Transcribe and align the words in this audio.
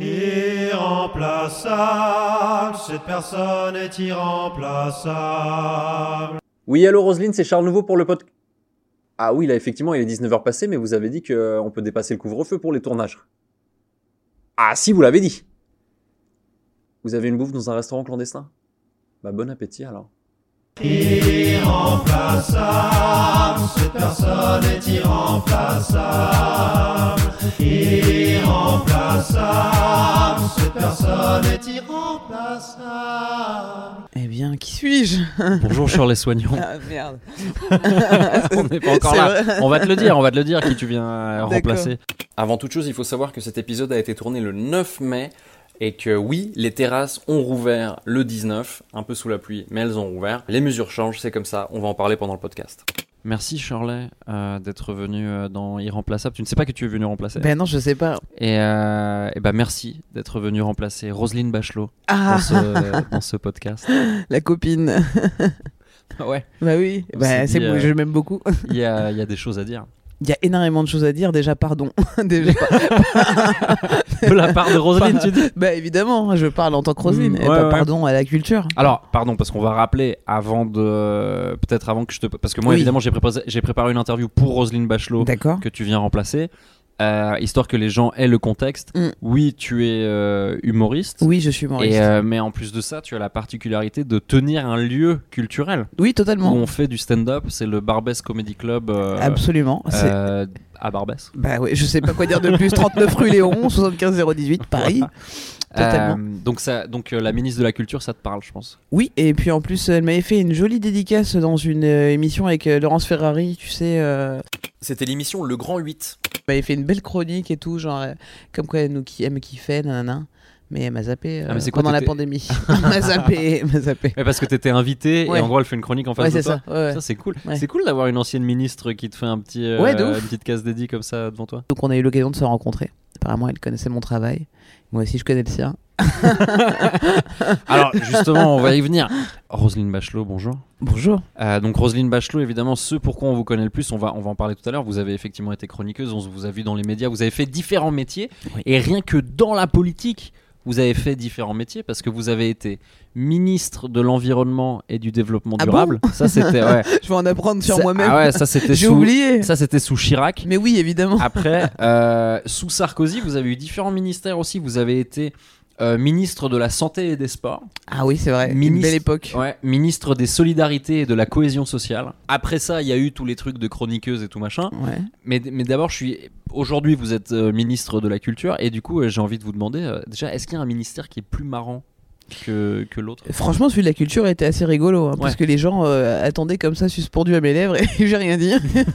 irremplaçable. 0.00 2.76
Cette 2.86 3.02
personne 3.02 3.76
est 3.76 3.98
irremplaçable. 3.98 6.38
Oui, 6.66 6.86
allô 6.86 7.02
Roselyne, 7.02 7.32
c'est 7.32 7.44
Charles 7.44 7.64
Nouveau 7.64 7.82
pour 7.82 7.96
le 7.96 8.04
podcast. 8.04 8.30
Ah 9.16 9.32
oui, 9.34 9.46
là 9.46 9.54
effectivement, 9.54 9.94
il 9.94 10.02
est 10.02 10.06
19h 10.06 10.42
passé, 10.42 10.66
mais 10.68 10.76
vous 10.76 10.94
avez 10.94 11.10
dit 11.10 11.22
qu'on 11.22 11.72
peut 11.74 11.82
dépasser 11.82 12.14
le 12.14 12.18
couvre-feu 12.18 12.58
pour 12.58 12.72
les 12.72 12.80
tournages. 12.80 13.18
Ah 14.56 14.74
si, 14.76 14.92
vous 14.92 15.02
l'avez 15.02 15.20
dit. 15.20 15.44
Vous 17.04 17.14
avez 17.14 17.28
une 17.28 17.38
bouffe 17.38 17.52
dans 17.52 17.70
un 17.70 17.74
restaurant 17.74 18.04
clandestin? 18.04 18.50
Bah 19.22 19.32
bon 19.32 19.50
appétit 19.50 19.84
alors. 19.84 20.10
Irremplaçable, 20.80 23.60
cette 23.76 23.92
personne 23.92 24.64
est 24.64 24.86
irremplaçable. 24.86 27.22
Irremplaçable, 27.58 30.40
cette 30.56 30.72
personne 30.72 31.44
est 31.46 31.66
irremplaçable. 31.66 34.04
Eh 34.14 34.28
bien, 34.28 34.56
qui 34.56 34.72
suis-je? 34.72 35.18
Bonjour 35.62 35.88
Charles 35.88 36.10
les 36.10 36.14
soignants. 36.14 36.52
Ah 36.56 36.74
merde. 36.88 37.18
on 38.52 38.62
n'est 38.64 38.78
pas 38.78 38.94
encore 38.94 39.16
là. 39.16 39.42
vrai. 39.42 39.58
On 39.60 39.68
va 39.68 39.80
te 39.80 39.86
le 39.86 39.96
dire, 39.96 40.16
on 40.16 40.22
va 40.22 40.30
te 40.30 40.36
le 40.36 40.44
dire 40.44 40.60
qui 40.60 40.76
tu 40.76 40.86
viens 40.86 41.42
remplacer. 41.44 41.98
Avant 42.36 42.56
toute 42.56 42.70
chose, 42.72 42.86
il 42.86 42.94
faut 42.94 43.02
savoir 43.02 43.32
que 43.32 43.40
cet 43.40 43.58
épisode 43.58 43.92
a 43.92 43.98
été 43.98 44.14
tourné 44.14 44.40
le 44.40 44.52
9 44.52 45.00
mai 45.00 45.30
et 45.80 45.92
que 45.94 46.16
oui, 46.16 46.52
les 46.54 46.72
terrasses 46.72 47.20
ont 47.28 47.42
rouvert 47.42 48.00
le 48.04 48.24
19, 48.24 48.82
un 48.92 49.02
peu 49.02 49.14
sous 49.14 49.28
la 49.28 49.38
pluie, 49.38 49.66
mais 49.70 49.80
elles 49.82 49.98
ont 49.98 50.08
rouvert. 50.08 50.42
Les 50.48 50.60
mesures 50.60 50.90
changent, 50.90 51.18
c'est 51.20 51.30
comme 51.30 51.44
ça, 51.44 51.68
on 51.72 51.80
va 51.80 51.88
en 51.88 51.94
parler 51.94 52.16
pendant 52.16 52.34
le 52.34 52.40
podcast. 52.40 52.84
Merci 53.24 53.58
Shirley 53.58 54.08
euh, 54.28 54.58
d'être 54.60 54.94
venu 54.94 55.26
euh, 55.28 55.48
dans 55.48 55.78
Irremplaçable. 55.80 56.36
Tu 56.36 56.42
ne 56.42 56.46
sais 56.46 56.54
pas 56.56 56.64
que 56.64 56.72
tu 56.72 56.84
es 56.84 56.88
venu 56.88 57.04
remplacer. 57.04 57.40
Ben 57.40 57.58
non, 57.58 57.64
je 57.64 57.78
sais 57.78 57.96
pas. 57.96 58.18
Et, 58.38 58.58
euh, 58.58 59.28
et 59.34 59.40
bah 59.40 59.52
merci 59.52 60.00
d'être 60.14 60.40
venu 60.40 60.62
remplacer 60.62 61.10
Roselyne 61.10 61.50
Bachelot 61.50 61.90
Ah, 62.06 62.34
dans 62.34 62.38
ce, 62.38 63.10
dans 63.10 63.20
ce 63.20 63.36
podcast. 63.36 63.86
la 64.30 64.40
copine. 64.40 65.04
Ouais, 66.20 66.44
Bah 66.62 66.76
oui, 66.76 67.04
bah, 67.16 67.46
c'est 67.46 67.62
euh, 67.62 67.78
je 67.78 67.92
m'aime 67.92 68.10
beaucoup. 68.10 68.40
il 68.70 68.76
y 68.76 68.84
a, 68.84 69.10
il 69.12 69.16
y 69.18 69.20
a 69.20 69.26
des 69.26 69.36
choses 69.36 69.58
à 69.58 69.64
dire. 69.64 69.84
Il 70.20 70.28
y 70.28 70.32
a 70.32 70.36
énormément 70.42 70.82
de 70.82 70.88
choses 70.88 71.04
à 71.04 71.12
dire. 71.12 71.30
Déjà, 71.30 71.54
pardon. 71.54 71.90
Déjà, 72.24 72.50
De 74.28 74.34
la 74.34 74.52
part 74.52 74.68
de 74.72 74.76
Roselyne, 74.76 75.18
tu 75.22 75.30
dis 75.30 75.50
bah 75.54 75.72
évidemment, 75.74 76.34
je 76.34 76.46
parle 76.48 76.74
en 76.74 76.82
tant 76.82 76.92
que 76.94 77.02
Roselyne. 77.02 77.34
Mm, 77.34 77.36
et 77.36 77.40
ouais, 77.40 77.46
pas 77.46 77.64
ouais. 77.64 77.70
pardon 77.70 78.04
à 78.04 78.12
la 78.12 78.24
culture. 78.24 78.66
Alors, 78.76 79.02
pardon, 79.12 79.36
parce 79.36 79.50
qu'on 79.52 79.60
va 79.60 79.70
rappeler 79.70 80.16
avant 80.26 80.64
de. 80.66 81.56
Peut-être 81.66 81.88
avant 81.88 82.04
que 82.04 82.12
je 82.12 82.20
te. 82.20 82.26
Parce 82.26 82.52
que 82.54 82.60
moi, 82.60 82.70
Oui. 82.70 82.76
évidemment, 82.78 82.98
j'ai 82.98 83.10
préparé, 83.12 83.40
j'ai 83.46 83.62
préparé 83.62 83.92
une 83.92 83.98
interview 83.98 84.28
pour 84.28 84.54
Roselyne 84.54 84.88
Bachelot 84.88 85.24
D'accord. 85.24 85.60
que 85.60 85.68
tu 85.68 85.84
viens 85.84 85.98
remplacer. 85.98 86.50
Euh, 87.00 87.36
histoire 87.40 87.68
que 87.68 87.76
les 87.76 87.90
gens 87.90 88.12
aient 88.16 88.28
le 88.28 88.38
contexte. 88.38 88.90
Mm. 88.96 89.08
Oui, 89.22 89.54
tu 89.56 89.86
es 89.86 90.02
euh, 90.04 90.58
humoriste. 90.62 91.18
Oui, 91.22 91.40
je 91.40 91.50
suis 91.50 91.66
humoriste. 91.66 91.94
Et, 91.94 92.00
euh, 92.00 92.22
mais 92.22 92.40
en 92.40 92.50
plus 92.50 92.72
de 92.72 92.80
ça, 92.80 93.00
tu 93.00 93.14
as 93.14 93.18
la 93.18 93.30
particularité 93.30 94.04
de 94.04 94.18
tenir 94.18 94.66
un 94.66 94.76
lieu 94.76 95.20
culturel 95.30 95.86
Oui, 95.98 96.10
où 96.10 96.12
totalement. 96.12 96.52
on 96.52 96.66
fait 96.66 96.88
du 96.88 96.98
stand-up. 96.98 97.44
C'est 97.48 97.66
le 97.66 97.80
Barbès 97.80 98.20
Comedy 98.22 98.54
Club 98.54 98.90
euh, 98.90 99.16
Absolument. 99.20 99.84
Euh, 99.94 100.46
à 100.80 100.90
Barbès. 100.90 101.30
Bah 101.34 101.58
oui, 101.60 101.70
je 101.74 101.84
sais 101.84 102.00
pas 102.00 102.12
quoi 102.12 102.26
dire 102.26 102.40
de 102.40 102.56
plus. 102.56 102.70
39 102.70 103.14
rue 103.14 103.30
Léon, 103.30 103.68
75 103.68 104.24
018, 104.34 104.66
Paris. 104.66 105.02
Totalement. 105.74 106.16
Euh, 106.18 106.36
donc 106.44 106.60
ça, 106.60 106.86
donc 106.86 107.12
euh, 107.12 107.20
la 107.20 107.32
ministre 107.32 107.58
de 107.60 107.64
la 107.64 107.72
Culture, 107.72 108.02
ça 108.02 108.14
te 108.14 108.18
parle, 108.22 108.40
je 108.42 108.52
pense. 108.52 108.78
Oui, 108.90 109.12
et 109.16 109.34
puis 109.34 109.50
en 109.50 109.60
plus, 109.60 109.88
elle 109.88 110.02
m'avait 110.02 110.22
fait 110.22 110.40
une 110.40 110.52
jolie 110.54 110.80
dédicace 110.80 111.36
dans 111.36 111.56
une 111.56 111.84
euh, 111.84 112.10
émission 112.10 112.46
avec 112.46 112.66
euh, 112.66 112.80
Laurence 112.80 113.04
Ferrari, 113.04 113.56
tu 113.60 113.68
sais. 113.68 113.98
euh, 114.00 114.40
C'était 114.80 115.04
l'émission 115.04 115.44
Le 115.44 115.56
Grand 115.56 115.78
8. 115.78 116.18
elle 116.34 116.40
m'avait 116.48 116.62
fait 116.62 116.74
une 116.74 116.84
belle 116.84 117.02
chronique 117.02 117.50
et 117.50 117.56
tout, 117.58 117.78
genre, 117.78 118.00
euh, 118.00 118.14
comme 118.52 118.66
quoi 118.66 118.80
elle, 118.80 118.92
nous, 118.92 119.02
qui- 119.02 119.24
elle 119.24 119.32
me 119.32 119.40
kiffait, 119.40 119.82
nanana. 119.82 120.24
Mais 120.70 120.82
elle 120.82 120.92
m'a 120.92 121.02
zappé 121.02 121.40
euh, 121.42 121.46
Ah, 121.48 121.54
mais 121.54 121.70
quoi, 121.70 121.82
pendant 121.82 121.92
la 121.92 122.02
pandémie. 122.02 122.46
elle 122.68 122.80
m'a 122.82 123.00
zappé, 123.00 123.60
elle 123.62 123.66
m'a 123.72 123.80
zappé. 123.80 124.12
Mais 124.18 124.24
parce 124.24 124.38
que 124.38 124.44
t'étais 124.44 124.68
invité 124.68 125.26
Ouais. 125.26 125.38
et 125.38 125.40
en 125.42 125.48
gros, 125.48 125.58
elle 125.58 125.64
fait 125.64 125.76
une 125.76 125.82
chronique 125.82 126.08
en 126.08 126.14
face 126.14 126.26
Ouais, 126.26 126.30
de 126.30 126.36
c'est 126.36 126.42
toi. 126.42 126.60
ça. 126.66 126.72
ouais, 126.72 126.78
ouais. 126.88 126.92
Ça 126.94 127.00
c'est 127.00 127.14
cool. 127.14 127.36
Ouais. 127.46 127.56
C'est 127.56 127.66
cool 127.66 127.84
d'avoir 127.86 128.06
une 128.06 128.18
ancienne 128.18 128.42
ministre 128.42 128.92
qui 128.92 129.08
te 129.08 129.16
fait 129.16 129.24
un 129.24 129.38
petit, 129.38 129.64
euh, 129.64 129.78
une 130.14 130.20
petite 130.20 130.44
case 130.44 130.62
dédiée 130.64 130.86
comme 130.86 131.02
ça 131.02 131.30
devant 131.30 131.46
toi. 131.46 131.64
Donc 131.70 131.82
on 131.82 131.88
a 131.90 131.96
eu 131.96 132.02
l'occasion 132.02 132.30
de 132.30 132.36
se 132.36 132.44
rencontrer. 132.44 132.90
Apparemment, 133.16 133.48
elle 133.48 133.58
connaissait 133.58 133.88
mon 133.88 134.00
travail. 134.00 134.46
Moi 134.92 135.02
aussi, 135.02 135.18
je 135.18 135.24
connais 135.24 135.42
le 135.42 135.50
sien. 135.50 135.76
Alors 137.66 137.90
justement, 137.94 138.56
on 138.56 138.60
va 138.60 138.74
y 138.74 138.80
venir. 138.80 139.08
Roselyne 139.50 139.90
Bachelot, 139.90 140.24
bonjour. 140.24 140.54
Bonjour. 140.80 141.20
Euh, 141.40 141.60
donc 141.60 141.76
Roselyne 141.76 142.08
Bachelot, 142.08 142.40
évidemment, 142.40 142.76
ce 142.76 142.94
pourquoi 142.94 143.28
on 143.28 143.34
vous 143.34 143.44
connaît 143.44 143.64
le 143.64 143.70
plus, 143.70 143.90
on 143.92 143.98
va, 143.98 144.14
on 144.14 144.20
va 144.20 144.30
en 144.30 144.34
parler 144.34 144.54
tout 144.54 144.66
à 144.68 144.72
l'heure. 144.72 144.84
Vous 144.84 144.98
avez 144.98 145.12
effectivement 145.12 145.52
été 145.52 145.66
chroniqueuse, 145.66 146.12
on 146.12 146.20
vous 146.20 146.46
a 146.46 146.50
vu 146.50 146.62
dans 146.62 146.74
les 146.74 146.84
médias, 146.84 147.08
vous 147.08 147.22
avez 147.22 147.30
fait 147.30 147.46
différents 147.46 147.90
métiers. 147.90 148.30
Oui. 148.54 148.62
Et 148.64 148.78
rien 148.78 149.00
que 149.00 149.18
dans 149.18 149.54
la 149.54 149.66
politique, 149.66 150.32
vous 150.66 150.78
avez 150.78 150.94
fait 150.94 151.16
différents 151.16 151.54
métiers 151.54 151.82
parce 151.82 152.02
que 152.02 152.10
vous 152.10 152.28
avez 152.28 152.50
été 152.50 152.78
ministre 153.14 153.88
de 153.88 154.00
l'environnement 154.00 154.82
et 154.88 154.98
du 154.98 155.10
développement 155.12 155.56
Ah 155.60 155.64
durable. 155.64 155.98
ça 156.12 156.28
c'était 156.28 156.62
ouais. 156.62 156.82
Je 157.02 157.08
vais 157.08 157.14
en 157.14 157.26
apprendre 157.26 157.62
sur 157.62 157.78
moi-même. 157.80 158.10
Ah 158.10 158.16
ouais, 158.16 158.32
ça 158.32 158.46
c'était 158.46 158.74
J'ai 158.74 158.86
sous 158.86 158.92
oublié. 158.94 159.42
ça 159.42 159.56
c'était 159.56 159.78
sous 159.78 159.96
Chirac. 159.96 160.44
Mais 160.46 160.56
oui, 160.56 160.76
évidemment. 160.78 161.18
Après, 161.20 161.70
euh, 161.80 162.40
sous 162.46 162.70
Sarkozy, 162.70 163.20
vous 163.20 163.36
avez 163.36 163.50
eu 163.50 163.56
différents 163.56 163.90
ministères 163.90 164.38
aussi. 164.38 164.58
Vous 164.58 164.78
avez 164.78 165.00
été 165.00 165.32
euh, 165.80 165.96
ministre 165.98 166.48
de 166.48 166.56
la 166.56 166.70
Santé 166.70 167.10
et 167.10 167.16
des 167.16 167.28
Sports, 167.28 167.62
Ah 167.86 168.04
oui, 168.06 168.16
c'est 168.16 168.30
vrai. 168.30 168.50
Une 168.52 168.58
Ministre- 168.58 168.88
belle 168.88 168.94
époque. 168.96 169.32
ouais, 169.36 169.56
ministre 169.62 170.14
des 170.14 170.26
Solidarités 170.26 171.00
et 171.02 171.06
de 171.06 171.14
la 171.14 171.26
Cohésion 171.26 171.64
sociale. 171.64 172.12
Après 172.28 172.58
ça, 172.58 172.82
il 172.82 172.88
y 172.88 172.92
a 172.92 172.96
eu 172.96 173.12
tous 173.12 173.24
les 173.24 173.36
trucs 173.36 173.58
de 173.58 173.68
chroniqueuse 173.68 174.22
et 174.22 174.28
tout 174.28 174.38
machin. 174.40 174.70
Ouais. 174.72 174.98
Mais, 175.24 175.40
mais 175.52 175.64
d'abord, 175.64 175.90
je 175.90 175.94
suis. 175.96 176.18
Aujourd'hui, 176.52 176.94
vous 176.94 177.12
êtes 177.12 177.32
euh, 177.32 177.52
ministre 177.52 178.00
de 178.00 178.08
la 178.08 178.18
Culture 178.18 178.56
et 178.58 178.70
du 178.70 178.80
coup, 178.82 179.00
euh, 179.02 179.08
j'ai 179.08 179.20
envie 179.20 179.38
de 179.38 179.44
vous 179.44 179.52
demander 179.52 180.00
déjà, 180.06 180.32
est-ce 180.34 180.46
qu'il 180.46 180.54
y 180.54 180.58
a 180.58 180.62
un 180.62 180.66
ministère 180.66 181.08
qui 181.08 181.20
est 181.20 181.22
plus 181.22 181.44
marrant 181.44 181.82
que, 182.44 182.86
que 182.90 183.00
l'autre 183.00 183.24
Franchement, 183.30 183.68
celui 183.68 183.82
de 183.82 183.86
la 183.88 183.94
culture 183.94 184.26
était 184.26 184.44
assez 184.46 184.64
rigolo, 184.64 185.06
hein, 185.08 185.14
parce 185.20 185.36
que 185.36 185.44
les 185.44 185.58
gens 185.58 185.84
euh, 185.84 186.24
attendaient 186.26 186.58
comme 186.58 186.74
ça 186.74 186.88
suspendu 186.88 187.34
à 187.34 187.40
mes 187.40 187.52
lèvres 187.52 187.76
et 187.76 187.86
j'ai 188.06 188.16
rien 188.16 188.36
dit. 188.36 188.52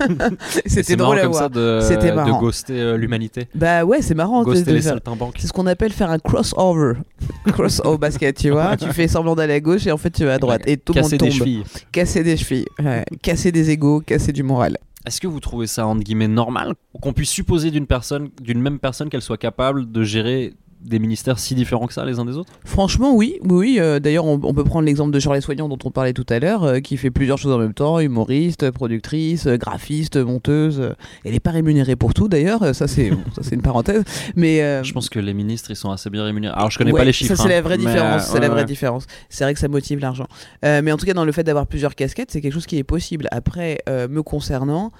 C'était 0.65 0.95
drôle 0.95 1.19
à 1.19 1.27
voir. 1.27 1.49
de, 1.49 1.79
C'était 1.81 2.09
de 2.11 2.15
marrant. 2.15 2.39
ghoster 2.39 2.73
euh, 2.79 2.97
l'humanité, 2.97 3.47
Bah 3.55 3.83
ouais, 3.85 4.01
c'est 4.01 4.15
marrant. 4.15 4.41
de- 4.41 4.45
ghoster 4.45 4.71
de 4.71 4.75
les 4.75 4.81
faire-. 4.81 4.99
C'est 5.37 5.47
ce 5.47 5.53
qu'on 5.53 5.67
appelle 5.67 5.91
faire 5.91 6.09
un 6.09 6.19
crossover. 6.19 6.93
Cross 7.51 7.81
au 7.85 7.97
basket, 7.97 8.37
tu 8.37 8.49
vois. 8.49 8.75
tu 8.77 8.87
fais 8.91 9.07
semblant 9.07 9.35
d'aller 9.35 9.53
à 9.55 9.59
gauche 9.59 9.85
et 9.87 9.91
en 9.91 9.97
fait 9.97 10.11
tu 10.11 10.25
vas 10.25 10.33
à 10.35 10.37
droite. 10.39 10.61
Et 10.65 10.77
tout 10.77 10.93
le 10.93 11.01
monde 11.01 11.11
Casser 11.11 11.17
tombe. 11.17 11.29
des 11.29 11.33
chevilles. 11.35 11.63
Casser 11.91 12.23
des 12.23 12.37
chevilles. 12.37 12.65
ouais. 12.83 13.03
Casser 13.21 13.51
des 13.51 13.69
égaux, 13.69 14.01
casser 14.01 14.31
du 14.31 14.43
moral. 14.43 14.77
Est-ce 15.05 15.19
que 15.19 15.27
vous 15.27 15.41
trouvez 15.41 15.67
ça 15.67 15.85
entre 15.85 16.01
guillemets 16.01 16.29
normal 16.29 16.73
qu'on 17.01 17.11
puisse 17.11 17.29
supposer 17.29 17.71
d'une 17.71 17.87
personne, 17.87 18.29
d'une 18.41 18.61
même 18.61 18.79
personne, 18.79 19.09
qu'elle 19.09 19.21
soit 19.21 19.37
capable 19.37 19.91
de 19.91 20.03
gérer 20.03 20.53
des 20.83 20.99
ministères 20.99 21.39
si 21.39 21.55
différents 21.55 21.87
que 21.87 21.93
ça 21.93 22.05
les 22.05 22.19
uns 22.19 22.25
des 22.25 22.37
autres? 22.37 22.51
Franchement, 22.65 23.15
oui. 23.15 23.39
oui, 23.43 23.77
euh, 23.79 23.99
D'ailleurs, 23.99 24.25
on, 24.25 24.39
on 24.43 24.53
peut 24.53 24.63
prendre 24.63 24.85
l'exemple 24.85 25.11
de 25.11 25.19
Charles 25.19 25.41
Soignant 25.41 25.69
dont 25.69 25.77
on 25.83 25.91
parlait 25.91 26.13
tout 26.13 26.25
à 26.29 26.39
l'heure, 26.39 26.63
euh, 26.63 26.79
qui 26.79 26.97
fait 26.97 27.11
plusieurs 27.11 27.37
choses 27.37 27.51
en 27.53 27.57
même 27.57 27.73
temps 27.73 27.99
humoriste, 27.99 28.69
productrice, 28.71 29.47
euh, 29.47 29.57
graphiste, 29.57 30.17
monteuse. 30.17 30.93
Elle 31.23 31.31
n'est 31.33 31.39
pas 31.39 31.51
rémunérée 31.51 31.95
pour 31.95 32.13
tout 32.13 32.27
d'ailleurs. 32.27 32.75
Ça, 32.75 32.87
c'est 32.87 33.09
bon, 33.11 33.21
une 33.51 33.61
parenthèse. 33.61 34.03
Mais 34.35 34.61
euh, 34.61 34.83
Je 34.83 34.93
pense 34.93 35.09
que 35.09 35.19
les 35.19 35.33
ministres 35.33 35.71
ils 35.71 35.75
sont 35.75 35.91
assez 35.91 36.09
bien 36.09 36.23
rémunérés. 36.23 36.53
Alors 36.55 36.71
je 36.71 36.77
connais 36.77 36.91
Ouais, 36.91 36.99
pas 36.99 37.05
les 37.05 37.13
chiffres. 37.13 37.35
Ça, 37.35 37.43
c'est 37.43 37.49
hein, 37.49 37.55
la 37.55 37.61
vraie 37.61 37.77
différence. 37.77 38.23
c'est 38.23 38.39
la 38.39 38.49
vraie 38.49 38.61
ouais. 38.61 38.65
différence. 38.65 39.05
C'est 39.29 39.43
vrai 39.43 39.53
que 39.53 39.59
ça 39.59 39.67
motive 39.67 39.99
l'argent. 39.99 40.27
Mais 40.63 40.91
en 40.91 40.97
tout 40.97 41.05
cas, 41.05 41.13
dans 41.13 41.25
le 41.25 41.31
fait 41.31 41.43
d'avoir 41.43 41.67
plusieurs 41.67 41.95
casquettes, 41.95 42.31
c'est 42.31 42.41
quelque 42.41 42.53
chose 42.53 42.65
qui 42.65 42.77
est 42.77 42.83
possible. 42.83 43.27
Après, 43.31 43.79
me 43.87 44.21
concernant, 44.21 44.91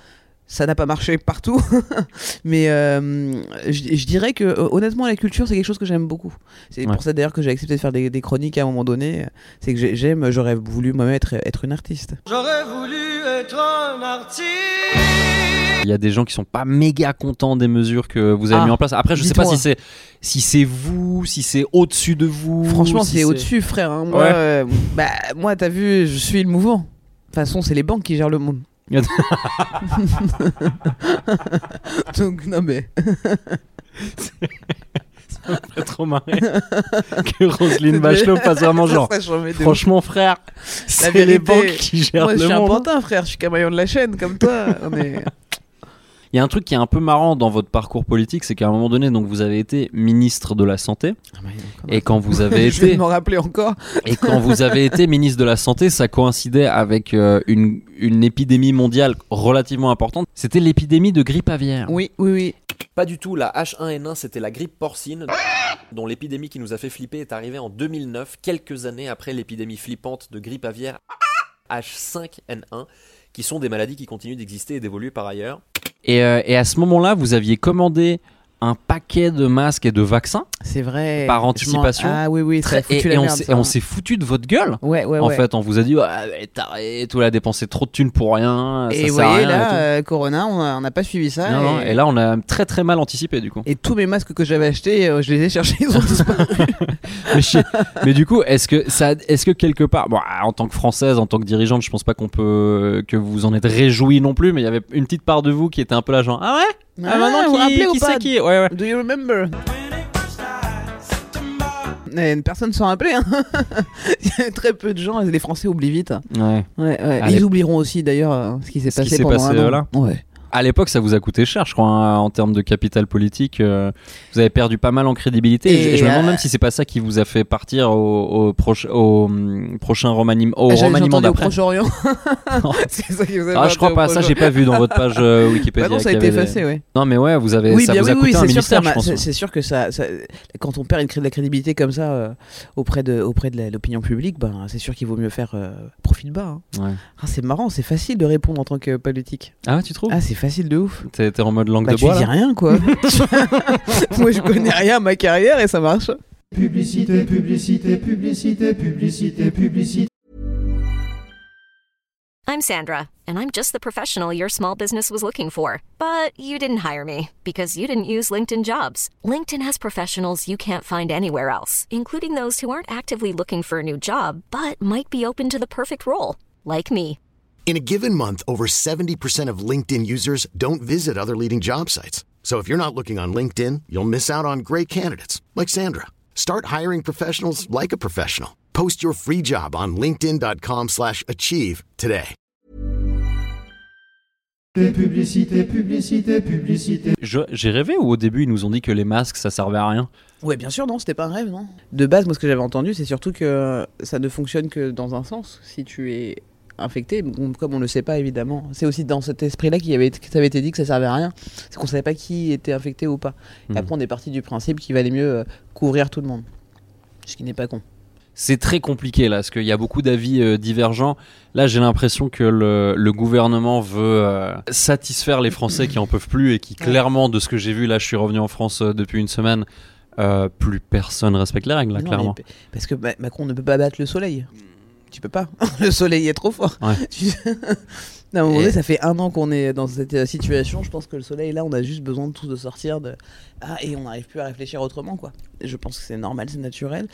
ça 0.53 0.67
n'a 0.67 0.75
pas 0.75 0.85
marché 0.85 1.17
partout. 1.17 1.59
mais 2.43 2.69
euh, 2.69 3.33
je, 3.65 3.95
je 3.95 4.05
dirais 4.05 4.33
que, 4.33 4.43
euh, 4.43 4.67
honnêtement, 4.71 5.07
la 5.07 5.15
culture, 5.15 5.47
c'est 5.47 5.55
quelque 5.55 5.65
chose 5.65 5.79
que 5.79 5.85
j'aime 5.85 6.07
beaucoup. 6.07 6.33
C'est 6.69 6.85
Ouais. 6.85 6.93
pour 6.93 7.01
ça 7.01 7.11
d'ailleurs 7.13 7.33
que 7.33 7.41
j'ai 7.41 7.49
accepté 7.49 7.75
de 7.75 7.79
faire 7.79 7.91
des, 7.91 8.09
des 8.11 8.21
chroniques 8.21 8.57
à 8.57 8.61
un 8.61 8.65
moment 8.65 8.83
donné. 8.83 9.25
C'est 9.61 9.73
que 9.73 9.79
j'ai- 9.79 9.95
j'aime, 9.95 10.29
j'aurais 10.29 10.55
voulu 10.55 10.93
moi-même 10.93 11.15
être, 11.15 11.33
être 11.45 11.65
une 11.65 11.71
artiste. 11.71 12.13
J'aurais 12.29 12.63
voulu 12.65 12.95
être 13.39 13.55
un 13.57 14.01
artiste. 14.01 14.43
Il 15.85 15.89
y 15.89 15.93
a 15.93 15.97
des 15.97 16.11
gens 16.11 16.23
qui 16.23 16.33
sont 16.33 16.45
pas 16.45 16.63
méga 16.65 17.11
contents 17.13 17.55
des 17.57 17.67
mesures 17.67 18.07
que 18.07 18.31
vous 18.31 18.51
avez 18.51 18.61
Ah, 18.61 18.65
mis 18.65 18.71
en 18.71 18.77
place. 18.77 18.93
Après, 18.93 19.15
je 19.17 19.23
sais 19.23 19.33
pas 19.33 19.45
si 19.45 19.57
c'est 19.57 19.75
si 20.21 20.39
c'est 20.39 20.63
vous, 20.63 21.25
si 21.25 21.41
c'est 21.43 21.65
au-dessus 21.73 22.15
de 22.15 22.25
vous. 22.25 22.63
Franchement, 22.63 23.03
si 23.03 23.17
c'est 23.17 23.23
au-dessus, 23.25 23.61
frère. 23.61 23.91
hein. 23.91 24.05
Moi, 24.05 24.21
Ouais. 24.23 24.31
euh, 24.33 24.65
bah, 24.95 25.09
moi, 25.35 25.55
t'as 25.57 25.67
vu, 25.67 26.07
je 26.07 26.15
suis 26.17 26.41
le 26.43 26.49
mouvement. 26.49 26.77
De 26.77 26.83
toute 27.25 27.35
façon, 27.35 27.61
c'est 27.61 27.73
les 27.73 27.83
banques 27.83 28.03
qui 28.03 28.15
gèrent 28.15 28.29
le 28.29 28.37
monde. 28.39 28.59
Donc, 32.17 32.45
non 32.45 32.61
mais. 32.61 32.89
Ça 35.45 35.59
me 35.77 35.83
trop 35.83 36.05
marrer 36.05 36.39
que 36.39 37.45
Roselyne 37.45 37.99
Bachelot 37.99 38.37
passe 38.37 38.59
vraiment 38.59 38.87
genre. 38.93 39.09
Franchement, 39.59 40.01
frère, 40.01 40.37
c'est 40.63 41.25
les 41.25 41.39
banques 41.39 41.65
qui 41.79 42.03
gèrent 42.03 42.25
Moi, 42.25 42.33
je 42.35 42.39
le 42.39 42.45
suis 42.45 42.53
un 42.53 42.59
monde. 42.59 42.69
pantin, 42.69 43.01
frère. 43.01 43.23
Je 43.23 43.29
suis 43.29 43.37
qu'un 43.37 43.49
maillon 43.49 43.71
de 43.71 43.75
la 43.77 43.85
chaîne, 43.85 44.15
comme 44.15 44.37
toi. 44.37 44.67
On 44.83 44.95
est... 44.97 45.23
Il 46.33 46.37
y 46.37 46.39
a 46.39 46.43
un 46.43 46.47
truc 46.47 46.65
qui 46.65 46.73
est 46.73 46.77
un 46.77 46.87
peu 46.87 46.99
marrant 46.99 47.35
dans 47.35 47.51
votre 47.51 47.69
parcours 47.69 48.05
politique, 48.05 48.43
c'est 48.43 48.55
qu'à 48.55 48.67
un 48.67 48.71
moment 48.71 48.89
donné, 48.89 49.11
donc 49.11 49.27
vous 49.27 49.41
avez 49.41 49.59
été 49.59 49.91
ministre 49.93 50.55
de 50.55 50.63
la 50.63 50.79
santé, 50.79 51.13
et 51.87 52.01
quand 52.01 52.17
vous 52.17 52.41
avez 52.41 52.71
je 52.71 52.81
vais 52.81 52.87
été 52.87 52.97
m'en 52.97 53.05
rappeler 53.05 53.37
encore. 53.37 53.75
et 54.07 54.15
quand 54.15 54.39
vous 54.39 54.63
avez 54.63 54.83
été 54.89 55.05
ministre 55.05 55.37
de 55.39 55.43
la 55.43 55.57
santé, 55.57 55.91
ça 55.91 56.07
coïncidait 56.07 56.65
avec 56.65 57.13
euh, 57.13 57.39
une, 57.45 57.81
une 57.97 58.23
épidémie 58.23 58.73
mondiale 58.73 59.13
relativement 59.29 59.91
importante. 59.91 60.25
C'était 60.33 60.59
l'épidémie 60.59 61.11
de 61.11 61.21
grippe 61.21 61.49
aviaire. 61.49 61.85
Oui, 61.91 62.09
oui, 62.17 62.31
oui. 62.31 62.55
Pas 62.95 63.05
du 63.05 63.19
tout, 63.19 63.35
la 63.35 63.51
H1N1 63.51 64.15
c'était 64.15 64.39
la 64.39 64.49
grippe 64.49 64.79
porcine, 64.79 65.27
dont 65.91 66.07
l'épidémie 66.07 66.49
qui 66.49 66.57
nous 66.57 66.73
a 66.73 66.79
fait 66.79 66.89
flipper 66.89 67.19
est 67.19 67.31
arrivée 67.31 67.59
en 67.59 67.69
2009, 67.69 68.37
quelques 68.41 68.87
années 68.87 69.07
après 69.07 69.33
l'épidémie 69.33 69.77
flippante 69.77 70.29
de 70.31 70.39
grippe 70.39 70.65
aviaire 70.65 70.97
H5N1, 71.69 72.87
qui 73.33 73.43
sont 73.43 73.59
des 73.59 73.69
maladies 73.69 73.95
qui 73.95 74.07
continuent 74.07 74.35
d'exister 74.35 74.75
et 74.75 74.79
d'évoluer 74.79 75.11
par 75.11 75.27
ailleurs. 75.27 75.61
Et, 76.03 76.23
euh, 76.23 76.41
et 76.45 76.55
à 76.57 76.65
ce 76.65 76.79
moment-là, 76.79 77.15
vous 77.15 77.33
aviez 77.33 77.57
commandé 77.57 78.19
un 78.63 78.75
paquet 78.75 79.29
de 79.29 79.45
masques 79.45 79.85
et 79.85 79.91
de 79.91 80.01
vaccins 80.01 80.45
C'est 80.63 80.81
vrai. 80.81 81.25
Par 81.27 81.43
anticipation. 81.43 82.07
Ah 82.09 82.29
oui, 82.29 82.41
oui, 82.41 82.61
ça 82.63 82.77
a 82.77 82.79
et, 82.89 83.05
et 83.05 83.17
on 83.17 83.23
merde, 83.23 83.35
s'est- 83.35 83.43
ça. 83.43 83.51
et 83.51 83.55
on 83.55 83.63
s'est 83.63 83.81
foutu 83.81 84.15
de 84.15 84.23
votre 84.23 84.47
gueule. 84.47 84.77
Ouais, 84.81 85.03
ouais, 85.03 85.19
en 85.19 85.27
ouais. 85.27 85.35
fait, 85.35 85.53
on 85.53 85.59
vous 85.59 85.79
a 85.79 85.83
dit, 85.83 85.95
mais 85.95 86.47
taré, 86.47 87.05
tout 87.09 87.19
a 87.19 87.29
dépensé 87.29 87.67
trop 87.67 87.85
de 87.85 87.91
thunes 87.91 88.11
pour 88.11 88.35
rien. 88.35 88.87
ça 88.89 88.97
Et 88.97 89.09
vous 89.09 89.17
sert 89.17 89.25
à 89.25 89.31
voyez, 89.31 89.45
rien 89.45 89.55
et 89.55 89.59
là, 89.59 89.73
euh, 89.73 90.01
Corona, 90.01 90.47
on 90.47 90.79
n'a 90.81 90.91
pas 90.91 91.03
suivi 91.03 91.29
ça. 91.29 91.49
Non, 91.51 91.61
non, 91.61 91.81
et 91.81 91.93
là, 91.93 92.07
on 92.07 92.15
a 92.15 92.37
très 92.37 92.65
très 92.65 92.83
mal 92.83 92.99
anticipé 92.99 93.41
du 93.41 93.51
coup. 93.51 93.61
Et 93.65 93.75
tous 93.75 93.95
mes 93.95 94.05
masques 94.05 94.33
que 94.33 94.45
j'avais 94.45 94.67
achetés, 94.67 95.09
euh, 95.09 95.21
je 95.21 95.33
les 95.33 95.41
ai 95.43 95.49
cherchés, 95.49 95.75
ils 95.81 95.95
ont 95.97 95.99
disparu. 95.99 96.45
mais, 98.05 98.13
du 98.13 98.25
coup, 98.25 98.43
est-ce 98.43 98.67
que 98.67 98.89
ça, 98.89 99.11
est-ce 99.27 99.45
que 99.45 99.51
quelque 99.51 99.83
part, 99.83 100.07
bon, 100.07 100.19
en 100.43 100.53
tant 100.53 100.67
que 100.67 100.73
française, 100.73 101.19
en 101.19 101.27
tant 101.27 101.39
que 101.39 101.45
dirigeante, 101.45 101.81
je 101.81 101.89
pense 101.89 102.03
pas 102.03 102.13
qu'on 102.13 102.29
peut 102.29 103.03
que 103.07 103.17
vous 103.17 103.45
en 103.45 103.53
êtes 103.53 103.65
réjoui 103.65 104.21
non 104.21 104.33
plus, 104.33 104.53
mais 104.53 104.61
il 104.61 104.63
y 104.63 104.67
avait 104.67 104.81
une 104.91 105.03
petite 105.05 105.23
part 105.23 105.41
de 105.41 105.51
vous 105.51 105.69
qui 105.69 105.81
était 105.81 105.95
un 105.95 106.01
peu 106.01 106.11
là 106.11 106.21
genre 106.23 106.39
ah 106.41 106.57
ouais, 106.57 107.05
ah, 107.05 107.17
maintenant 107.17 107.43
vous 107.45 107.51
vous 107.51 107.55
qui, 107.55 107.61
rappelez 107.61 107.85
ou 107.87 107.91
qui 107.93 107.99
pas 107.99 108.17
qui, 108.17 108.39
ouais 108.39 108.52
ouais. 108.61 108.69
Do 108.75 108.85
you 108.85 108.97
remember? 108.97 109.47
Eh, 112.15 112.35
Personne 112.43 112.73
s'en 112.73 112.85
rappelait. 112.85 113.13
Hein. 113.13 113.23
Il 114.23 114.31
y 114.37 114.47
a 114.47 114.51
très 114.51 114.73
peu 114.73 114.93
de 114.93 114.99
gens, 114.99 115.19
les 115.21 115.39
Français 115.39 115.67
oublient 115.67 115.91
vite. 115.91 116.13
Ouais. 116.37 116.65
Ouais, 116.77 117.01
ouais. 117.03 117.21
Ils 117.31 117.43
oublieront 117.43 117.77
aussi 117.77 118.03
d'ailleurs 118.03 118.31
euh, 118.31 118.55
ce 118.63 118.71
qui 118.71 118.79
s'est 118.79 118.89
qui 118.89 118.95
passé 118.95 119.17
s'est 119.17 119.23
pendant 119.23 119.47
passé, 119.47 119.59
un 119.59 119.73
an. 119.73 119.87
Ouais. 119.93 120.23
À 120.55 120.61
l'époque, 120.61 120.89
ça 120.89 120.99
vous 120.99 121.13
a 121.15 121.19
coûté 121.19 121.45
cher, 121.45 121.65
je 121.65 121.73
crois, 121.73 121.87
hein, 121.87 122.17
en 122.19 122.29
termes 122.29 122.53
de 122.53 122.61
capital 122.61 123.07
politique. 123.07 123.59
euh, 123.59 123.91
vous 124.33 124.39
avez 124.39 124.49
perdu 124.51 124.77
pas 124.77 124.91
mal 124.91 125.07
en 125.07 125.13
crédibilité. 125.15 125.69
Et, 125.71 125.93
Et, 125.93 125.97
je 125.97 126.03
me 126.05 126.09
demande 126.09 126.25
euh, 126.25 126.27
même 126.29 126.37
si 126.37 126.47
c'est 126.47 126.59
pas 126.59 126.69
ça 126.71 126.85
qui 126.85 126.99
vous 126.99 127.17
a 127.17 127.25
fait 127.25 127.43
partir 127.43 127.89
au, 127.91 128.49
au, 128.49 128.53
proche- 128.53 128.87
au, 128.87 129.25
hum, 129.25 129.77
prochain 129.81 130.09
remaniement, 130.09 130.53
au 130.57 130.71
Ah, 130.71 130.75
remaniement 130.75 131.19
d'après. 131.21 131.45
Proche-Orient. 131.45 131.85
Ah, 133.55 133.67
je 133.69 133.75
crois 133.77 133.93
pas, 133.93 134.07
ça 134.07 134.21
j'ai 134.21 134.35
pas 134.35 134.49
vu 134.49 134.65
dans 134.65 134.77
votre 134.77 134.95
page 134.95 135.15
euh, 135.17 135.51
Wikipédia. 135.51 135.89
Bah 135.89 135.95
non, 135.95 135.99
ça 135.99 136.09
a 136.09 136.11
été 136.13 136.29
des- 136.29 136.37
effacé, 136.37 136.63
ouais. 136.63 136.81
Non, 136.95 137.05
mais 137.05 137.17
ouais, 137.17 137.37
vous 137.37 137.53
avez, 137.53 137.73
Oui, 137.73 137.85
ça 137.85 137.93
bien 137.93 138.01
vous 138.01 138.09
a 138.09 138.13
oui, 138.13 138.19
coûté 138.19 138.31
oui, 138.31 138.35
un 138.37 138.41
c'est 138.41 138.61
sûr, 138.61 138.81
que 138.81 139.17
c'est- 139.17 139.33
sûr 139.33 139.51
que 139.51 139.61
ça, 139.61 139.91
ça- 139.91 140.03
quand 140.59 140.77
on 140.77 140.83
perd 140.85 141.01
une 141.01 141.07
de 141.07 141.21
la 141.21 141.29
crédibilité 141.29 141.73
comme 141.75 141.91
ça 141.91 142.11
euh, 142.13 142.29
auprès 142.75 143.03
de, 143.03 143.21
auprès 143.21 143.49
de 143.49 143.71
l'opinion 143.71 144.01
publique, 144.01 144.39
ben, 144.39 144.65
c'est 144.67 144.79
sûr 144.79 144.95
qu'il 144.95 145.07
vaut 145.07 145.17
mieux 145.17 145.29
faire 145.29 145.51
euh, 145.53 145.71
profil 146.01 146.31
bas. 146.31 146.57
hein. 146.57 146.61
Ouais. 146.83 146.91
Ah, 147.21 147.25
c'est 147.27 147.43
marrant, 147.43 147.69
c'est 147.69 147.81
facile 147.83 148.17
de 148.17 148.25
répondre 148.25 148.59
en 148.61 148.65
tant 148.65 148.79
que 148.79 148.97
politique. 148.97 149.53
Ah, 149.67 149.81
tu 149.83 149.93
trouves? 149.93 150.09
Ah, 150.13 150.21
c'est 150.21 150.35
facile 150.43 150.67
de 150.67 150.77
ouf. 150.77 151.05
T'es 151.13 151.39
en 151.39 151.53
mode 151.53 151.69
langue 151.69 151.85
Bah, 151.85 151.93
de 151.93 151.97
tu 151.97 152.03
bois 152.05 152.15
dis 152.15 152.21
là 152.21 152.31
rien, 152.31 152.53
quoi. 152.53 152.73
Moi, 154.17 154.31
je 154.31 154.41
connais 154.41 154.71
rien 154.71 154.97
à 154.97 154.99
ma 154.99 155.15
carrière 155.15 155.59
et 155.59 155.67
ça 155.69 155.79
marche. 155.79 156.11
Publicité, 156.53 157.23
publicité, 157.23 157.95
publicité, 157.95 158.73
publicité, 158.73 159.51
publicité. 159.51 160.07
I'm 162.45 162.59
Sandra, 162.59 163.09
and 163.25 163.39
I'm 163.39 163.51
just 163.51 163.71
the 163.71 163.79
professional 163.79 164.33
your 164.33 164.49
small 164.49 164.75
business 164.75 165.09
was 165.09 165.23
looking 165.23 165.49
for. 165.49 165.81
But 165.97 166.37
you 166.37 166.59
didn't 166.59 166.83
hire 166.83 167.05
me 167.05 167.29
because 167.45 167.77
you 167.77 167.87
didn't 167.87 168.13
use 168.17 168.29
LinkedIn 168.29 168.65
jobs. 168.65 169.09
LinkedIn 169.23 169.63
has 169.63 169.77
professionals 169.77 170.47
you 170.47 170.57
can't 170.57 170.83
find 170.83 171.09
anywhere 171.09 171.49
else, 171.49 171.87
including 171.89 172.35
those 172.35 172.59
who 172.59 172.69
aren't 172.69 172.91
actively 172.91 173.31
looking 173.31 173.63
for 173.63 173.79
a 173.79 173.83
new 173.83 173.97
job 173.97 174.43
but 174.51 174.79
might 174.81 175.09
be 175.09 175.25
open 175.25 175.49
to 175.49 175.57
the 175.57 175.73
perfect 175.79 176.05
role, 176.05 176.35
like 176.65 176.91
me. 176.91 177.17
In 177.65 177.77
a 177.77 177.79
given 177.79 178.13
month, 178.13 178.43
over 178.45 178.65
70% 178.67 179.49
of 179.49 179.69
LinkedIn 179.69 180.05
users 180.05 180.45
don't 180.55 180.81
visit 180.81 181.17
other 181.17 181.35
leading 181.35 181.59
job 181.59 181.89
sites. 181.89 182.23
So 182.43 182.59
if 182.59 182.67
you're 182.67 182.77
not 182.77 182.93
looking 182.93 183.17
on 183.17 183.33
LinkedIn, 183.33 183.83
you'll 183.89 184.03
miss 184.03 184.29
out 184.29 184.45
on 184.45 184.59
great 184.59 184.89
candidates 184.89 185.41
like 185.55 185.69
Sandra. 185.69 186.07
Start 186.35 186.65
hiring 186.65 187.01
professionals 187.01 187.67
like 187.71 187.91
a 187.91 187.97
professional. 187.97 188.57
Post 188.73 189.01
your 189.01 189.13
free 189.13 189.41
job 189.41 189.75
on 189.75 189.95
linkedin.com/achieve 189.95 190.89
slash 190.89 191.23
achieve 191.27 191.83
today. 191.97 192.35
Publicité, 194.73 195.63
publicité, 195.63 196.41
publicité. 196.41 197.13
J'ai 197.21 197.69
rêvé 197.69 197.95
ou 197.95 198.09
au 198.09 198.17
début 198.17 198.43
ils 198.43 198.49
nous 198.49 198.65
ont 198.65 198.71
dit 198.71 198.81
que 198.81 198.91
les 198.91 199.05
masques 199.05 199.37
ça 199.37 199.51
servait 199.51 199.77
à 199.77 199.87
rien? 199.87 200.09
Ouais, 200.41 200.57
bien 200.57 200.71
sûr, 200.71 200.87
non, 200.87 200.97
c'était 200.97 201.13
pas 201.13 201.25
un 201.25 201.33
rêve, 201.33 201.49
non. 201.49 201.67
De 201.91 202.07
base, 202.07 202.25
moi, 202.25 202.33
ce 202.33 202.39
que 202.39 202.47
j'avais 202.47 202.59
entendu, 202.59 202.95
c'est 202.95 203.05
surtout 203.05 203.31
que 203.31 203.85
ça 204.01 204.17
ne 204.17 204.27
fonctionne 204.27 204.69
que 204.69 204.89
dans 204.89 205.13
un 205.13 205.23
sens. 205.23 205.61
Si 205.63 205.85
tu 205.85 206.11
es 206.11 206.41
infecté, 206.77 207.23
comme 207.59 207.73
on 207.73 207.79
le 207.79 207.87
sait 207.87 208.01
pas, 208.01 208.17
évidemment. 208.17 208.67
C'est 208.71 208.85
aussi 208.85 209.05
dans 209.05 209.21
cet 209.21 209.43
esprit-là 209.43 209.79
qu'il 209.79 209.93
avait, 209.93 210.09
que 210.09 210.25
ça 210.29 210.39
avait 210.39 210.47
été 210.47 210.61
dit 210.61 210.71
que 210.71 210.77
ça 210.77 210.85
servait 210.85 211.05
à 211.05 211.13
rien. 211.15 211.33
C'est 211.69 211.75
qu'on 211.75 211.87
savait 211.87 212.01
pas 212.03 212.13
qui 212.13 212.51
était 212.51 212.73
infecté 212.73 213.07
ou 213.07 213.17
pas. 213.17 213.33
Et 213.73 213.77
après, 213.77 213.95
on 213.95 213.99
est 213.99 214.07
parti 214.07 214.31
du 214.31 214.41
principe 214.41 214.79
qu'il 214.79 214.95
valait 214.95 215.11
mieux 215.11 215.29
euh, 215.31 215.43
couvrir 215.73 216.09
tout 216.09 216.21
le 216.21 216.27
monde. 216.27 216.43
Ce 217.25 217.35
qui 217.37 217.43
n'est 217.43 217.53
pas 217.53 217.67
con. 217.67 217.81
C'est 218.35 218.57
très 218.57 218.79
compliqué 218.79 219.29
là, 219.29 219.37
parce 219.37 219.51
qu'il 219.51 219.61
y 219.63 219.71
a 219.71 219.77
beaucoup 219.77 220.01
d'avis 220.01 220.41
euh, 220.41 220.57
divergents. 220.57 221.15
Là, 221.53 221.67
j'ai 221.67 221.79
l'impression 221.79 222.29
que 222.29 222.43
le, 222.43 222.95
le 222.97 223.13
gouvernement 223.13 223.79
veut 223.79 224.01
euh, 224.25 224.55
satisfaire 224.71 225.39
les 225.39 225.51
Français 225.51 225.87
qui 225.87 225.99
en 225.99 226.07
peuvent 226.07 226.27
plus 226.27 226.53
et 226.55 226.59
qui, 226.59 226.73
clairement, 226.73 227.29
de 227.29 227.39
ce 227.39 227.47
que 227.47 227.57
j'ai 227.57 227.73
vu, 227.73 227.85
là, 227.85 227.99
je 227.99 228.05
suis 228.07 228.17
revenu 228.17 228.39
en 228.39 228.47
France 228.47 228.81
depuis 228.81 229.19
une 229.19 229.27
semaine, 229.27 229.65
plus 230.57 230.79
personne 230.79 231.35
respecte 231.35 231.67
les 231.67 231.75
règles, 231.75 231.93
là, 231.93 231.99
Non, 232.01 232.05
clairement. 232.07 232.35
mais 232.37 232.43
parce 232.71 232.87
que 232.87 232.95
Ma- 232.95 233.13
Macron 233.19 233.45
ne 233.45 233.53
peut 233.53 233.63
pas 233.63 233.77
battre 233.77 233.97
le 233.99 234.05
soleil. 234.07 234.45
Tu 235.13 235.21
peux 235.21 235.29
pas. 235.29 235.47
le 235.79 235.91
soleil 235.91 236.27
est 236.27 236.33
trop 236.33 236.51
fort. 236.51 236.77
Ouais. 236.81 236.95
Tu- 237.09 237.27
Non, 238.33 238.39
à 238.39 238.43
un 238.43 238.47
moment 238.47 238.59
donné, 238.61 238.71
ça 238.71 238.81
fait 238.81 238.99
un 239.01 239.19
an 239.19 239.29
qu'on 239.29 239.51
est 239.51 239.73
dans 239.73 239.85
cette 239.85 240.15
euh, 240.15 240.25
situation. 240.25 240.81
Je 240.81 240.89
pense 240.89 241.05
que 241.05 241.15
le 241.15 241.21
soleil, 241.21 241.51
là, 241.51 241.63
on 241.63 241.71
a 241.71 241.83
juste 241.83 242.01
besoin 242.01 242.27
de 242.27 242.33
tous 242.33 242.47
de 242.47 242.55
sortir 242.55 242.99
de. 242.99 243.15
Ah, 243.61 243.77
et 243.83 243.95
on 243.95 244.01
n'arrive 244.05 244.25
plus 244.25 244.39
à 244.39 244.45
réfléchir 244.45 244.81
autrement, 244.81 245.17
quoi. 245.17 245.31
Je 245.63 245.77
pense 245.77 245.99
que 245.99 246.03
c'est 246.03 246.17
normal, 246.17 246.47
c'est 246.49 246.57
naturel. 246.57 247.07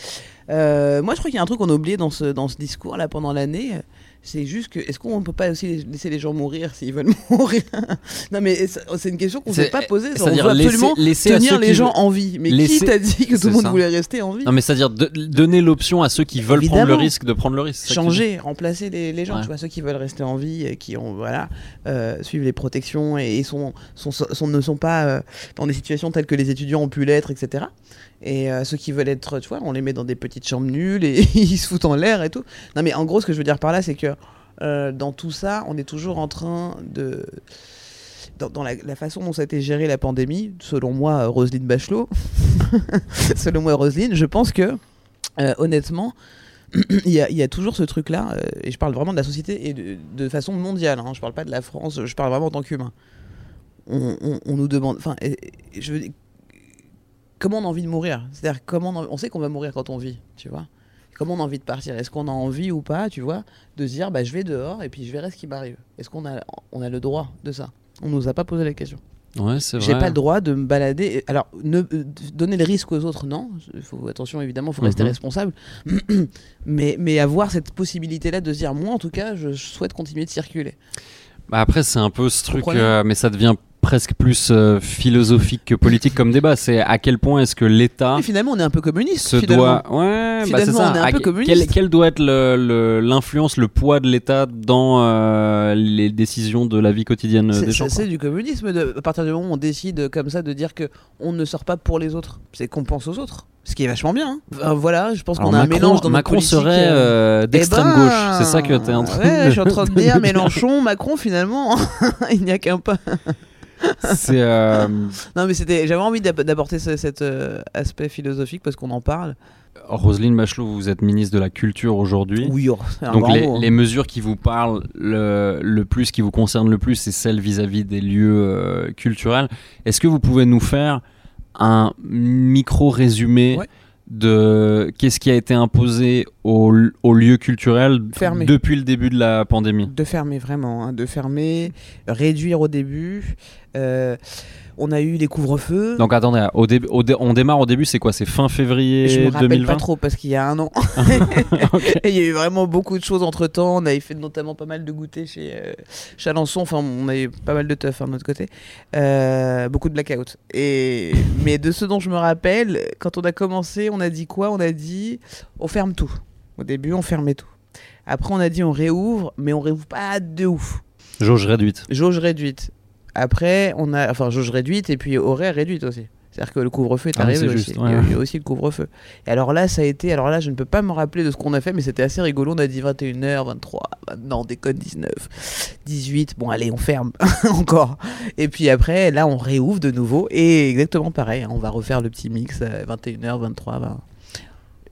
Euh, 0.50 1.02
moi, 1.02 1.16
je 1.16 1.20
crois 1.20 1.30
qu'il 1.30 1.36
y 1.36 1.40
a 1.40 1.44
un 1.44 1.46
truc 1.46 1.60
qu'on 1.60 1.70
a 1.70 1.74
oublié 1.74 1.98
dans 1.98 2.10
ce, 2.10 2.24
dans 2.24 2.48
ce 2.48 2.56
discours, 2.56 2.96
là, 2.96 3.10
pendant 3.10 3.34
l'année. 3.34 3.74
C'est 4.22 4.46
juste 4.46 4.68
que. 4.68 4.80
Est-ce 4.80 5.00
qu'on 5.00 5.22
peut 5.22 5.32
pas 5.34 5.50
aussi 5.50 5.86
laisser 5.90 6.10
les 6.10 6.20
gens 6.20 6.34
mourir 6.34 6.76
s'ils 6.76 6.94
veulent 6.94 7.08
mourir? 7.30 7.62
Non, 8.32 8.42
mais 8.42 8.68
c'est 8.68 8.82
c'est 8.98 9.10
une 9.10 9.18
question 9.18 9.40
qu'on 9.40 9.52
ne 9.52 9.56
s'est 9.56 9.70
pas 9.70 9.82
posée. 9.82 10.10
On 10.20 10.26
veut 10.26 10.40
absolument 10.50 10.94
laisser 10.98 11.30
tenir 11.32 11.58
les 11.58 11.74
gens 11.74 11.92
en 11.96 12.10
vie. 12.10 12.38
Mais 12.40 12.50
laisser- 12.50 12.80
qui 12.80 12.86
t'a 12.86 13.00
dit 13.00 13.26
que 13.28 13.38
tout 13.40 13.48
le 13.48 13.54
monde 13.54 13.64
ça. 13.64 13.70
voulait 13.70 13.88
rester 13.88 14.22
en 14.22 14.34
vie? 14.34 14.44
Non, 14.44 14.52
mais 14.52 14.60
c'est-à-dire 14.62 14.90
donner 14.90 15.62
l'option 15.62 16.04
à 16.04 16.10
ceux 16.10 16.26
qui 16.26 16.42
veulent 16.42 16.66
prendre 16.66 16.86
le 16.88 16.96
risque 16.96 17.24
de 17.24 17.32
prendre 17.34 17.56
le 17.56 17.62
risque. 17.62 17.92
changer, 17.92 18.38
remplacer 18.38 18.90
les, 18.90 19.14
les 19.14 19.26
gens, 19.26 19.36
Ouais. 19.36 19.42
tu 19.42 19.48
vois, 19.48 19.58
ceux 19.58 19.68
qui 19.70 19.80
veulent 19.82 19.96
rester 19.96 20.24
en 20.24 20.36
vie, 20.36 20.66
et 20.66 20.76
qui 20.76 20.98
ont 20.98 21.14
voilà, 21.14 21.48
euh, 21.88 22.22
suivent 22.22 22.44
les 22.44 22.54
protections 22.54 23.18
et, 23.18 23.42
sont, 23.44 23.74
sont- 23.96 24.48
ne 24.48 24.62
sont 24.62 24.76
pas 24.78 25.06
euh, 25.06 25.22
dans 25.56 25.66
des 25.66 25.74
situations 25.74 26.12
telles 26.12 26.26
que 26.26 26.36
les 26.36 26.50
étudiants 26.50 26.82
ont 26.82 26.90
pu 26.90 27.06
l'être, 27.06 27.32
etc. 27.32 27.66
Et 28.22 28.52
euh, 28.52 28.66
ceux 28.66 28.76
qui 28.76 28.92
veulent 28.92 29.08
être, 29.08 29.40
tu 29.40 29.48
vois, 29.48 29.60
on 29.64 29.72
les 29.72 29.82
met 29.82 29.94
dans 29.94 30.04
des 30.04 30.16
petites 30.16 30.46
chambres 30.46 30.68
nulles 30.70 31.06
et 31.06 31.26
ils 31.36 31.58
se 31.58 31.68
foutent 31.70 31.86
en 31.86 31.96
l'air 31.96 32.22
et 32.22 32.30
tout. 32.30 32.44
Non, 32.76 32.84
mais 32.84 32.94
en 32.94 33.06
gros, 33.06 33.22
ce 33.22 33.26
que 33.26 33.32
je 33.32 33.38
veux 33.38 33.46
dire 33.46 33.58
par 33.60 33.72
là, 33.72 33.82
c'est 33.82 33.96
que 33.96 34.08
euh, 34.62 34.92
dans 34.92 35.12
tout 35.12 35.32
ça, 35.32 35.64
on 35.68 35.78
est 35.78 35.84
toujours 35.84 36.18
en 36.18 36.28
train 36.28 36.78
de. 36.84 37.26
Dans, 38.38 38.64
la, 38.64 38.96
façon 38.96 39.22
dont 39.22 39.34
ça 39.34 39.42
a 39.42 39.46
été 39.46 39.60
géré 39.60 39.86
la 39.86 39.98
pandémie, 39.98 40.54
selon 40.62 40.94
moi, 40.94 41.26
Roselyne 41.26 41.66
Bachelot, 41.66 42.08
selon 43.36 43.62
moi, 43.62 43.74
Roselyne, 43.74 44.16
je 44.16 44.26
pense 44.26 44.54
que, 44.54 44.78
euh, 45.42 45.54
honnêtement, 45.58 46.14
il 47.06 47.12
y, 47.12 47.42
a, 47.42 47.48
toujours 47.50 47.76
ce 47.76 47.84
truc-là, 47.84 48.38
euh, 48.38 48.40
et 48.64 48.72
je 48.72 48.78
parle 48.78 48.94
vraiment 48.94 49.12
de 49.12 49.18
la 49.18 49.24
société 49.24 49.68
et 49.68 49.74
de, 49.74 50.30
façon 50.30 50.54
mondiale, 50.54 51.00
hein, 51.00 51.12
je 51.14 51.20
parle 51.20 51.34
pas 51.34 51.44
de 51.44 51.52
la 51.52 51.62
France, 51.62 52.06
je 52.06 52.16
parle 52.16 52.30
vraiment 52.30 52.46
en 52.46 52.52
tant 52.52 52.62
qu'humain. 52.62 52.94
On, 53.88 54.16
nous 54.46 54.68
demande. 54.70 54.96
Enfin, 54.98 55.16
comment 57.40 57.58
on 57.58 57.64
a 57.64 57.68
envie 57.68 57.84
de 57.84 57.90
mourir? 57.90 58.26
C'est-à-dire, 58.32 58.62
comment 58.66 58.92
on, 58.92 59.08
on 59.12 59.18
sait 59.18 59.30
qu'on 59.30 59.40
va 59.40 59.50
mourir 59.50 59.74
quand 59.74 59.90
on 59.90 59.98
vit, 59.98 60.20
tu 60.38 60.48
vois? 60.48 60.68
Comment 61.20 61.34
on 61.36 61.40
a 61.42 61.44
envie 61.44 61.60
de 61.60 61.64
partir 61.64 61.96
Est-ce 61.96 62.10
qu'on 62.10 62.28
a 62.28 62.32
envie 62.32 62.72
ou 62.72 62.82
pas, 62.82 63.10
tu 63.10 63.20
vois, 63.22 63.44
de 63.78 63.86
se 63.86 63.92
dire, 63.92 64.10
bah, 64.10 64.24
je 64.24 64.32
vais 64.34 64.44
dehors 64.46 64.82
et 64.82 64.90
puis 64.90 65.06
je 65.06 65.12
verrai 65.12 65.30
ce 65.30 65.36
qui 65.36 65.46
m'arrive 65.48 65.76
Est-ce 66.00 66.10
qu'on 66.10 66.26
a, 66.26 66.40
on 66.72 66.82
a 66.82 66.90
le 66.90 67.00
droit 67.02 67.32
de 67.44 67.52
ça? 67.52 67.70
On 68.02 68.08
nous 68.10 68.28
a 68.30 68.34
pas 68.34 68.46
posé 68.46 68.64
la 68.64 68.74
question. 68.74 68.98
Ouais, 69.38 69.60
c'est 69.60 69.78
vrai. 69.78 69.86
J'ai 69.86 69.94
pas 69.94 70.08
le 70.08 70.14
droit 70.14 70.42
de 70.42 70.56
me 70.56 70.66
balader. 70.66 71.24
Alors, 71.28 71.48
ne, 71.64 71.82
euh, 71.82 72.04
donner 72.34 72.58
le 72.58 72.64
risque 72.64 72.92
aux 72.94 73.04
autres, 73.06 73.28
non. 73.28 73.52
Faut 73.84 74.08
attention, 74.08 74.42
évidemment, 74.42 74.72
il 74.72 74.76
faut 74.76 74.82
rester 74.82 75.04
Mhm. 75.04 75.10
responsable. 75.10 75.54
mais, 76.66 76.96
mais 77.00 77.20
avoir 77.20 77.52
cette 77.52 77.72
possibilité-là 77.72 78.42
de 78.42 78.52
se 78.54 78.60
dire, 78.60 78.74
moi, 78.74 78.94
en 78.94 78.98
tout 78.98 79.10
cas, 79.12 79.36
je 79.36 79.52
souhaite 79.54 79.94
continuer 79.94 80.26
de 80.26 80.30
circuler. 80.30 80.76
Bah 81.50 81.62
après, 81.62 81.84
c'est 81.84 82.00
un 82.00 82.10
peu 82.10 82.30
ce 82.30 82.44
truc, 82.44 82.68
euh, 82.70 83.04
mais 83.04 83.16
ça 83.16 83.30
devient 83.30 83.56
presque 83.82 84.14
plus 84.14 84.50
euh, 84.52 84.80
philosophique 84.80 85.62
que 85.66 85.76
politique 85.76 86.14
comme 86.14 86.32
débat. 86.32 86.56
C'est 86.56 86.80
à 86.82 86.98
quel 86.98 87.18
point 87.20 87.42
est-ce 87.42 87.56
que 87.56 87.66
l'État 87.66 88.18
Et 88.20 88.22
finalement, 88.24 88.52
on 88.52 88.60
est 88.60 88.64
un 88.64 88.70
peu 88.70 88.82
communiste. 88.82 89.28
se 89.28 89.40
finalement. 89.40 89.64
doit. 89.64 89.84
Ouais, 90.00 90.40
bah 90.40 90.60
c'est 90.60 90.66
Finalement, 90.72 90.78
ça. 90.80 90.92
on 90.92 90.96
est 90.96 91.00
un 91.00 91.04
À- 91.04 91.12
peu 91.12 91.20
communiste. 91.20 91.72
quel 91.74 91.90
doit 91.90 92.08
être 92.08 92.20
le- 92.20 92.56
le- 92.58 93.00
l'influence, 93.00 93.58
le, 93.58 93.68
poids 93.68 94.00
de 94.00 94.08
l'État 94.08 94.46
dans 94.46 95.02
euh, 95.04 95.76
les 95.76 96.10
décisions 96.10 96.66
de 96.66 96.80
la 96.80 96.92
vie 96.92 97.06
quotidienne 97.06 97.52
C'est- 97.54 97.66
des 97.66 97.72
gens 97.72 97.86
C'est 97.90 98.04
c'est 98.04 98.08
du 98.08 98.18
communisme. 98.18 98.72
De, 98.72 98.94
à 98.98 99.02
partir 99.02 99.24
du 99.26 99.32
moment 99.32 99.50
où 99.50 99.54
on 99.54 99.58
décide 99.58 100.10
comme 100.10 100.30
ça 100.30 100.42
de 100.42 100.54
dire 100.54 100.74
que 100.74 100.90
on 101.20 101.32
ne 101.34 101.46
sort 101.46 101.64
pas 101.66 101.78
pour 101.78 102.00
les 102.00 102.16
autres, 102.16 102.40
c'est 102.54 102.68
qu'on 102.68 102.84
pense 102.84 103.08
aux 103.08 103.18
autres. 103.20 103.48
Ce 103.66 103.76
qui 103.76 103.84
est 103.84 103.88
vachement 103.88 104.14
bien. 104.14 104.40
hein. 104.62 104.74
Voilà, 104.74 105.14
je 105.14 105.22
pense 105.22 105.38
qu'on 105.38 105.54
a 105.54 105.60
un 105.60 105.68
mélange 105.68 106.02
dans 106.02 106.10
Macron 106.10 106.40
serait 106.40 106.88
euh, 106.88 107.44
euh, 107.44 107.48
d'extrême 107.48 107.88
Eh 107.94 107.98
ben, 108.00 108.06
gauche. 108.06 108.38
C'est 108.40 108.46
ça 108.46 108.62
que 108.64 108.74
tu 108.78 108.90
es 108.90 108.96
en 108.96 109.04
train 109.04 109.20
ouais, 109.20 109.40
de 109.42 109.46
je 109.46 109.52
suis 109.52 109.60
en 109.60 109.66
train 109.66 109.84
de 109.84 109.92
dire 109.92 110.20
Mélenchon, 110.22 110.82
Macron, 110.82 111.18
finalement, 111.18 111.76
il 112.32 112.44
n'y 112.44 112.52
a 112.52 112.58
qu'un 112.58 112.80
pas. 112.80 112.96
C'est 114.04 114.42
euh, 114.42 114.88
Non, 115.36 115.46
mais 115.48 115.54
c'était, 115.54 115.88
j'avais 115.88 116.02
envie 116.02 116.22
d'app- 116.22 116.42
d'apporter 116.42 116.80
ce- 116.80 116.98
cet 116.98 117.22
euh, 117.22 117.62
aspect 117.74 118.10
philosophique 118.10 118.62
parce 118.64 118.76
qu'on 118.76 118.92
en 118.92 119.02
parle. 119.02 119.36
Roselyne 119.88 120.36
Bachelot, 120.36 120.66
vous 120.68 120.90
êtes 120.90 121.02
ministre 121.02 121.34
de 121.36 121.40
la 121.40 121.50
Culture 121.50 121.96
aujourd'hui. 121.98 122.48
Oui, 122.52 122.70
oh, 122.70 122.78
c'est 123.00 123.06
un 123.06 123.12
Donc 123.14 123.24
grand 123.24 123.34
les, 123.34 123.48
mot, 123.48 123.56
hein. 123.56 123.60
les 123.62 123.70
mesures 123.72 124.06
qui 124.08 124.20
vous 124.22 124.36
parlent 124.36 124.84
le, 124.96 125.60
le 125.62 125.86
plus, 125.86 126.12
qui 126.12 126.22
vous 126.22 126.32
concernent 126.32 126.70
le 126.70 126.78
plus, 126.78 126.96
c'est 126.96 127.12
celles 127.12 127.40
vis-à-vis 127.40 127.86
des 127.86 128.02
lieux 128.02 128.42
euh, 128.44 128.92
culturels. 128.92 129.48
Est-ce 129.86 130.00
que 130.02 130.08
vous 130.08 130.20
pouvez 130.20 130.46
nous 130.46 130.60
faire 130.60 131.02
un 131.58 131.94
micro 132.04 132.90
résumé 132.90 133.58
Ouais. 133.58 133.68
De 134.10 134.92
qu'est-ce 134.98 135.20
qui 135.20 135.30
a 135.30 135.36
été 135.36 135.54
imposé 135.54 136.26
aux, 136.44 136.74
aux 137.04 137.14
lieux 137.14 137.38
culturels 137.38 138.00
depuis 138.46 138.76
le 138.76 138.82
début 138.82 139.10
de 139.10 139.20
la 139.20 139.46
pandémie 139.46 139.88
De 139.88 140.04
fermer 140.04 140.40
vraiment, 140.40 140.84
hein, 140.84 140.94
de 140.94 141.06
fermer, 141.06 141.72
réduire 142.08 142.60
au 142.62 142.68
début. 142.68 143.36
Euh, 143.78 144.18
on 144.80 144.92
a 144.92 145.02
eu 145.02 145.14
les 145.16 145.28
couvre-feux. 145.28 145.98
Donc 145.98 146.14
attendez, 146.14 146.48
au 146.54 146.66
début, 146.68 146.88
au 146.88 147.04
dé- 147.04 147.16
on 147.20 147.34
démarre 147.34 147.60
au 147.60 147.66
début, 147.66 147.86
c'est 147.86 148.00
quoi? 148.00 148.14
C'est 148.14 148.26
fin 148.26 148.50
février 148.50 149.08
je 149.10 149.20
me 149.20 149.32
rappelle 149.32 149.50
2020 149.50 149.68
pas 149.74 149.80
trop 149.80 149.96
parce 149.96 150.16
qu'il 150.16 150.30
y 150.32 150.36
a 150.36 150.48
un 150.48 150.58
an. 150.60 150.72
Il 152.04 152.12
y 152.12 152.20
a 152.20 152.24
eu 152.24 152.32
vraiment 152.32 152.68
beaucoup 152.68 152.98
de 152.98 153.04
choses 153.04 153.24
entre 153.24 153.48
temps. 153.48 153.78
On 153.78 153.86
avait 153.86 154.00
fait 154.00 154.16
notamment 154.16 154.56
pas 154.56 154.66
mal 154.66 154.86
de 154.86 154.92
goûters 154.92 155.28
chez 155.28 155.52
euh, 155.54 155.74
Chalençon. 156.18 156.62
Enfin, 156.62 156.78
on 156.78 157.08
a 157.08 157.16
eu 157.18 157.30
pas 157.30 157.54
mal 157.54 157.68
de 157.68 157.76
teuf 157.76 158.02
hein, 158.02 158.06
de 158.06 158.12
notre 158.12 158.26
côté. 158.26 158.48
Euh, 158.96 159.70
beaucoup 159.70 159.90
de 159.90 159.94
blackout. 159.94 160.38
Et... 160.54 161.12
Mais 161.44 161.58
de 161.58 161.72
ce 161.72 161.86
dont 161.86 162.00
je 162.00 162.10
me 162.10 162.18
rappelle, 162.18 162.80
quand 163.00 163.18
on 163.18 163.22
a 163.22 163.32
commencé, 163.32 163.90
on 163.92 164.00
a 164.00 164.10
dit 164.10 164.28
quoi? 164.28 164.52
On 164.52 164.60
a 164.60 164.72
dit 164.72 165.20
on 165.60 165.68
ferme 165.68 165.94
tout. 165.94 166.12
Au 166.58 166.64
début, 166.64 166.94
on 166.94 167.02
fermait 167.02 167.36
tout. 167.36 167.48
Après, 168.06 168.34
on 168.34 168.40
a 168.40 168.50
dit 168.50 168.64
on 168.64 168.72
réouvre, 168.72 169.34
mais 169.38 169.54
on 169.54 169.60
réouvre 169.60 169.86
pas 169.86 170.20
de 170.20 170.46
ouf. 170.46 170.82
Jauge 171.22 171.46
réduite. 171.46 171.86
Jauge 171.90 172.18
réduite. 172.18 172.72
Après, 173.20 173.74
on 173.78 173.94
a. 173.94 174.10
Enfin, 174.10 174.30
jauge 174.30 174.50
réduite 174.50 174.90
et 174.90 174.98
puis 174.98 175.18
horaire 175.18 175.56
réduite 175.56 175.84
aussi. 175.84 176.08
C'est-à-dire 176.32 176.54
que 176.54 176.60
le 176.60 176.70
couvre-feu 176.70 177.10
est 177.10 177.16
Ah 177.18 177.24
arrivé 177.24 177.48
aussi. 177.48 177.58
juste, 177.58 177.74
Il 177.76 177.82
y 177.82 177.94
a 177.94 178.02
eu 178.12 178.16
aussi 178.16 178.38
le 178.38 178.44
couvre-feu. 178.44 178.88
Et 179.26 179.32
alors 179.32 179.52
là, 179.52 179.68
ça 179.68 179.82
a 179.82 179.86
été. 179.86 180.14
Alors 180.14 180.30
là, 180.30 180.40
je 180.40 180.52
ne 180.52 180.56
peux 180.56 180.64
pas 180.64 180.82
me 180.84 180.92
rappeler 180.92 181.24
de 181.24 181.32
ce 181.32 181.36
qu'on 181.38 181.54
a 181.54 181.60
fait, 181.60 181.74
mais 181.74 181.82
c'était 181.82 182.04
assez 182.04 182.22
rigolo. 182.22 182.54
On 182.54 182.58
a 182.60 182.68
dit 182.68 182.82
21h, 182.82 183.46
23, 183.48 183.82
non, 184.24 184.42
on 184.42 184.46
déconne 184.46 184.78
19, 184.78 185.10
18. 185.86 186.36
Bon, 186.38 186.50
allez, 186.50 186.72
on 186.72 186.78
ferme 186.78 187.12
encore. 187.50 187.98
Et 188.38 188.48
puis 188.48 188.70
après, 188.70 189.10
là, 189.12 189.26
on 189.28 189.38
réouvre 189.38 189.80
de 189.80 189.90
nouveau. 189.92 190.28
Et 190.30 190.70
exactement 190.70 191.12
pareil. 191.12 191.44
hein, 191.44 191.50
on 191.52 191.58
va 191.58 191.72
refaire 191.72 192.00
le 192.02 192.10
petit 192.12 192.30
mix 192.30 192.60
euh, 192.62 192.86
21h, 192.86 193.40
23, 193.40 193.80
20. 193.80 194.00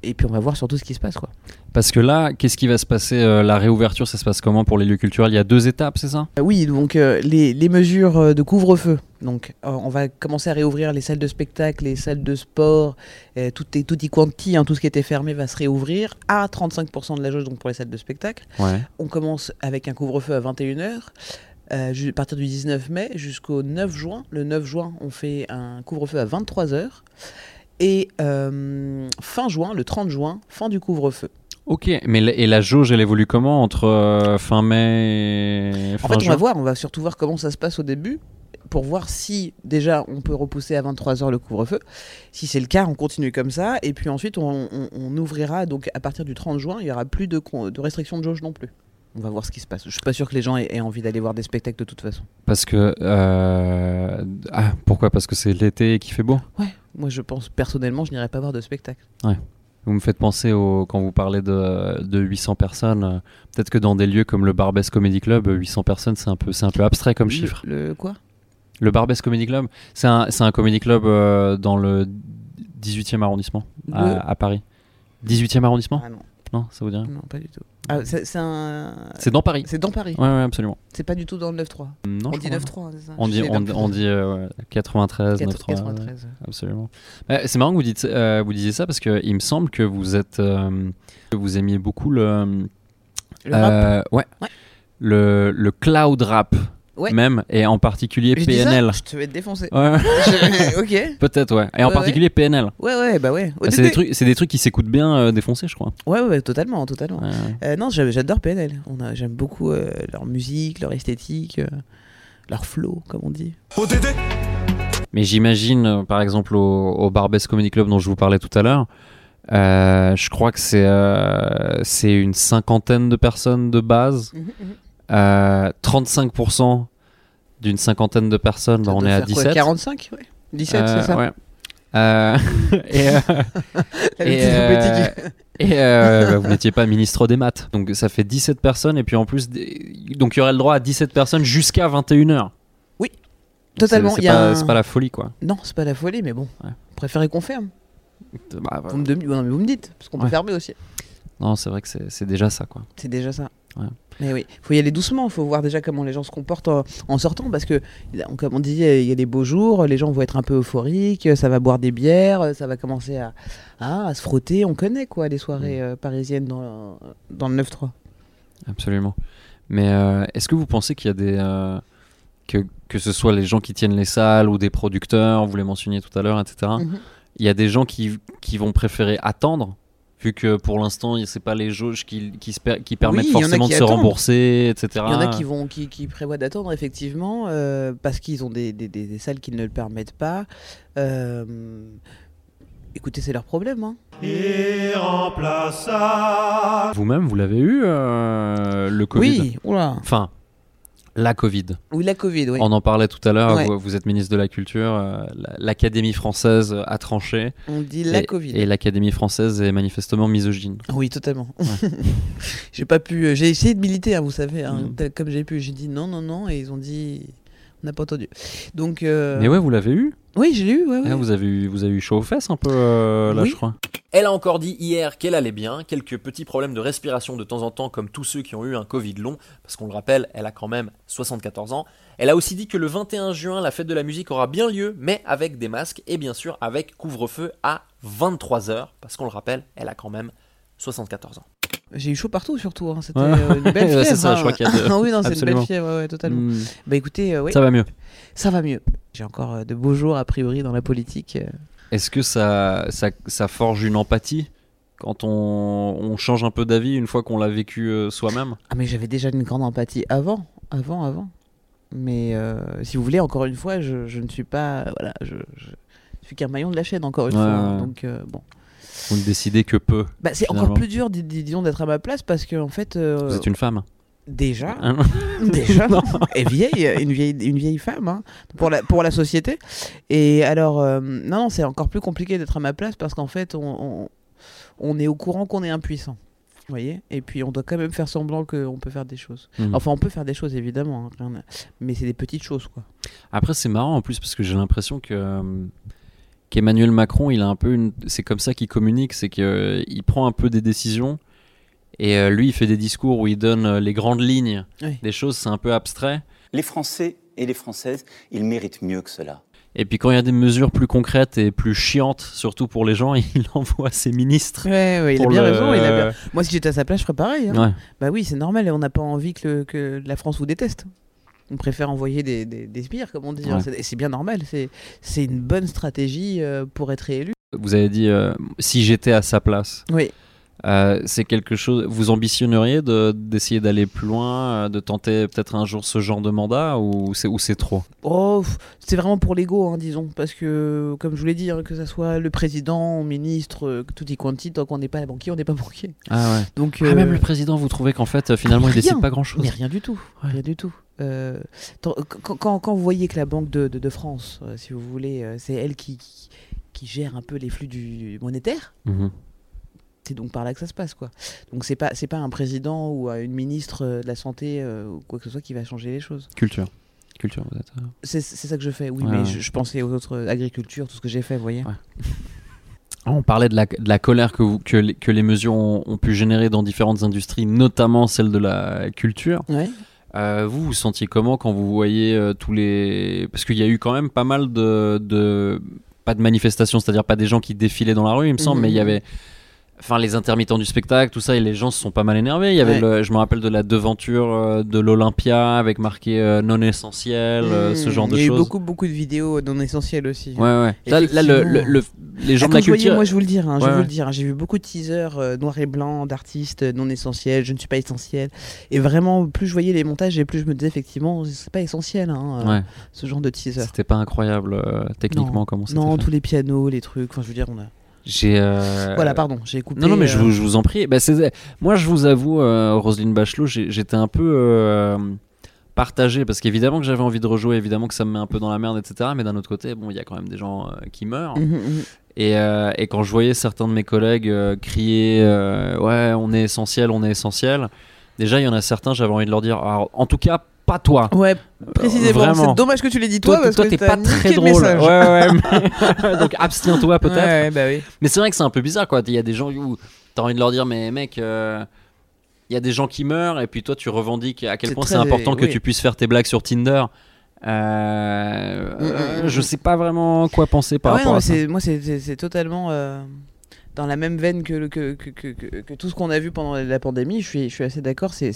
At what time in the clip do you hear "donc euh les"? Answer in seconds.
6.65-7.53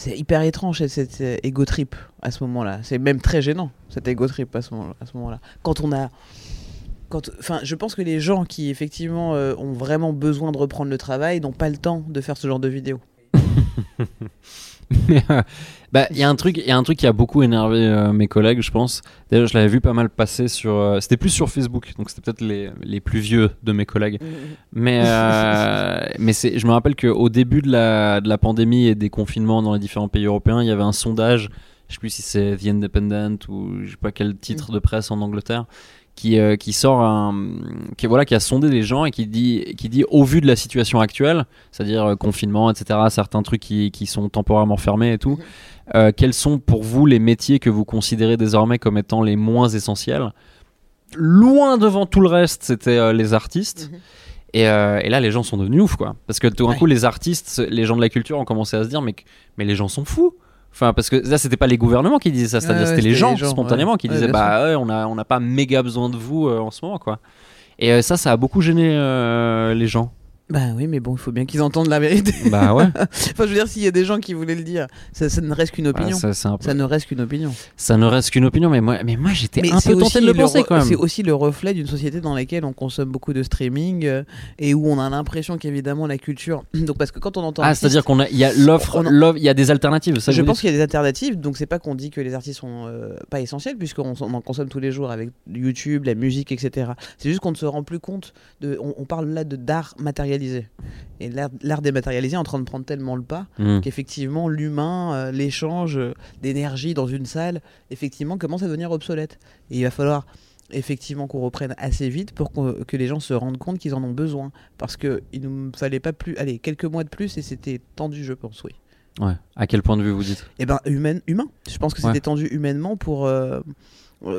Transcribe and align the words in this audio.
c'est- 0.00 0.16
hyper 0.18 0.42
étrange 0.42 0.86
cette, 0.86 1.20
euh, 1.20 1.36
ego 1.42 1.64
trip 1.64 1.94
à 2.22 2.30
ce 2.30 2.42
moment-là. 2.44 2.80
C'est 2.82 2.98
même 2.98 3.20
très 3.20 3.42
gênant 3.42 3.70
cette 3.88 4.06
ego 4.08 4.26
trip 4.26 4.54
à 4.56 4.62
ce 4.62 4.74
moment- 4.74 4.94
à 5.00 5.06
ce 5.06 5.16
moment-là. 5.16 5.40
Quand 5.62 5.80
on 5.80 5.92
a 5.92 6.10
quand, 7.08 7.28
enfin, 7.40 7.58
je 7.64 7.74
pense 7.74 7.96
que 7.96 8.02
les 8.02 8.20
gens 8.20 8.44
qui 8.44 8.70
effectivement 8.70 9.34
euh, 9.34 9.54
ont 9.58 9.72
vraiment 9.72 10.12
besoin 10.12 10.52
de 10.52 10.58
reprendre 10.58 10.90
le 10.90 10.98
travail 10.98 11.40
n'ont 11.40 11.50
pas 11.52 11.68
le 11.68 11.76
temps 11.76 12.04
de 12.08 12.20
faire 12.20 12.36
ce 12.36 12.46
genre 12.46 12.60
de 12.60 12.68
vidéo. 12.68 13.00
Mais, 15.08 15.22
euh, 15.30 15.42
bah, 15.92 16.06
il 16.10 16.18
y 16.18 16.22
a 16.22 16.28
un 16.28 16.36
truc, 16.36 16.56
il 16.56 16.66
y 16.66 16.70
a 16.70 16.76
un 16.76 16.82
truc 16.84 16.98
qui 16.98 17.06
a 17.06 17.12
beaucoup 17.12 17.42
énervé 17.42 17.78
euh, 17.78 18.12
mes 18.12 18.28
collègues, 18.28 18.62
je 18.62 18.70
pense. 18.70 19.02
D'ailleurs, 19.28 19.48
je 19.48 19.54
l'avais 19.54 19.68
vu 19.68 19.80
pas 19.80 19.92
mal 19.92 20.08
passer 20.08 20.46
sur. 20.46 20.74
euh, 20.74 21.00
c'était 21.00 21.16
plus 21.16 21.30
sur 21.30 21.48
Facebook, 21.48 21.92
donc 21.98 22.10
c'était 22.10 22.22
peut-être 22.22 22.42
les, 22.42 22.70
les 22.82 23.00
plus 23.00 23.18
vieux 23.18 23.50
de 23.64 23.72
mes 23.72 23.86
collègues. 23.86 24.20
Mais, 24.72 25.02
euh, 25.04 26.06
mais 26.18 26.32
c'est, 26.32 26.58
je 26.58 26.66
me 26.66 26.72
rappelle 26.72 26.94
qu'au 26.94 27.28
début 27.28 27.60
de 27.60 27.70
la, 27.70 28.20
de 28.20 28.28
la 28.28 28.38
pandémie 28.38 28.86
et 28.86 28.94
des 28.94 29.10
confinements 29.10 29.62
dans 29.62 29.74
les 29.74 29.80
différents 29.80 30.08
pays 30.08 30.26
européens, 30.26 30.62
il 30.62 30.68
y 30.68 30.70
avait 30.70 30.82
un 30.82 30.92
sondage. 30.92 31.50
Je 31.88 31.94
sais 31.94 31.98
plus 31.98 32.10
si 32.10 32.22
c'est 32.22 32.56
The 32.56 32.68
Independent 32.68 33.48
ou 33.48 33.80
je 33.84 33.90
sais 33.90 33.96
pas 33.96 34.12
quel 34.12 34.36
titre 34.36 34.70
de 34.70 34.78
presse 34.78 35.10
en 35.10 35.20
Angleterre. 35.20 35.64
Qui, 36.16 36.38
qui 36.58 36.74
sort 36.74 37.00
un, 37.00 37.48
qui 37.96 38.06
voilà 38.06 38.26
qui 38.26 38.34
a 38.34 38.40
sondé 38.40 38.68
les 38.68 38.82
gens 38.82 39.06
et 39.06 39.10
qui 39.10 39.26
dit 39.26 39.74
qui 39.78 39.88
dit 39.88 40.04
au 40.10 40.22
vu 40.22 40.42
de 40.42 40.46
la 40.46 40.54
situation 40.54 41.00
actuelle 41.00 41.46
c'est-à-dire 41.70 42.14
confinement 42.18 42.70
etc 42.70 42.98
certains 43.08 43.42
trucs 43.42 43.62
qui, 43.62 43.90
qui 43.90 44.04
sont 44.04 44.28
temporairement 44.28 44.76
fermés 44.76 45.14
et 45.14 45.18
tout 45.18 45.38
euh, 45.94 46.12
quels 46.16 46.34
sont 46.34 46.58
pour 46.58 46.82
vous 46.82 47.06
les 47.06 47.18
métiers 47.18 47.58
que 47.58 47.70
vous 47.70 47.84
considérez 47.84 48.36
désormais 48.36 48.78
comme 48.78 48.98
étant 48.98 49.22
les 49.22 49.36
moins 49.36 49.68
essentiels? 49.68 50.32
Loin 51.16 51.78
devant 51.78 52.06
tout 52.06 52.20
le 52.20 52.28
reste, 52.28 52.62
c'était 52.62 52.96
euh, 52.98 53.12
les 53.12 53.34
artistes. 53.34 53.90
Mhm. 53.92 53.98
Et, 54.52 54.68
euh, 54.68 55.00
et 55.02 55.08
là, 55.08 55.20
les 55.20 55.30
gens 55.30 55.42
sont 55.42 55.56
devenus 55.56 55.82
ouf, 55.82 55.96
quoi. 55.96 56.16
Parce 56.26 56.38
que 56.40 56.48
tout 56.48 56.64
d'un 56.64 56.70
Ouais. 56.72 56.76
coup, 56.78 56.86
les 56.86 57.04
artistes, 57.04 57.62
les 57.68 57.84
gens 57.84 57.94
de 57.96 58.00
la 58.00 58.08
culture 58.08 58.38
ont 58.38 58.44
commencé 58.44 58.76
à 58.76 58.82
se 58.84 58.88
dire, 58.88 59.00
mais, 59.02 59.14
mais 59.58 59.64
les 59.64 59.74
gens 59.76 59.88
sont 59.88 60.04
fous. 60.04 60.34
Enfin, 60.72 60.92
parce 60.92 61.10
que 61.10 61.16
là, 61.16 61.38
c'était 61.38 61.56
pas 61.56 61.66
les 61.66 61.78
gouvernements 61.78 62.18
qui 62.18 62.30
disaient 62.32 62.48
ça, 62.48 62.60
c'est-à-dire 62.60 62.82
Ouais, 62.82 62.88
c'était 62.88 63.00
les 63.02 63.14
gens 63.14 63.30
les 63.32 63.36
gens, 63.36 63.50
spontanément 63.50 63.92
ouais. 63.92 63.98
qui 63.98 64.08
disaient, 64.08 64.28
bah 64.28 64.64
ouais, 64.64 64.74
on 64.76 64.88
a, 64.88 65.06
on 65.06 65.14
n'a 65.16 65.24
pas 65.24 65.40
méga 65.40 65.82
besoin 65.82 66.08
de 66.08 66.16
vous 66.16 66.48
en 66.48 66.70
ce 66.70 66.84
moment, 66.84 66.98
quoi. 66.98 67.18
Et 67.78 68.02
ça, 68.02 68.16
ça 68.16 68.30
a 68.32 68.36
beaucoup 68.36 68.60
gêné 68.60 68.88
les 69.74 69.86
gens. 69.88 70.12
Bah 70.50 70.60
oui, 70.76 70.86
mais 70.86 71.00
bon, 71.00 71.14
il 71.14 71.18
faut 71.18 71.32
bien 71.32 71.46
qu'ils 71.46 71.62
entendent 71.62 71.88
la 71.88 72.00
vérité. 72.00 72.32
bah 72.50 72.74
ouais. 72.74 72.84
enfin, 72.96 73.44
je 73.44 73.44
veux 73.44 73.54
dire, 73.54 73.68
s'il 73.68 73.82
y 73.82 73.86
a 73.86 73.90
des 73.90 74.04
gens 74.04 74.18
qui 74.18 74.34
voulaient 74.34 74.54
le 74.54 74.62
dire, 74.64 74.86
ça, 75.12 75.28
ça 75.28 75.40
ne 75.40 75.52
reste 75.54 75.72
qu'une 75.72 75.86
Ouais, 75.86 75.90
opinion. 75.90 76.16
ça, 76.18 76.56
peu- 76.58 76.72
ne 76.72 76.82
reste 76.82 77.06
qu'une 77.06 77.20
opinion. 77.20 77.54
ça 77.76 77.96
ne 77.96 78.04
reste 78.06 78.30
qu'une 78.30 78.44
opinion, 78.44 78.68
mais 78.70 78.80
moi, 78.80 78.98
mais 79.04 79.16
moi 79.16 79.30
j'étais 79.32 79.60
un 79.72 79.80
peu 79.80 79.96
tenté 79.96 80.20
de 80.20 80.26
le 80.26 80.32
le 80.32 80.38
penser 80.38 80.62
quand 80.66 80.76
même. 80.76 80.84
C'est 80.86 80.96
aussi 80.96 81.22
le 81.22 81.34
reflet 81.34 81.72
d'une 81.74 81.86
société 81.86 82.20
dans 82.20 82.34
laquelle 82.34 82.64
on 82.64 82.72
consomme 82.72 83.10
beaucoup 83.10 83.32
de 83.32 83.42
streaming 83.42 84.04
euh, 84.06 84.22
et 84.58 84.74
où 84.74 84.86
on 84.86 84.98
a 84.98 85.08
l'impression 85.10 85.56
qu'évidemment 85.58 86.06
la 86.06 86.18
culture. 86.18 86.64
Donc 86.74 86.98
parce 86.98 87.10
que 87.12 87.18
quand 87.18 87.36
on 87.36 87.42
entend 87.42 87.62
Ah, 87.64 87.74
c'est-à-dire 87.74 88.04
qu'on 88.04 88.20
a, 88.20 88.28
il 88.28 88.36
y 88.36 88.44
a 88.44 88.52
l'offre, 88.54 88.96
en- 88.98 89.34
il 89.36 89.42
y 89.42 89.48
a 89.48 89.54
des 89.54 89.70
alternatives. 89.70 90.18
ça 90.18 90.32
je 90.32 90.42
pense 90.42 90.60
qu'il 90.60 90.70
y 90.70 90.72
a 90.72 90.76
des 90.76 90.82
alternatives, 90.82 91.38
donc 91.38 91.56
c'est 91.56 91.66
pas 91.66 91.78
qu'on 91.78 91.94
dit 91.94 92.10
que 92.10 92.20
les 92.20 92.34
artistes 92.34 92.58
sont 92.60 92.86
euh, 92.86 93.14
pas 93.30 93.40
essentiels, 93.40 93.76
puisqu'on 93.76 94.14
on 94.20 94.34
en 94.34 94.40
consomme 94.40 94.68
tous 94.68 94.80
les 94.80 94.90
jours 94.92 95.10
avec 95.10 95.30
YouTube, 95.52 96.04
la 96.04 96.14
musique, 96.14 96.50
etc. 96.52 96.92
C'est 97.18 97.28
juste 97.28 97.40
qu'on 97.40 97.50
ne 97.52 97.56
se 97.56 97.66
rend 97.66 97.82
plus 97.82 97.98
compte 98.00 98.32
de. 98.60 98.78
On, 98.82 98.94
on 98.98 99.04
parle 99.04 99.28
là 99.28 99.44
de 99.44 99.56
d'art 99.56 99.94
Et 101.20 101.30
l'art 101.62 101.82
dématérialisé 101.82 102.34
est 102.34 102.38
en 102.38 102.44
train 102.44 102.58
de 102.58 102.64
prendre 102.64 102.84
tellement 102.84 103.16
le 103.16 103.22
pas 103.22 103.46
Hmm. 103.58 103.80
qu'effectivement 103.80 104.48
l'humain, 104.48 105.12
euh, 105.14 105.32
l'échange 105.32 105.96
euh, 105.98 106.14
d'énergie 106.42 106.94
dans 106.94 107.06
une 107.06 107.26
salle, 107.26 107.60
effectivement 107.90 108.38
commence 108.38 108.62
à 108.62 108.66
devenir 108.66 108.90
obsolète. 108.90 109.38
Et 109.70 109.78
il 109.78 109.82
va 109.82 109.90
falloir 109.90 110.26
effectivement 110.72 111.26
qu'on 111.26 111.40
reprenne 111.40 111.74
assez 111.78 112.08
vite 112.08 112.32
pour 112.32 112.52
que 112.52 112.96
les 112.96 113.06
gens 113.08 113.18
se 113.20 113.34
rendent 113.34 113.58
compte 113.58 113.78
qu'ils 113.78 113.94
en 113.94 114.02
ont 114.04 114.12
besoin. 114.12 114.52
Parce 114.78 114.96
qu'il 114.96 115.20
ne 115.34 115.70
fallait 115.76 115.98
pas 116.00 116.12
plus, 116.12 116.36
allez, 116.36 116.58
quelques 116.58 116.84
mois 116.84 117.02
de 117.04 117.08
plus 117.08 117.36
et 117.38 117.42
c'était 117.42 117.80
tendu, 117.96 118.24
je 118.24 118.32
pense, 118.34 118.62
oui. 118.62 118.70
Ouais. 119.20 119.32
À 119.56 119.66
quel 119.66 119.82
point 119.82 119.96
de 119.96 120.02
vue 120.04 120.12
vous 120.12 120.22
dites? 120.22 120.46
Eh 120.60 120.66
ben, 120.66 120.78
humain, 120.86 121.18
humain. 121.26 121.46
Je 121.68 121.76
pense 121.78 121.92
que 121.92 122.00
Ouais. 122.00 122.06
c'était 122.08 122.20
tendu 122.20 122.46
humainement 122.46 122.96
pour, 122.96 123.26
euh, 123.26 123.60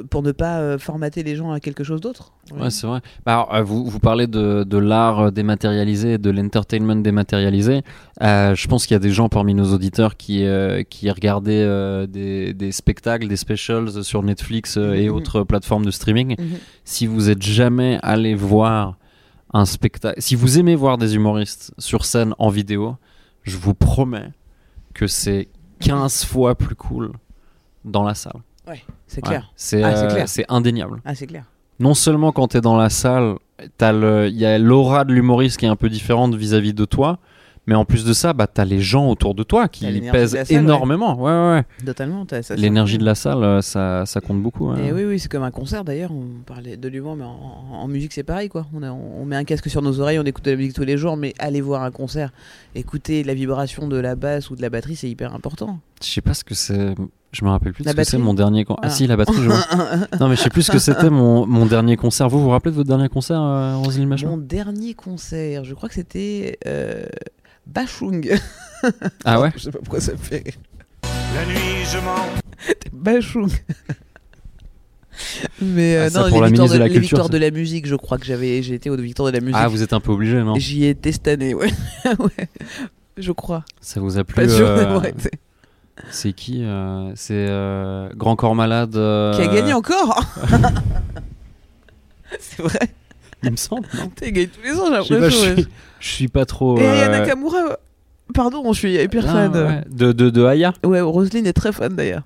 pour 0.09 0.21
ne 0.21 0.31
pas 0.31 0.59
euh, 0.59 0.77
formater 0.77 1.23
les 1.23 1.35
gens 1.35 1.51
à 1.51 1.59
quelque 1.59 1.83
chose 1.83 2.01
d'autre. 2.01 2.33
Ouais, 2.55 2.69
c'est 2.69 2.85
vrai. 2.85 3.01
Bah, 3.25 3.33
alors, 3.33 3.55
euh, 3.55 3.63
vous, 3.63 3.85
vous 3.85 3.99
parlez 3.99 4.27
de, 4.27 4.63
de 4.63 4.77
l'art 4.77 5.19
euh, 5.19 5.31
dématérialisé, 5.31 6.17
de 6.19 6.29
l'entertainment 6.29 6.95
dématérialisé. 6.97 7.81
Euh, 8.21 8.53
je 8.53 8.67
pense 8.67 8.85
qu'il 8.85 8.93
y 8.93 8.95
a 8.95 8.99
des 8.99 9.11
gens 9.11 9.27
parmi 9.27 9.53
nos 9.55 9.73
auditeurs 9.73 10.17
qui, 10.17 10.45
euh, 10.45 10.83
qui 10.83 11.09
regardaient 11.09 11.63
euh, 11.63 12.05
des, 12.05 12.53
des 12.53 12.71
spectacles, 12.71 13.27
des 13.27 13.35
specials 13.37 14.03
sur 14.03 14.21
Netflix 14.21 14.77
euh, 14.77 14.93
et 14.93 15.09
Mhm. 15.09 15.15
autres 15.15 15.43
plateformes 15.43 15.85
de 15.85 15.91
streaming. 15.91 16.35
Mhm. 16.39 16.57
Si 16.83 17.07
vous 17.07 17.29
êtes 17.31 17.41
jamais 17.41 17.97
allé 18.03 18.35
voir 18.35 18.97
un 19.53 19.65
spectacle, 19.65 20.21
si 20.21 20.35
vous 20.35 20.59
aimez 20.59 20.75
voir 20.75 20.97
des 20.99 21.15
humoristes 21.15 21.73
sur 21.79 22.05
scène 22.05 22.35
en 22.37 22.49
vidéo, 22.49 22.97
je 23.43 23.57
vous 23.57 23.73
promets 23.73 24.29
que 24.93 25.07
c'est 25.07 25.47
15 25.79 26.23
fois 26.25 26.53
plus 26.53 26.75
cool 26.75 27.11
dans 27.83 28.03
la 28.03 28.13
salle. 28.13 28.41
C'est 29.07 29.21
Ouais. 29.27 29.41
C'est 29.55 29.83
Ah, 29.83 29.89
euh, 29.89 30.09
clair. 30.13 30.29
c'est 30.29 30.45
indéniable 30.49 31.01
Ah, 31.03 31.15
c'est 31.15 31.27
clair. 31.27 31.43
non 31.79 31.93
seulement 31.93 32.31
quand 32.31 32.49
tu 32.49 32.57
es 32.57 32.61
dans 32.61 32.77
la 32.77 32.89
salle, 32.89 33.35
t'as 33.77 33.91
le- 33.91 34.27
il 34.29 34.37
y 34.37 34.45
a 34.45 34.57
l'aura 34.57 35.03
de 35.03 35.13
l'humoriste 35.13 35.57
qui 35.57 35.65
est 35.65 35.69
un 35.69 35.75
peu 35.75 35.89
différente 35.89 36.35
vis-à-vis 36.35 36.73
de 36.73 36.85
toi, 36.85 37.17
mais 37.67 37.75
en 37.75 37.85
plus 37.85 38.05
de 38.05 38.13
ça, 38.13 38.33
bah, 38.33 38.47
tu 38.47 38.61
as 38.61 38.65
les 38.65 38.79
gens 38.79 39.07
autour 39.09 39.35
de 39.35 39.43
toi 39.43 39.67
qui 39.67 39.85
T'as 40.01 40.11
pèsent 40.11 40.31
salle, 40.43 40.45
énormément. 40.57 41.15
Ouais, 41.19 41.31
ouais, 41.31 41.49
ouais. 41.79 41.85
Totalement. 41.85 42.25
t'as- 42.25 42.55
L'énergie 42.55 42.97
de 42.97 43.03
la 43.03 43.13
salle, 43.15 43.43
euh, 43.43 43.61
ça, 43.61 44.05
ça 44.05 44.21
compte 44.21 44.41
beaucoup. 44.41 44.73
Et 44.75 44.91
oui, 44.91 45.03
oui, 45.05 45.19
c'est 45.19 45.29
comme 45.29 45.43
un 45.43 45.51
concert 45.51 45.83
d'ailleurs. 45.83 46.11
On 46.11 46.41
parlait 46.45 46.77
de 46.77 46.87
l'humour, 46.87 47.15
mais 47.15 47.23
en, 47.25 47.29
en- 47.71 47.75
en 47.83 47.87
musique 47.87 48.13
c'est 48.13 48.23
pareil 48.23 48.47
quoi. 48.49 48.65
On, 48.73 48.81
a- 48.83 48.91
on 48.91 49.25
met 49.25 49.35
un 49.35 49.43
casque 49.43 49.69
sur 49.69 49.81
nos 49.81 49.99
oreilles, 49.99 50.19
on 50.19 50.23
écoute 50.23 50.45
de 50.45 50.51
la 50.51 50.57
musique 50.57 50.73
tous 50.75 50.83
les 50.85 50.97
jours, 50.97 51.17
mais 51.17 51.33
aller 51.39 51.61
voir 51.61 51.83
un 51.83 51.91
concert, 51.91 52.31
écouter 52.73 53.23
la 53.23 53.33
vibration 53.33 53.87
de 53.87 53.97
la 53.97 54.15
basse 54.15 54.49
ou 54.49 54.55
de 54.55 54.61
la 54.61 54.69
batterie, 54.69 54.95
c'est 54.95 55.09
hyper 55.09 55.35
important. 55.35 55.79
Je 56.03 56.07
sais 56.07 56.21
pas 56.21 56.33
ce 56.33 56.43
que 56.43 56.55
c'est. 56.55 56.95
Je 57.31 57.45
me 57.45 57.49
rappelle 57.49 57.73
plus 57.73 57.83
de 57.83 57.87
La 57.87 57.93
ce 57.93 57.97
que 57.97 58.03
c'est 58.03 58.17
mon 58.17 58.33
dernier 58.33 58.65
concert. 58.65 58.81
Ah. 58.83 58.87
Ah. 58.87 58.95
si, 58.95 59.07
la 59.07 59.15
batterie, 59.15 59.37
je 59.41 59.47
vois. 59.49 59.65
Non, 60.19 60.27
mais 60.27 60.35
je 60.35 60.41
sais 60.41 60.49
plus 60.49 60.63
ce 60.63 60.71
que 60.71 60.79
c'était 60.79 61.09
mon, 61.09 61.45
mon 61.45 61.65
dernier 61.65 61.95
concert. 61.95 62.27
Vous 62.27 62.41
vous 62.41 62.49
rappelez 62.49 62.71
de 62.71 62.75
votre 62.75 62.89
dernier 62.89 63.07
concert, 63.09 63.41
euh, 63.41 63.77
Roselyne 63.77 64.07
Machin 64.07 64.27
Mon 64.27 64.37
dernier 64.37 64.93
concert, 64.93 65.63
je 65.63 65.73
crois 65.73 65.87
que 65.87 65.95
c'était 65.95 66.59
euh, 66.67 67.05
Bachung. 67.65 68.37
Ah 69.23 69.39
ouais 69.39 69.51
Je 69.55 69.63
sais 69.63 69.71
pas 69.71 69.79
pourquoi 69.79 70.01
ça 70.01 70.11
me 70.11 70.17
fait 70.17 70.43
rire. 70.43 70.53
La 71.33 71.45
nuit, 71.45 71.85
je 71.91 71.97
mens. 71.99 72.25
C'était 72.67 72.89
Bachung. 72.93 73.49
Mais 75.61 75.95
euh, 75.95 76.05
Ah, 76.07 76.09
ça 76.09 76.23
non, 76.23 76.29
pour 76.29 76.43
les 76.43 76.49
la 76.49 76.49
victoires, 76.49 76.67
de 76.67 76.73
de, 76.73 76.79
la 76.79 76.85
les 76.87 76.93
Culture, 76.93 77.01
victoires 77.17 77.29
de 77.29 77.37
la 77.37 77.51
musique, 77.51 77.87
je 77.87 77.95
crois 77.95 78.17
que 78.17 78.25
j'avais, 78.25 78.61
j'ai 78.61 78.73
été 78.73 78.89
aux 78.89 78.97
victoires 78.97 79.31
de 79.31 79.37
la 79.37 79.41
musique. 79.41 79.55
Ah, 79.57 79.67
vous 79.69 79.83
êtes 79.83 79.93
un 79.93 79.99
peu 79.99 80.11
obligé, 80.11 80.41
non? 80.43 80.55
J'y 80.55 80.85
étais 80.85 81.11
cette 81.11 81.27
année, 81.27 81.53
ouais. 81.53 81.71
ouais. 82.19 82.49
Je 83.17 83.31
crois. 83.31 83.63
Ça 83.79 83.99
vous 83.99 84.17
a 84.17 84.23
plu 84.23 84.35
Pas 84.35 84.49
sûr 84.49 84.65
euh, 84.67 85.01
été. 85.03 85.29
C'est 86.09 86.33
qui 86.33 86.63
euh, 86.63 87.11
C'est 87.15 87.45
euh, 87.49 88.09
Grand 88.15 88.35
Corps 88.35 88.55
Malade. 88.55 88.95
euh, 88.95 89.33
Qui 89.33 89.41
a 89.41 89.47
gagné 89.47 89.73
encore 89.73 90.21
C'est 92.39 92.61
vrai. 92.61 92.79
Il 93.43 93.51
me 93.51 93.57
semble, 93.57 93.87
T'as 94.15 94.29
gagné 94.29 94.47
tous 94.47 94.61
les 94.63 94.79
ans, 94.79 94.85
j'ai 95.03 95.15
l'impression. 95.15 95.21
je 95.21 95.53
suis, 95.53 95.67
je 95.99 96.07
suis 96.07 96.27
pas 96.27 96.45
trop. 96.45 96.77
Et 96.77 97.07
Nakamura, 97.07 97.77
pardon, 98.33 98.71
je 98.71 98.77
suis 98.77 98.95
hyper 99.01 99.23
ah, 99.27 99.31
fan. 99.31 99.51
ouais. 99.53 99.83
De, 99.89 100.11
de, 100.11 100.29
de 100.29 100.45
Aya? 100.45 100.73
Ouais, 100.83 101.01
Roselyne 101.01 101.47
est 101.47 101.53
très 101.53 101.71
fan 101.71 101.95
d'ailleurs. 101.95 102.23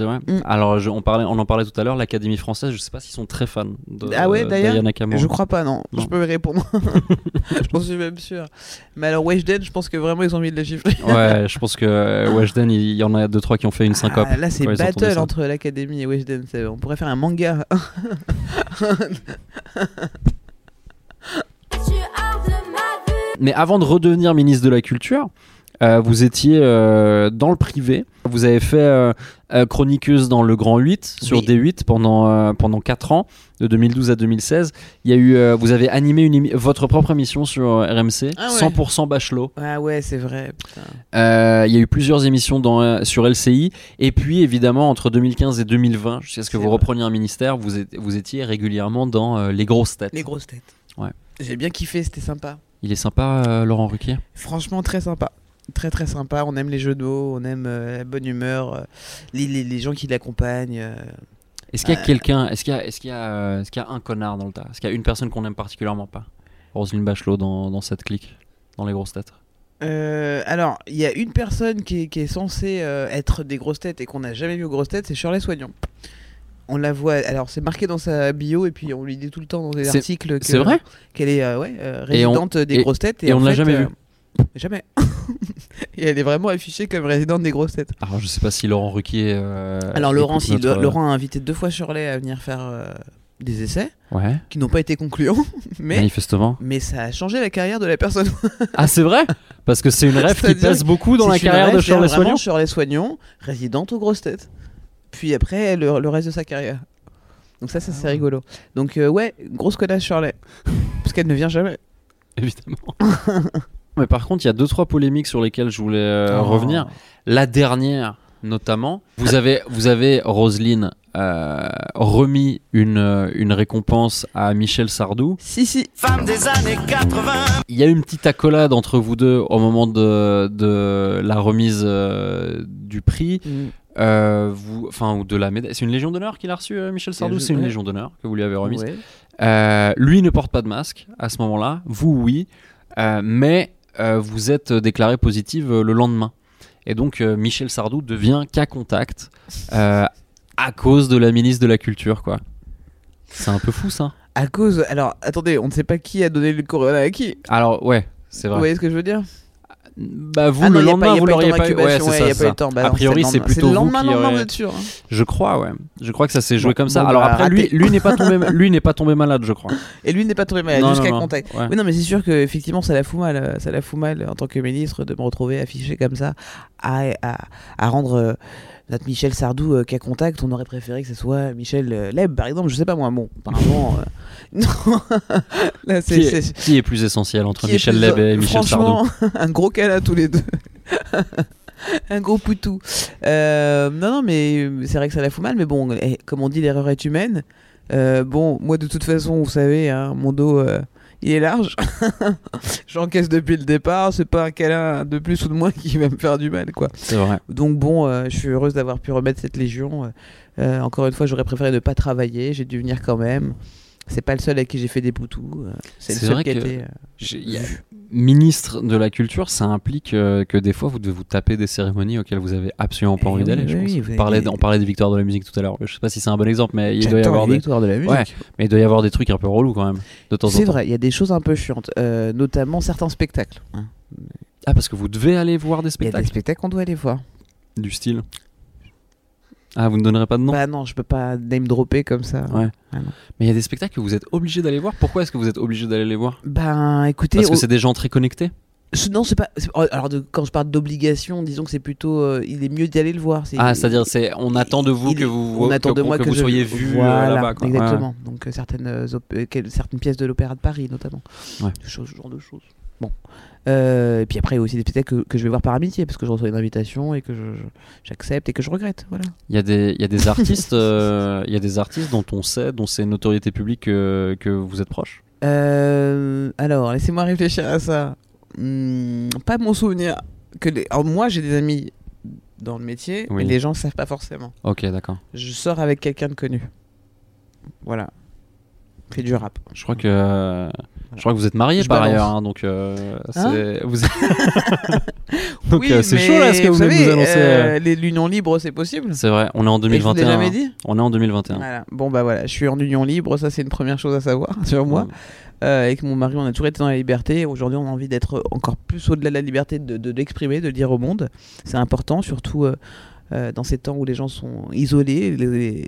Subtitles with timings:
[0.00, 0.18] C'est vrai.
[0.26, 0.40] Mm.
[0.46, 3.00] Alors, je- on, parlait, on en parlait tout à l'heure, l'Académie française, je sais pas
[3.00, 4.82] s'ils sont très fans de Ah ouais, d'ailleurs.
[5.18, 5.82] Je crois pas, non.
[5.92, 6.04] Non.
[6.04, 6.64] Je peux répondre.
[7.70, 8.46] J'en suis même sûr.
[8.96, 10.96] Mais alors, Weshden, je pense que vraiment ils ont envie de la chiffrer.
[11.06, 13.84] Ouais, je pense que euh, Weshden, il y en a deux trois qui ont fait
[13.84, 14.26] une syncope.
[14.30, 16.46] Ah, là, c'est battle entre l'Académie et Weshden.
[16.70, 17.66] On pourrait faire un manga.
[23.38, 25.28] Mais avant de redevenir ministre de la Culture,
[25.82, 28.04] euh, vous étiez euh, dans le privé.
[28.24, 29.12] Vous avez fait euh,
[29.68, 31.44] chroniqueuse dans Le Grand 8 sur Oui.
[31.46, 33.26] D8 pendant, pendant 4 ans,
[33.60, 34.72] de 2012 à 2016.
[35.04, 38.68] Il y a eu, vous avez animé une votre propre émission sur RMC, Ah ouais.
[38.68, 39.52] 100% Bachelot.
[39.56, 40.52] ah ouais, c'est vrai.
[41.14, 43.72] il y a eu plusieurs émissions dans, sur LCI.
[43.98, 46.72] Et puis, évidemment, entre 2015 et 2020, jusqu'à ce que vous vrai.
[46.72, 50.12] repreniez un ministère, vous, vous étiez régulièrement dans Les Grosses Têtes.
[50.12, 50.62] Les grosses têtes.
[50.98, 51.10] Ouais.
[51.40, 52.58] J'ai bien kiffé, c'était sympa.
[52.82, 54.16] Il est sympa, euh, Laurent Ruquier?
[54.34, 55.32] Franchement, très sympa.
[55.74, 56.44] Très très sympa.
[56.46, 58.80] On aime les jeux de mots, on aime euh, la bonne humeur, euh,
[59.32, 60.78] les, les- les gens qui l'accompagnent.
[60.80, 60.94] euh.
[61.72, 63.80] Est-ce qu'il y a quelqu'un, est-ce qu'il y a, est-ce qu'il y a, est-ce qu'il
[63.80, 64.66] y a un connard dans le tas?
[64.70, 66.24] Est-ce qu'il y a une personne qu'on aime particulièrement pas?
[66.74, 68.36] Roselyne Bachelot dans, dans cette clique,
[68.76, 69.32] dans les grosses têtes.
[70.46, 72.76] Alors, il y a une personne qui est, qui est censée
[73.10, 75.70] être des grosses têtes et qu'on n'a jamais vu aux grosses têtes, c'est Shirley Soignon.
[76.68, 77.14] On la voit.
[77.26, 79.70] Alors, c'est marqué dans sa bio et puis on lui dit tout le temps dans
[79.70, 80.80] des articles que- C'est vrai?
[81.14, 81.74] qu'elle est ouais,
[82.10, 83.24] Et on- résidente des et- grosses têtes.
[83.24, 83.88] et en on ne l'a jamais vue.
[84.54, 84.84] Jamais.
[85.96, 87.90] et elle est vraiment affichée comme résidente des grosses têtes.
[88.00, 89.32] Alors je sais pas si Laurent Ruquier.
[89.36, 92.40] euh, Alors, Laurent, écoute si notre- Lo- Laurent a invité deux fois Shirley à venir
[92.42, 92.92] faire euh,
[93.40, 94.36] des essais Ouais.
[94.48, 95.44] qui n'ont pas été concluants,
[95.78, 95.96] mais.
[95.96, 96.56] Manifestement.
[96.60, 98.28] Mais ça a changé la carrière de la personne.
[98.74, 99.24] Ah c'est vrai?
[99.66, 102.16] Parce que c'est une rêve qui pèse beaucoup dans la C'est carrière de Shirley c'est
[102.16, 102.36] vraiment Soignon.
[102.36, 104.48] Shirley Soignon, résidente aux grosses têtes.
[105.12, 106.80] Puis après, le, le reste de sa carrière.
[107.60, 108.40] Donc ça, ça Ah c'est rigolo.
[108.74, 110.34] Donc euh, ouais, grosse connasse Shirley.
[111.02, 111.78] Parce qu'elle ne vient jamais.
[112.36, 112.94] Évidemment.
[113.96, 116.44] Mais par contre, il y a deux trois polémiques sur lesquelles je voulais euh, Oh.
[116.44, 116.86] revenir.
[117.26, 124.54] La dernière, notamment, vous avez vous avez Roselyne euh, remis une euh, une récompense à
[124.54, 125.36] Michel Sardou.
[125.40, 125.86] Si, si.
[125.94, 127.32] Femme des années 80.
[127.68, 131.38] Il y a eu une petite accolade entre vous deux au moment de de la
[131.40, 133.40] remise euh, du prix.
[133.44, 133.50] Mm.
[133.98, 135.74] Euh, vous, enfin, ou de la médaille.
[135.74, 137.40] C'est une Légion d'honneur qu'il a reçue, euh, Michel Sardou?
[137.40, 137.60] C'est une.
[137.60, 138.82] Légion d'honneur que vous lui avez remise.
[138.84, 138.94] Ouais.
[139.42, 142.46] Euh, lui ne porte pas de masque à ce moment-là, vous oui,
[142.98, 146.32] Euh, mais vous êtes déclaré positive euh, le lendemain.
[146.86, 149.30] Et donc euh, Michel Sardou devient cas contact
[149.72, 150.06] euh,
[150.56, 152.38] à cause de la ministre de la Culture, quoi.
[153.26, 154.12] C'est un peu fou ça.
[154.34, 154.84] À cause.
[154.88, 157.38] Alors, attendez, on ne sait pas qui a donné le corona à qui.
[157.48, 158.58] Alors ouais, c'est Vous vrai.
[158.60, 159.22] voyez ce que je veux dire?
[160.02, 161.74] Bah vous Ah non, le lendemain pas- vous l'auriez pas eu.
[161.74, 162.54] Ouais, c'est ouais, ça.
[162.58, 162.68] ça.
[162.72, 164.72] Bah a priori c'est plutôt le vous lendemain, qui lendemain, vous êtes sûr.
[165.10, 165.70] Je crois ouais.
[166.00, 167.02] Je crois que ça s'est joué Bon, comme ça.
[167.02, 167.76] bon, Alors bah, après lui raté.
[167.76, 169.72] lui n'est pas tombé lui n'est pas tombé malade je crois.
[170.04, 171.52] Et lui n'est pas tombé malade jusqu'à contact.
[171.54, 171.66] Ouais.
[171.70, 173.36] Oui, non, mais c'est sûr que effectivement, ça la fout mal.
[173.36, 176.32] euh, Ça la fout mal en tant que ministre de me retrouver affiché comme ça
[176.82, 177.36] à, à,
[177.76, 178.32] à rendre euh,
[178.90, 180.42] notre Michel Sardou euh, qu'à contact.
[180.42, 182.68] On aurait préféré que ce soit Michel euh, Leb, par exemple.
[182.68, 183.10] Je sais pas moi.
[183.10, 185.00] Bon, apparemment, euh, non.
[185.86, 188.64] Là, c'est Qui est, qui est plus essentiel entre qui Michel plus- Leb et Michel
[188.64, 190.42] Sardou un gros câlin tous les deux.
[192.10, 192.80] un gros poutou.
[193.24, 195.56] Euh, non, non, mais c'est vrai que ça la fout mal.
[195.56, 197.42] Mais bon, eh, comme on dit, l'erreur est humaine.
[198.26, 200.62] Bon, moi, de toute façon, vous savez, hein, mon dos,
[201.22, 201.76] il est large.
[202.86, 204.12] J'encaisse depuis le départ.
[204.12, 206.72] C'est pas un câlin de plus ou de moins qui va me faire du mal,
[206.72, 206.88] quoi.
[206.94, 207.38] C'est vrai.
[207.48, 210.04] Donc bon, euh, je suis heureuse d'avoir pu remettre cette légion.
[210.04, 210.08] Euh,
[210.58, 212.52] euh, encore une fois, j'aurais préféré ne pas travailler.
[212.52, 213.54] J'ai dû venir quand même.
[214.06, 215.64] C'est pas le seul avec qui j'ai fait des poutous.
[215.66, 216.80] euh, c'est le seul vrai qui a été.
[218.10, 221.66] Ministre de la culture, ça implique euh, que des fois vous devez vous taper des
[221.66, 223.62] cérémonies auxquelles vous avez absolument pas Eh envie oui, d'aller.
[223.62, 224.08] oui, je pense.
[224.08, 225.76] oui, on, parlait, avez- on parlait des victoires de la musique tout à l'heure.
[225.80, 227.80] Je sais pas si c'est un bon exemple, mais il doit y avoir des, victoires
[227.80, 228.10] de la musique.
[228.10, 228.24] Ouais,
[228.58, 230.48] mais il doit y avoir des trucs un peu relous quand même de temps.
[230.48, 233.60] C'est vrai, il y a des choses un peu chiantes, euh, notamment certains spectacles.
[233.74, 233.84] hein.
[234.66, 236.68] Ah parce que vous devez aller voir des Il y a spectacles des spectacles qu'on
[236.68, 237.20] doit aller voir.
[237.76, 238.22] du style.
[239.76, 240.52] Ah vous ne donnerez pas de nom.
[240.52, 242.44] Bah non, je peux pas name dropper comme ça.
[242.52, 242.68] Ouais.
[242.92, 242.98] Ah.
[243.38, 244.94] Mais il y a des spectacles que vous êtes obligé d'aller voir.
[244.98, 246.40] Pourquoi est-ce que vous êtes obligé d'aller les voir?
[246.44, 248.50] Ben écoutez, Parce que au- c'est des gens très connectés.
[249.12, 249.48] non c'est pas.
[249.74, 252.88] oh, Alors de- quand je parle d'obligation, disons que c'est plutôt, euh, il est mieux
[252.88, 253.44] d'y aller le voir.
[253.58, 256.24] Ah c'est-à-dire c'est on attend de vous il- que vous on attend de moi que
[256.24, 257.54] que, vous je- soyez vu euh, Voilà, là-bas.
[257.60, 257.68] Ouais.
[257.68, 258.16] Exactement.
[258.24, 259.06] Donc euh, certaines,
[259.68, 261.22] certaines pièces de l'Opéra de Paris notamment.
[261.62, 261.70] Ouais.
[261.86, 262.62] Ce genre de choses.
[263.00, 263.12] Bon.
[263.68, 265.60] Euh, et puis après il y a aussi des spectacles que, que je vais voir
[265.60, 267.32] par amitié parce que je reçois une invitation et que
[268.04, 269.06] j'accepte et que je regrette.
[269.10, 269.24] Voilà.
[269.50, 272.10] Il y a des, il y a des artistes, euh, il y a des artistes
[272.10, 275.22] dont on sait, dont c'est une notoriété publique que, que vous êtes proche?
[275.44, 278.16] Euh, alors, laissez-moi réfléchir à ça.
[278.58, 280.16] Hmm, pas mon souvenir.
[280.58, 280.86] Que les...
[280.90, 281.92] alors, moi, j'ai des amis
[282.60, 283.36] dans le métier, Oui.
[283.36, 284.52] mais les gens ne savent pas forcément.
[284.64, 285.18] Ok, d'accord.
[285.34, 286.62] Je sors avec quelqu'un de connu.
[287.84, 288.10] Voilà.
[289.12, 289.58] Fait du rap.
[289.74, 290.70] Je crois que,
[291.16, 292.12] je crois que vous êtes marié par balance.
[292.14, 293.96] ailleurs, hein, donc euh, Hein c'est, vous
[295.70, 298.58] donc Oui, euh, c'est chaud là ce que vous, savez, nous euh, les- L'union libre,
[298.58, 299.14] c'est possible.
[299.14, 300.26] C'est vrai, on est en Et je vous l'ai 2021.
[300.30, 301.56] jamais dit On est en 2021.
[301.56, 301.84] Voilà.
[301.90, 304.50] Bon, bah voilà, je suis en union libre, ça c'est une première chose à savoir
[304.64, 305.06] sur moi.
[305.62, 307.44] Euh, avec mon mari, on a toujours été dans la liberté.
[307.44, 310.68] Aujourd'hui, on a envie d'être encore plus au-delà de la liberté, de, de l'exprimer, de
[310.68, 311.28] le dire au monde.
[311.64, 312.66] C'est important, surtout
[313.32, 315.36] euh, dans ces temps où les gens sont isolés,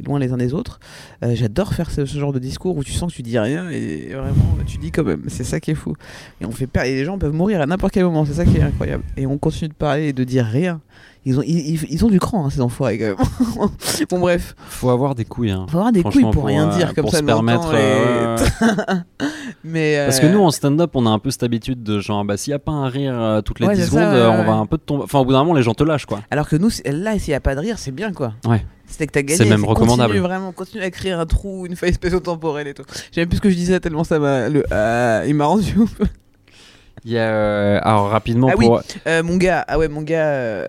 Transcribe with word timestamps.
loin 0.05 0.19
les 0.19 0.33
uns 0.33 0.37
des 0.37 0.55
autres. 0.55 0.81
Euh, 1.25 1.35
J'adore 1.35 1.75
faire 1.75 1.91
ce, 1.91 2.05
genre 2.05 2.33
de 2.33 2.39
discours 2.39 2.77
où 2.77 2.85
tu 2.85 2.93
sens 2.93 3.11
que 3.11 3.17
tu 3.17 3.23
dis 3.23 3.39
rien 3.39 3.69
et 3.71 4.11
vraiment 4.13 4.57
tu 4.67 4.79
dis 4.79 4.91
quand 4.91 5.05
même. 5.05 5.25
C'est 5.29 5.45
ça 5.45 5.61
qui 5.61 5.73
est 5.73 5.77
fou. 5.77 5.95
Et 6.41 6.47
on 6.47 6.51
fait 6.51 6.67
peur. 6.67 6.85
Et 6.85 6.95
les 6.95 7.05
gens 7.05 7.19
peuvent 7.19 7.35
mourir 7.35 7.61
à 7.61 7.67
n'importe 7.67 7.93
quel 7.93 8.05
moment. 8.05 8.25
C'est 8.25 8.35
ça 8.35 8.45
qui 8.45 8.57
est 8.57 8.63
incroyable. 8.63 9.05
Et 9.17 9.27
on 9.27 9.39
continue 9.39 9.69
de 9.69 9.75
parler 9.75 10.09
et 10.09 10.13
de 10.13 10.25
dire 10.25 10.45
rien. 10.45 10.81
Ils 11.25 11.39
ont, 11.39 11.43
ils, 11.47 11.85
ils- 11.89 12.05
ont 12.05 12.09
du 12.09 12.19
cran, 12.19 12.47
hein, 12.47 12.51
ces 12.51 12.61
enfoirés, 12.61 12.99
quand 12.99 13.05
même. 13.07 13.67
bon, 14.11 14.19
bref. 14.19 14.57
Faut 14.67 14.91
avoir 14.91 15.15
des 15.15 15.25
couilles. 15.25 15.53
Hein. 15.53 15.67
Faut 15.69 15.77
avoir 15.79 15.93
des 15.93 16.03
couilles 16.03 16.29
pour 16.33 16.45
rien 16.47 16.69
euh, 16.69 16.77
dire 16.77 16.95
comme 16.95 17.03
pour 17.05 17.13
ça 17.13 17.19
se 17.19 17.23
permettre, 17.23 17.73
et- 17.75 17.79
euh, 17.79 18.37
Mais 19.65 20.03
Parce 20.05 20.19
que 20.19 20.27
euh, 20.27 20.33
nous 20.33 20.41
en 20.43 20.51
stand-up, 20.51 20.91
on 20.95 21.07
a 21.07 21.11
un 21.11 21.21
peu 21.21 21.31
cette 21.31 21.45
habitude 21.45 21.83
de 21.85 22.01
genre, 22.01 22.25
bah 22.25 22.37
s'il 22.37 22.51
y 22.51 22.55
a 22.55 22.59
pas 22.59 22.73
un 22.73 22.89
rire 22.89 23.15
euh, 23.17 23.41
toutes 23.41 23.61
les 23.61 23.67
Ouais, 23.69 23.75
10 23.77 23.81
c'est 23.83 23.87
secondes, 23.87 24.01
ça, 24.01 24.13
euh, 24.15 24.31
on 24.31 24.45
va 24.45 24.55
un 24.55 24.67
peu 24.67 24.79
tomber. 24.79 25.05
Enfin, 25.05 25.21
au 25.21 25.25
bout 25.25 25.31
d'un 25.33 25.39
moment, 25.45 25.55
les 25.55 25.63
gens 25.63 25.75
te 25.75 25.85
lâchent 25.85 26.07
quoi. 26.07 26.21
Alors 26.33 26.49
que 26.49 26.57
nous, 26.57 26.71
là, 26.85 27.17
s'il 27.21 27.31
n'y 27.31 27.35
a 27.37 27.41
pas 27.41 27.55
de 27.55 27.61
rire, 27.61 27.79
c'est 27.79 27.93
bien 27.93 28.13
quoi. 28.13 28.33
Ouais. 28.45 28.65
C'est 28.87 29.07
que 29.07 29.13
t'as 29.13 29.23
gagné. 29.23 29.37
C'est 29.37 29.45
même 29.49 29.65
recommandable. 29.65 30.09
Continue 30.15 30.27
vraiment, 30.27 30.51
continue 30.53 30.83
à 30.83 30.91
créer 30.91 31.13
un 31.13 31.25
trou, 31.25 31.67
une 31.67 31.77
faille 31.77 31.95
spécio-temporelle 31.95 32.67
et 32.67 32.75
tout. 32.75 32.83
J'aime 33.13 33.29
plus 33.29 33.37
ce 33.37 33.43
que 33.43 33.49
je 33.51 33.55
disais 33.55 33.79
tellement 33.79 34.03
ça 34.05 34.19
m'a. 34.19 34.49
Euh, 34.73 35.25
il 35.29 35.35
m'a 35.35 35.45
rendu 35.47 35.73
ouf. 35.79 35.95
Il 37.05 37.13
y 37.13 37.19
a, 37.19 37.23
euh, 37.23 37.81
alors 37.83 38.11
rapidement 38.11 38.49
Ah 38.51 38.57
pour. 38.57 38.81
Euh, 39.07 39.23
mon 39.23 39.37
gars, 39.37 39.65
ah 39.69 39.79
ouais, 39.79 39.87
mon 39.89 40.03
gars. 40.03 40.69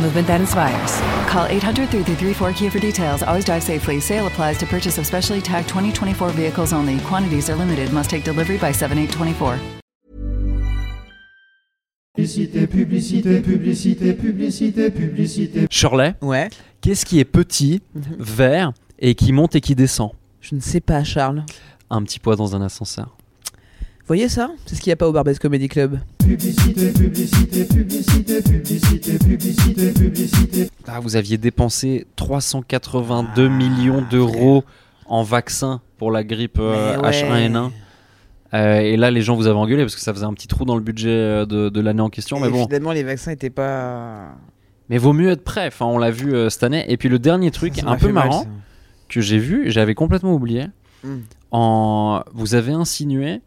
movement 0.00 0.26
that 0.26 0.40
inspires. 0.40 0.90
Call 1.28 1.46
800 1.48 1.88
334 1.90 2.52
Kia 2.54 2.70
for 2.70 2.78
details. 2.80 3.22
Always 3.22 3.44
drive 3.44 3.62
safely. 3.62 4.00
Sale 4.00 4.26
applies 4.26 4.58
to 4.58 4.66
purchase 4.66 4.98
of 4.98 5.06
specially 5.06 5.40
tagged 5.40 5.68
2024 5.68 6.30
vehicles 6.30 6.72
only. 6.72 6.98
Quantities 7.00 7.48
are 7.50 7.56
limited. 7.56 7.92
Must 7.92 8.08
take 8.10 8.24
delivery 8.24 8.58
by 8.58 8.72
7824. 8.72 9.58
Publicité, 12.16 12.66
publicité, 12.66 13.40
publicité, 13.40 14.12
publicité, 14.14 14.90
publicité. 14.90 15.66
Shirley, 15.70 16.14
Ouais. 16.20 16.50
qu'est-ce 16.80 17.06
qui 17.06 17.18
est 17.20 17.24
petit, 17.24 17.80
vert 17.94 18.72
et 18.98 19.14
qui 19.14 19.32
monte 19.32 19.54
et 19.54 19.60
qui 19.60 19.74
descend? 19.74 20.10
Je 20.40 20.54
ne 20.54 20.60
sais 20.60 20.80
pas, 20.80 21.04
Charles. 21.04 21.44
Un 21.88 22.02
petit 22.02 22.18
poids 22.18 22.36
dans 22.36 22.54
un 22.56 22.62
ascenseur. 22.62 23.16
Vous 24.10 24.16
voyez 24.16 24.28
ça? 24.28 24.50
C'est 24.66 24.74
ce 24.74 24.80
qu'il 24.80 24.90
n'y 24.90 24.94
a 24.94 24.96
pas 24.96 25.06
au 25.06 25.12
Barbès 25.12 25.38
Comedy 25.38 25.68
Club. 25.68 26.00
Publicité, 26.18 26.90
publicité, 26.90 27.64
publicité, 27.64 28.42
publicité, 28.42 29.18
publicité, 29.18 29.92
publicité. 29.92 30.70
Ah, 30.88 30.98
vous 30.98 31.14
aviez 31.14 31.38
dépensé 31.38 32.08
382 32.16 33.46
millions 33.46 34.02
d'euros 34.10 34.64
en 35.06 35.22
vaccins 35.22 35.80
pour 35.96 36.10
la 36.10 36.24
grippe 36.24 36.58
euh, 36.58 36.96
Mais 36.96 37.06
ouais. 37.06 37.50
H1N1. 37.52 37.70
Euh, 38.52 38.80
et 38.80 38.96
là, 38.96 39.12
les 39.12 39.22
gens 39.22 39.36
vous 39.36 39.46
avaient 39.46 39.56
engueulé 39.56 39.84
parce 39.84 39.94
que 39.94 40.00
ça 40.00 40.12
faisait 40.12 40.26
un 40.26 40.34
petit 40.34 40.48
trou 40.48 40.64
dans 40.64 40.74
le 40.74 40.82
budget 40.82 41.10
euh, 41.10 41.46
de, 41.46 41.68
de 41.68 41.80
l'année 41.80 42.02
en 42.02 42.10
question. 42.10 42.40
Mais 42.40 42.48
bon, 42.48 42.64
Finalement, 42.64 42.90
les 42.90 43.04
vaccins 43.04 43.30
n'étaient 43.30 43.48
pas. 43.48 44.34
mais 44.88 44.98
vaut 44.98 45.12
mieux 45.12 45.30
être 45.30 45.44
prêt. 45.44 45.68
Enfin, 45.68 45.86
on 45.86 45.98
l'a 45.98 46.10
vu 46.10 46.34
euh, 46.34 46.50
cette 46.50 46.64
année. 46.64 46.84
Et 46.88 46.96
puis 46.96 47.08
le 47.08 47.20
dernier 47.20 47.52
truc, 47.52 47.76
Ça 47.76 47.88
un 47.88 47.96
peu 47.96 48.10
mal, 48.10 48.26
marrant, 48.26 48.46
que 49.08 49.20
j'ai 49.20 49.38
vu, 49.38 49.70
j'avais 49.70 49.94
complètement 49.94 50.34
oublié. 50.34 50.66
Mm. 51.04 51.18
En, 51.52 52.24
vous 52.34 52.56
avez 52.56 52.72
insinué, 52.72 53.40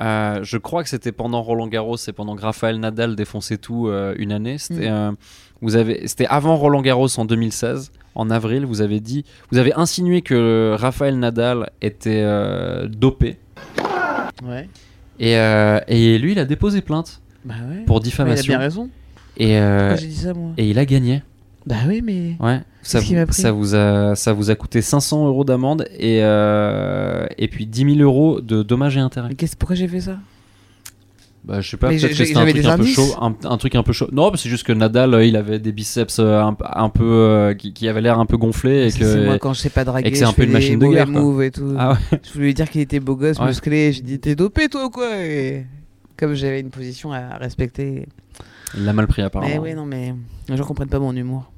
euh, 0.00 0.40
je 0.42 0.56
crois 0.58 0.82
que 0.82 0.88
c'était 0.88 1.12
pendant 1.12 1.42
Roland 1.42 1.66
Garros 1.68 1.96
et 1.96 2.12
pendant 2.12 2.34
que 2.36 2.42
Raphaël 2.42 2.78
Nadal 2.80 3.14
défonçait 3.16 3.58
tout 3.58 3.88
euh, 3.88 4.14
une 4.18 4.32
année. 4.32 4.58
C'était, 4.58 4.90
Mm. 4.90 5.16
euh, 5.62 6.26
avant 6.28 6.56
Roland 6.56 6.82
Garros 6.82 7.08
en 7.18 7.24
2016, 7.24 7.90
en 8.14 8.28
avril. 8.30 8.66
Vous 8.66 8.80
avez 8.80 9.00
dit, 9.00 9.24
vous 9.50 9.58
avez 9.58 9.72
insinué 9.74 10.20
que 10.22 10.74
Raphaël 10.78 11.18
Nadal 11.18 11.70
était 11.80 12.20
euh, 12.22 12.86
dopé 12.88 13.38
Ouais. 14.42 14.68
et, 15.20 15.32
et 15.88 16.18
lui, 16.18 16.32
il 16.32 16.38
a 16.38 16.44
déposé 16.44 16.80
plainte 16.82 17.20
Bah 17.44 17.54
ouais. 17.70 17.84
pour 17.86 17.96
Ouais, 17.96 18.02
il 18.02 18.02
a 18.02 18.04
diffamation 18.04 18.50
bien 18.52 18.58
raison. 18.58 18.90
et, 19.36 19.58
Pourquoi 19.58 19.96
j'ai 19.96 20.06
dit 20.08 20.16
ça, 20.16 20.34
moi? 20.34 20.50
et 20.56 20.68
il 20.68 20.78
a 20.78 20.84
gagné. 20.84 21.22
Bah 21.66 21.76
oui, 21.88 22.02
mais. 22.04 22.36
Ouais, 22.40 22.60
ça 22.82 23.00
vous, 23.00 23.14
ça, 23.32 23.50
vous 23.52 23.74
a, 23.74 24.14
ça 24.14 24.32
vous 24.34 24.50
a 24.50 24.54
coûté 24.54 24.82
500 24.82 25.26
euros 25.26 25.44
d'amende 25.44 25.86
et, 25.98 26.18
euh, 26.22 27.26
et 27.38 27.48
puis 27.48 27.66
10 27.66 27.94
000 27.96 27.98
euros 28.00 28.40
de 28.42 28.62
dommages 28.62 28.96
et 28.96 29.00
intérêts. 29.00 29.34
qu'est-ce- 29.34 29.56
pourquoi 29.56 29.74
j'ai 29.76 29.88
fait 29.88 30.00
ça? 30.02 30.18
Bah, 31.44 31.60
je 31.60 31.68
sais 31.70 31.76
pas, 31.76 31.88
peut-être 31.90 32.08
que 32.08 32.14
c'était 32.24 32.36
un 32.38 32.46
truc 32.46 32.64
un 32.64 32.76
peu 32.78 32.84
chaud. 32.86 33.14
Un, 33.20 33.34
un 33.44 33.56
truc 33.58 33.74
un 33.74 33.82
peu 33.82 33.92
chaud. 33.92 34.08
Non, 34.12 34.30
c'est 34.34 34.48
juste 34.48 34.64
que 34.66 34.72
Nadal, 34.72 35.12
euh, 35.12 35.26
il 35.26 35.36
avait 35.36 35.58
des 35.58 35.72
biceps 35.72 36.18
euh, 36.18 36.40
un, 36.40 36.56
un 36.72 36.88
peu. 36.88 37.04
euh, 37.04 37.54
qui, 37.54 37.74
qui 37.74 37.86
avaient 37.86 38.00
l'air 38.00 38.18
un 38.18 38.24
peu 38.24 38.38
gonflés 38.38 38.86
et 38.86 38.90
C'est- 38.90 38.98
que. 39.00 39.04
c'est 39.04 39.24
moi 39.26 39.38
quand 39.38 39.52
je 39.52 39.60
sais 39.60 39.68
pas 39.70 39.84
draguer. 39.84 40.08
et 40.08 40.10
que 40.10 40.16
c'est 40.16 40.24
un 40.24 40.32
peu 40.32 40.44
une 40.44 40.52
machine 40.52 40.78
de 40.78 40.86
guerre, 40.86 41.10
quoi. 41.10 41.44
et 41.44 41.50
tout. 41.50 41.74
Ah 41.78 41.92
ouais. 41.92 42.18
Je 42.22 42.32
voulais 42.32 42.46
lui 42.46 42.54
dire 42.54 42.70
qu'il 42.70 42.80
était 42.80 43.00
beau 43.00 43.14
gosse, 43.16 43.38
Ouais. 43.38 43.46
musclé. 43.46 43.92
J'ai 43.92 44.00
dit 44.02 44.18
t'es 44.18 44.34
dopé 44.34 44.68
toi 44.70 44.86
ou 44.86 44.90
quoi? 44.90 45.18
Et 45.22 45.66
comme 46.16 46.32
j'avais 46.34 46.60
une 46.60 46.70
position 46.70 47.12
à 47.12 47.36
respecter. 47.38 48.06
Il 48.76 48.84
l'a 48.86 48.92
mal 48.94 49.06
pris 49.06 49.20
apparemment. 49.22 49.52
Mais 49.52 49.58
oui, 49.58 49.74
non, 49.74 49.84
mais 49.84 50.14
les 50.48 50.56
gens 50.56 50.64
comprennent 50.64 50.88
pas 50.88 50.98
mon 50.98 51.14
humour. 51.14 51.50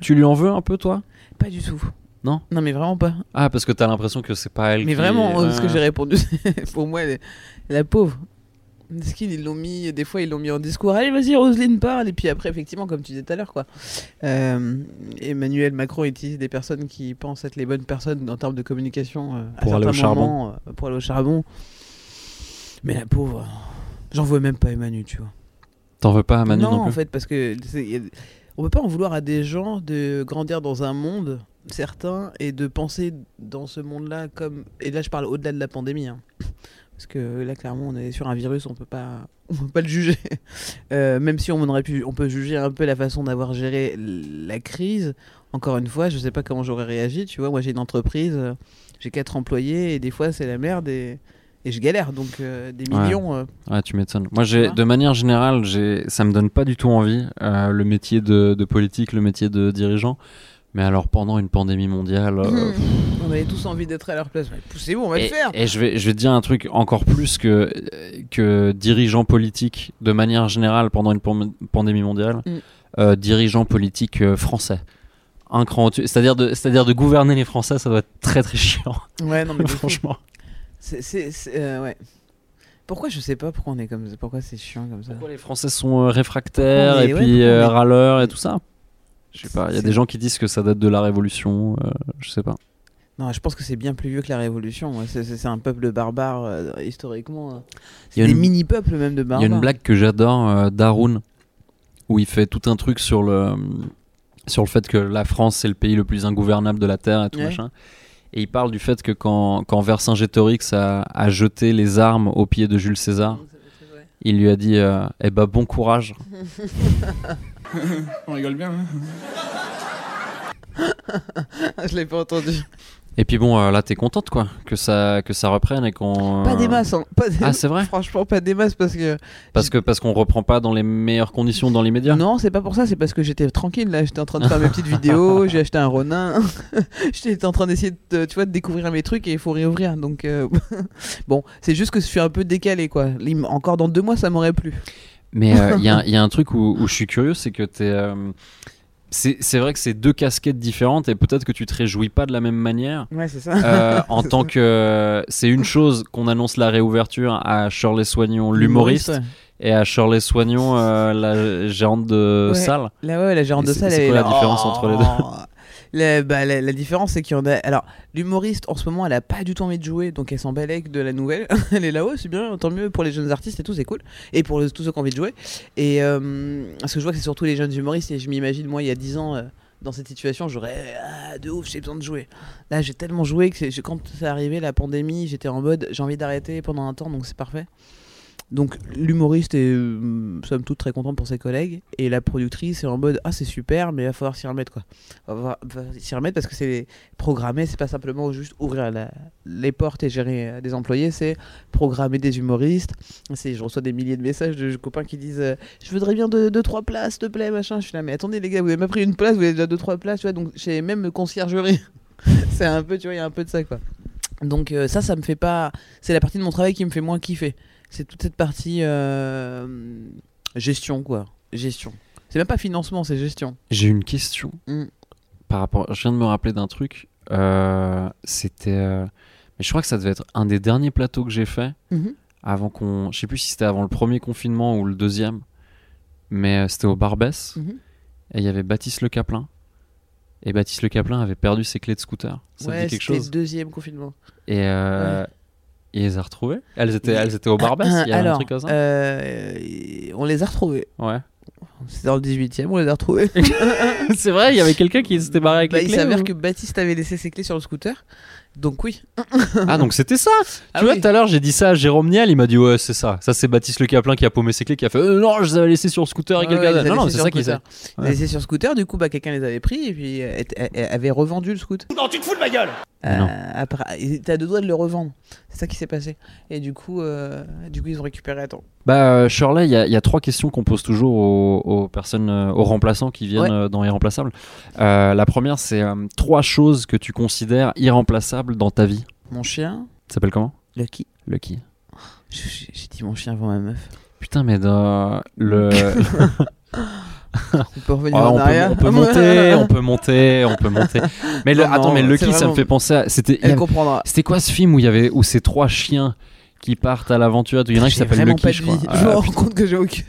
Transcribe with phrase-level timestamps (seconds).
[0.00, 1.02] Tu lui en veux un peu, toi?
[1.38, 1.82] Pas du tout.
[2.24, 2.40] Non?
[2.50, 3.14] Non, mais vraiment pas.
[3.32, 5.50] Ah, parce que t'as l'impression que c'est pas elle Mais qui- vraiment, Ouais.
[5.52, 7.20] ce que j'ai répondu, c'est- pour moi, elle est-
[7.70, 8.18] la pauvre.
[8.92, 10.90] Mesquine, ils l'ont mis, des fois ils l'ont mis en discours.
[10.90, 12.08] Allez, vas-y, Roselyne parle.
[12.08, 13.64] Et puis après, effectivement, comme tu disais tout à l'heure, quoi.
[14.24, 14.78] Euh,
[15.20, 19.36] Emmanuel Macron utilise des personnes qui pensent être les bonnes personnes en termes de communication
[19.36, 21.44] euh, à Pour aller au moments, euh, pour aller au charbon.
[22.82, 23.46] Mais la pauvre,
[24.12, 25.30] j'en veux même pas Emmanuel, tu vois.
[26.00, 27.54] T'en veux pas à Manu non, non, en fait, parce que
[28.60, 32.52] on peut pas en vouloir à des gens de grandir dans un monde certain et
[32.52, 34.64] de penser dans ce monde-là comme.
[34.82, 36.08] Et là, je parle au-delà de la pandémie.
[36.08, 36.20] hein.
[36.92, 39.80] Parce que là, clairement, on est sur un virus, on peut pas, on peut pas
[39.80, 40.18] le juger.
[40.92, 43.96] Euh, même si on aurait pu, on peut juger un peu la façon d'avoir géré
[43.96, 45.14] la crise.
[45.52, 47.24] Encore une fois, je sais pas comment j'aurais réagi.
[47.24, 48.54] Tu vois, moi, j'ai une entreprise, euh,
[48.98, 50.88] j'ai quatre employés et des fois, c'est la merde
[51.64, 52.12] et je galère.
[52.12, 53.02] Donc, euh, des Ouais.
[53.04, 53.34] millions.
[53.34, 54.26] euh, Ouais, tu m'étonnes.
[54.32, 57.84] Moi, j'ai, de manière générale, j'ai, ça me donne pas du tout envie euh, le
[57.84, 60.16] métier de, de politique, le métier de dirigeant.
[60.74, 62.72] Mais alors, pendant une pandémie mondiale, euh,
[63.28, 64.46] on avait tous envie d'être à leur place.
[64.52, 65.50] Mais Poussez-vous, on va et, le faire.
[65.52, 67.72] et je vais, je vais te dire un truc encore plus que
[68.30, 72.50] que dirigeant politique de manière générale pendant une pand- pandémie mondiale, Mm.
[73.00, 74.80] euh, dirigeant politique français.
[75.50, 76.06] Un cran au-dessus.
[76.06, 78.94] C'est-à-dire de, c'est-à-dire de gouverner les Français, ça doit être très très chiant.
[79.24, 80.16] Ouais, non, mais franchement.
[80.80, 81.96] C'est, euh, ouais.
[82.86, 85.28] Pourquoi je sais pas pourquoi on est comme ça Pourquoi c'est chiant comme ça Pourquoi
[85.28, 88.58] les Français sont euh, réfractaires est- et ouais, puis euh, est- râleurs et tout ça
[89.32, 91.00] Je sais pas, il y a des gens qui disent que ça date de la
[91.00, 92.56] Révolution, euh, je sais pas.
[93.18, 94.92] Non, je pense que c'est bien plus vieux que la Révolution.
[95.06, 97.62] C'est, un peuple barbare historiquement.
[97.68, 97.74] Il
[98.14, 99.46] C'est y a des une- mini-peuples même de Il barbares.
[99.48, 101.20] y a une blague que j'adore d'Haroun
[102.08, 103.54] où il fait tout un truc sur le
[104.46, 107.22] sur le fait que la France c'est le pays le plus ingouvernable de la terre
[107.24, 107.44] et tout Ouais.
[107.44, 107.70] machin.
[108.32, 112.46] Et il parle du fait que quand, quand Vercingétorix a, a jeté les armes au
[112.46, 113.38] pied de Jules César,
[114.22, 116.14] il lui a dit euh, Eh ben bon courage.
[118.26, 118.72] On rigole bien.
[118.72, 118.84] hein.
[121.90, 122.52] je l'ai pas entendu.
[123.20, 126.42] Et puis bon, euh, là t'es contente quoi que ça que ça reprenne et qu'on
[126.42, 127.04] Pas des masses, hein.
[127.14, 129.18] Pas des- Ah, c'est vrai Franchement, pas des masses parce que.
[129.52, 132.16] parce que parce qu'on reprend pas dans les meilleures conditions dans l'immédiat.
[132.16, 134.06] Non, c'est pas pour ça, c'est parce que j'étais tranquille là.
[134.06, 136.40] J'étais en train de faire mes petites vidéos, j'ai acheté un Ronin.
[137.12, 139.98] j'étais en train d'essayer de, tu vois, de découvrir mes trucs et il faut réouvrir.
[139.98, 140.48] Donc, euh,
[141.28, 143.08] bon, c'est juste que je suis un peu décalé quoi.
[143.50, 144.72] Encore dans deux mois, ça m'aurait plu.
[145.34, 147.64] Mais euh, il y, y a un truc où, où je suis curieux, c'est que
[147.64, 147.94] t'es.
[149.10, 152.08] Euh, c'est c'est vrai que c'est deux casquettes différentes et peut-être que tu te réjouis
[152.08, 153.06] pas de la même manière.
[153.12, 153.52] Ouais, c'est ça.
[153.52, 154.48] Euh, en tant ça.
[154.48, 159.18] que c'est une chose qu'on annonce la réouverture à Shirley Soignon, l'humoriste, ouais.
[159.60, 162.58] et à Shirley Soignon, euh, la gérante de Ouais.
[162.58, 162.90] salle.
[163.02, 165.04] Là, ouais, la gérante Et de salle, c'est quoi est la différence entre les deux?
[165.18, 165.24] Oh.
[165.92, 167.54] La, bah, la, différence, c'est qu'il y en a.
[167.54, 170.38] Alors, l'humoriste, en ce moment, elle a pas du tout envie de jouer, donc elle
[170.38, 171.46] s'en balèque de la nouvelle.
[171.72, 174.00] elle est là-haut, c'est bien, tant mieux pour les jeunes artistes et tout, c'est cool.
[174.32, 175.34] Et pour tous ceux qui ont envie de jouer.
[175.76, 178.82] Et euh, parce que je vois c'est surtout les jeunes humoristes, et je m'imagine, moi,
[178.82, 179.42] il y a 10 ans, euh,
[179.82, 182.28] dans cette situation, j'aurais ah, de ouf, j'ai besoin de jouer.
[182.70, 186.16] Là, j'ai tellement joué que quand c'est arrivé la pandémie, j'étais en mode j'ai envie
[186.16, 187.66] d'arrêter pendant un temps, donc c'est parfait.
[188.52, 192.86] Donc l'humoriste est euh, somme toute très content pour ses collègues et la productrice est
[192.88, 194.82] en mode ah c'est super mais il va falloir s'y remettre quoi.
[195.28, 199.12] Va falloir- s'y remettre parce que c'est programmé, c'est pas simplement juste ouvrir la-
[199.46, 201.36] les portes et gérer euh, des employés, c'est
[201.70, 202.92] programmer des humoristes.
[203.32, 206.50] Je reçois des milliers de messages de copains qui disent euh, je voudrais bien deux,
[206.50, 207.78] deux trois places s'il te plaît machin.
[207.78, 209.52] Je suis là mais attendez les gars vous avez pas pris une place vous avez
[209.52, 211.78] déjà deux trois places tu vois donc j'ai même conciergerie.
[212.50, 213.78] c'est un peu tu vois il y a un peu de ça quoi.
[214.42, 215.70] Donc euh, ça ça me fait pas
[216.00, 217.54] c'est la partie de mon travail qui me fait moins kiffer
[217.90, 219.66] c'est toute cette partie euh,
[220.56, 221.92] gestion quoi gestion
[222.28, 224.84] c'est même pas financement c'est gestion J'ai une question Mm.
[225.48, 225.92] par rapport.
[225.92, 227.08] Je viens de me rappeler d'un truc.
[227.32, 228.70] Euh, C'était.
[228.70, 229.04] euh,
[229.58, 231.72] Mais je crois que ça devait être un des derniers plateaux que j'ai fait
[232.44, 233.10] avant qu'on.
[233.10, 235.40] Je sais plus si c'était avant le premier confinement ou le deuxième.
[236.30, 237.56] Mais euh, c'était au Barbès.
[237.56, 237.78] Mhm.
[238.34, 239.48] Et il y avait Baptiste Le Caplin.
[240.44, 242.40] Et Baptiste Le Caplin avait perdu ses clés de scooter.
[242.54, 244.14] Ça te ouais dit quelque c'était le chose deuxième confinement
[244.46, 244.60] Et.
[244.62, 245.26] euh,
[245.92, 248.48] Il les a retrouvées elles étaient, elles étaient au Barbès Il y alors un truc
[248.48, 249.54] comme ça euh,
[250.14, 251.18] on les a retrouvés Ouais.
[251.88, 253.28] c'était dans le 18 e on les a retrouvés
[254.16, 255.96] c'est vrai, il y avait quelqu'un qui s'était barré avec Bah, les il clés.
[255.98, 258.04] s'avère ou- que Baptiste avait laissé ses clés sur le scooter
[258.60, 259.02] donc oui
[259.68, 260.30] Ah, donc c'était ça
[260.74, 262.58] Ah Tu vois, tout à l'heure, j'ai dit ça à Jérôme Niel, il m'a dit
[262.58, 263.18] Ouais, c'est ça.
[263.20, 265.38] Ça, c'est Baptiste Le Caplin qui a paumé ses clés, qui a fait euh, Non,
[265.42, 267.24] je les avais laissés sur le scooter et quelqu'un ouais, Non, non, laissés c'est sur
[267.24, 267.60] ça qui scooter.
[267.70, 267.92] s'est.
[267.98, 268.04] Ouais.
[268.04, 270.86] les laissé sur scooter du coup bah quelqu'un les avait pris et puis euh, euh,
[270.90, 272.68] avait revendu le scoot Non, tu te fous de ma gueule
[273.06, 273.28] Euh, Non.
[273.54, 273.84] après,
[274.28, 275.12] à deux doigts de le revendre.
[275.48, 276.16] C'est ça qui s'est passé.
[276.50, 278.44] Et du coup, euh, du coup, ils ont récupéré.
[278.86, 281.58] Bah, euh, Shirley, il y, a- il y a trois questions qu'on pose toujours aux,
[281.64, 283.68] aux personnes, aux remplaçants qui viennent Ouais.
[283.70, 284.32] dans Irremplaçable.
[284.80, 289.04] Euh, la première, c'est euh, trois choses que tu considères irremplaçables dans ta vie.
[289.30, 290.52] Mon chien, Ça s'appelle comment?
[290.76, 291.06] Lucky.
[291.26, 291.58] Lucky.
[292.30, 293.88] J'ai dit mon chien avant ma meuf.
[294.20, 295.70] Putain, mais dans le.
[297.54, 298.70] On peut revenir Ah, en on, peut, arrière.
[298.72, 301.00] on peut monter, on peut monter, on peut monter.
[301.46, 303.08] Mais le, Non, attends, mais Lucky, ça me fait penser à.
[303.08, 303.38] C'était.
[303.40, 304.02] il avait- comprendra.
[304.04, 306.16] C'était quoi ce film où il y avait où ces trois chiens
[306.60, 308.62] qui partent à l'aventure Il y en a un qui s'appelle Lucky, pas de je
[308.62, 308.70] vie.
[308.70, 310.02] Je me Ah, rends compte que j'ai aucun.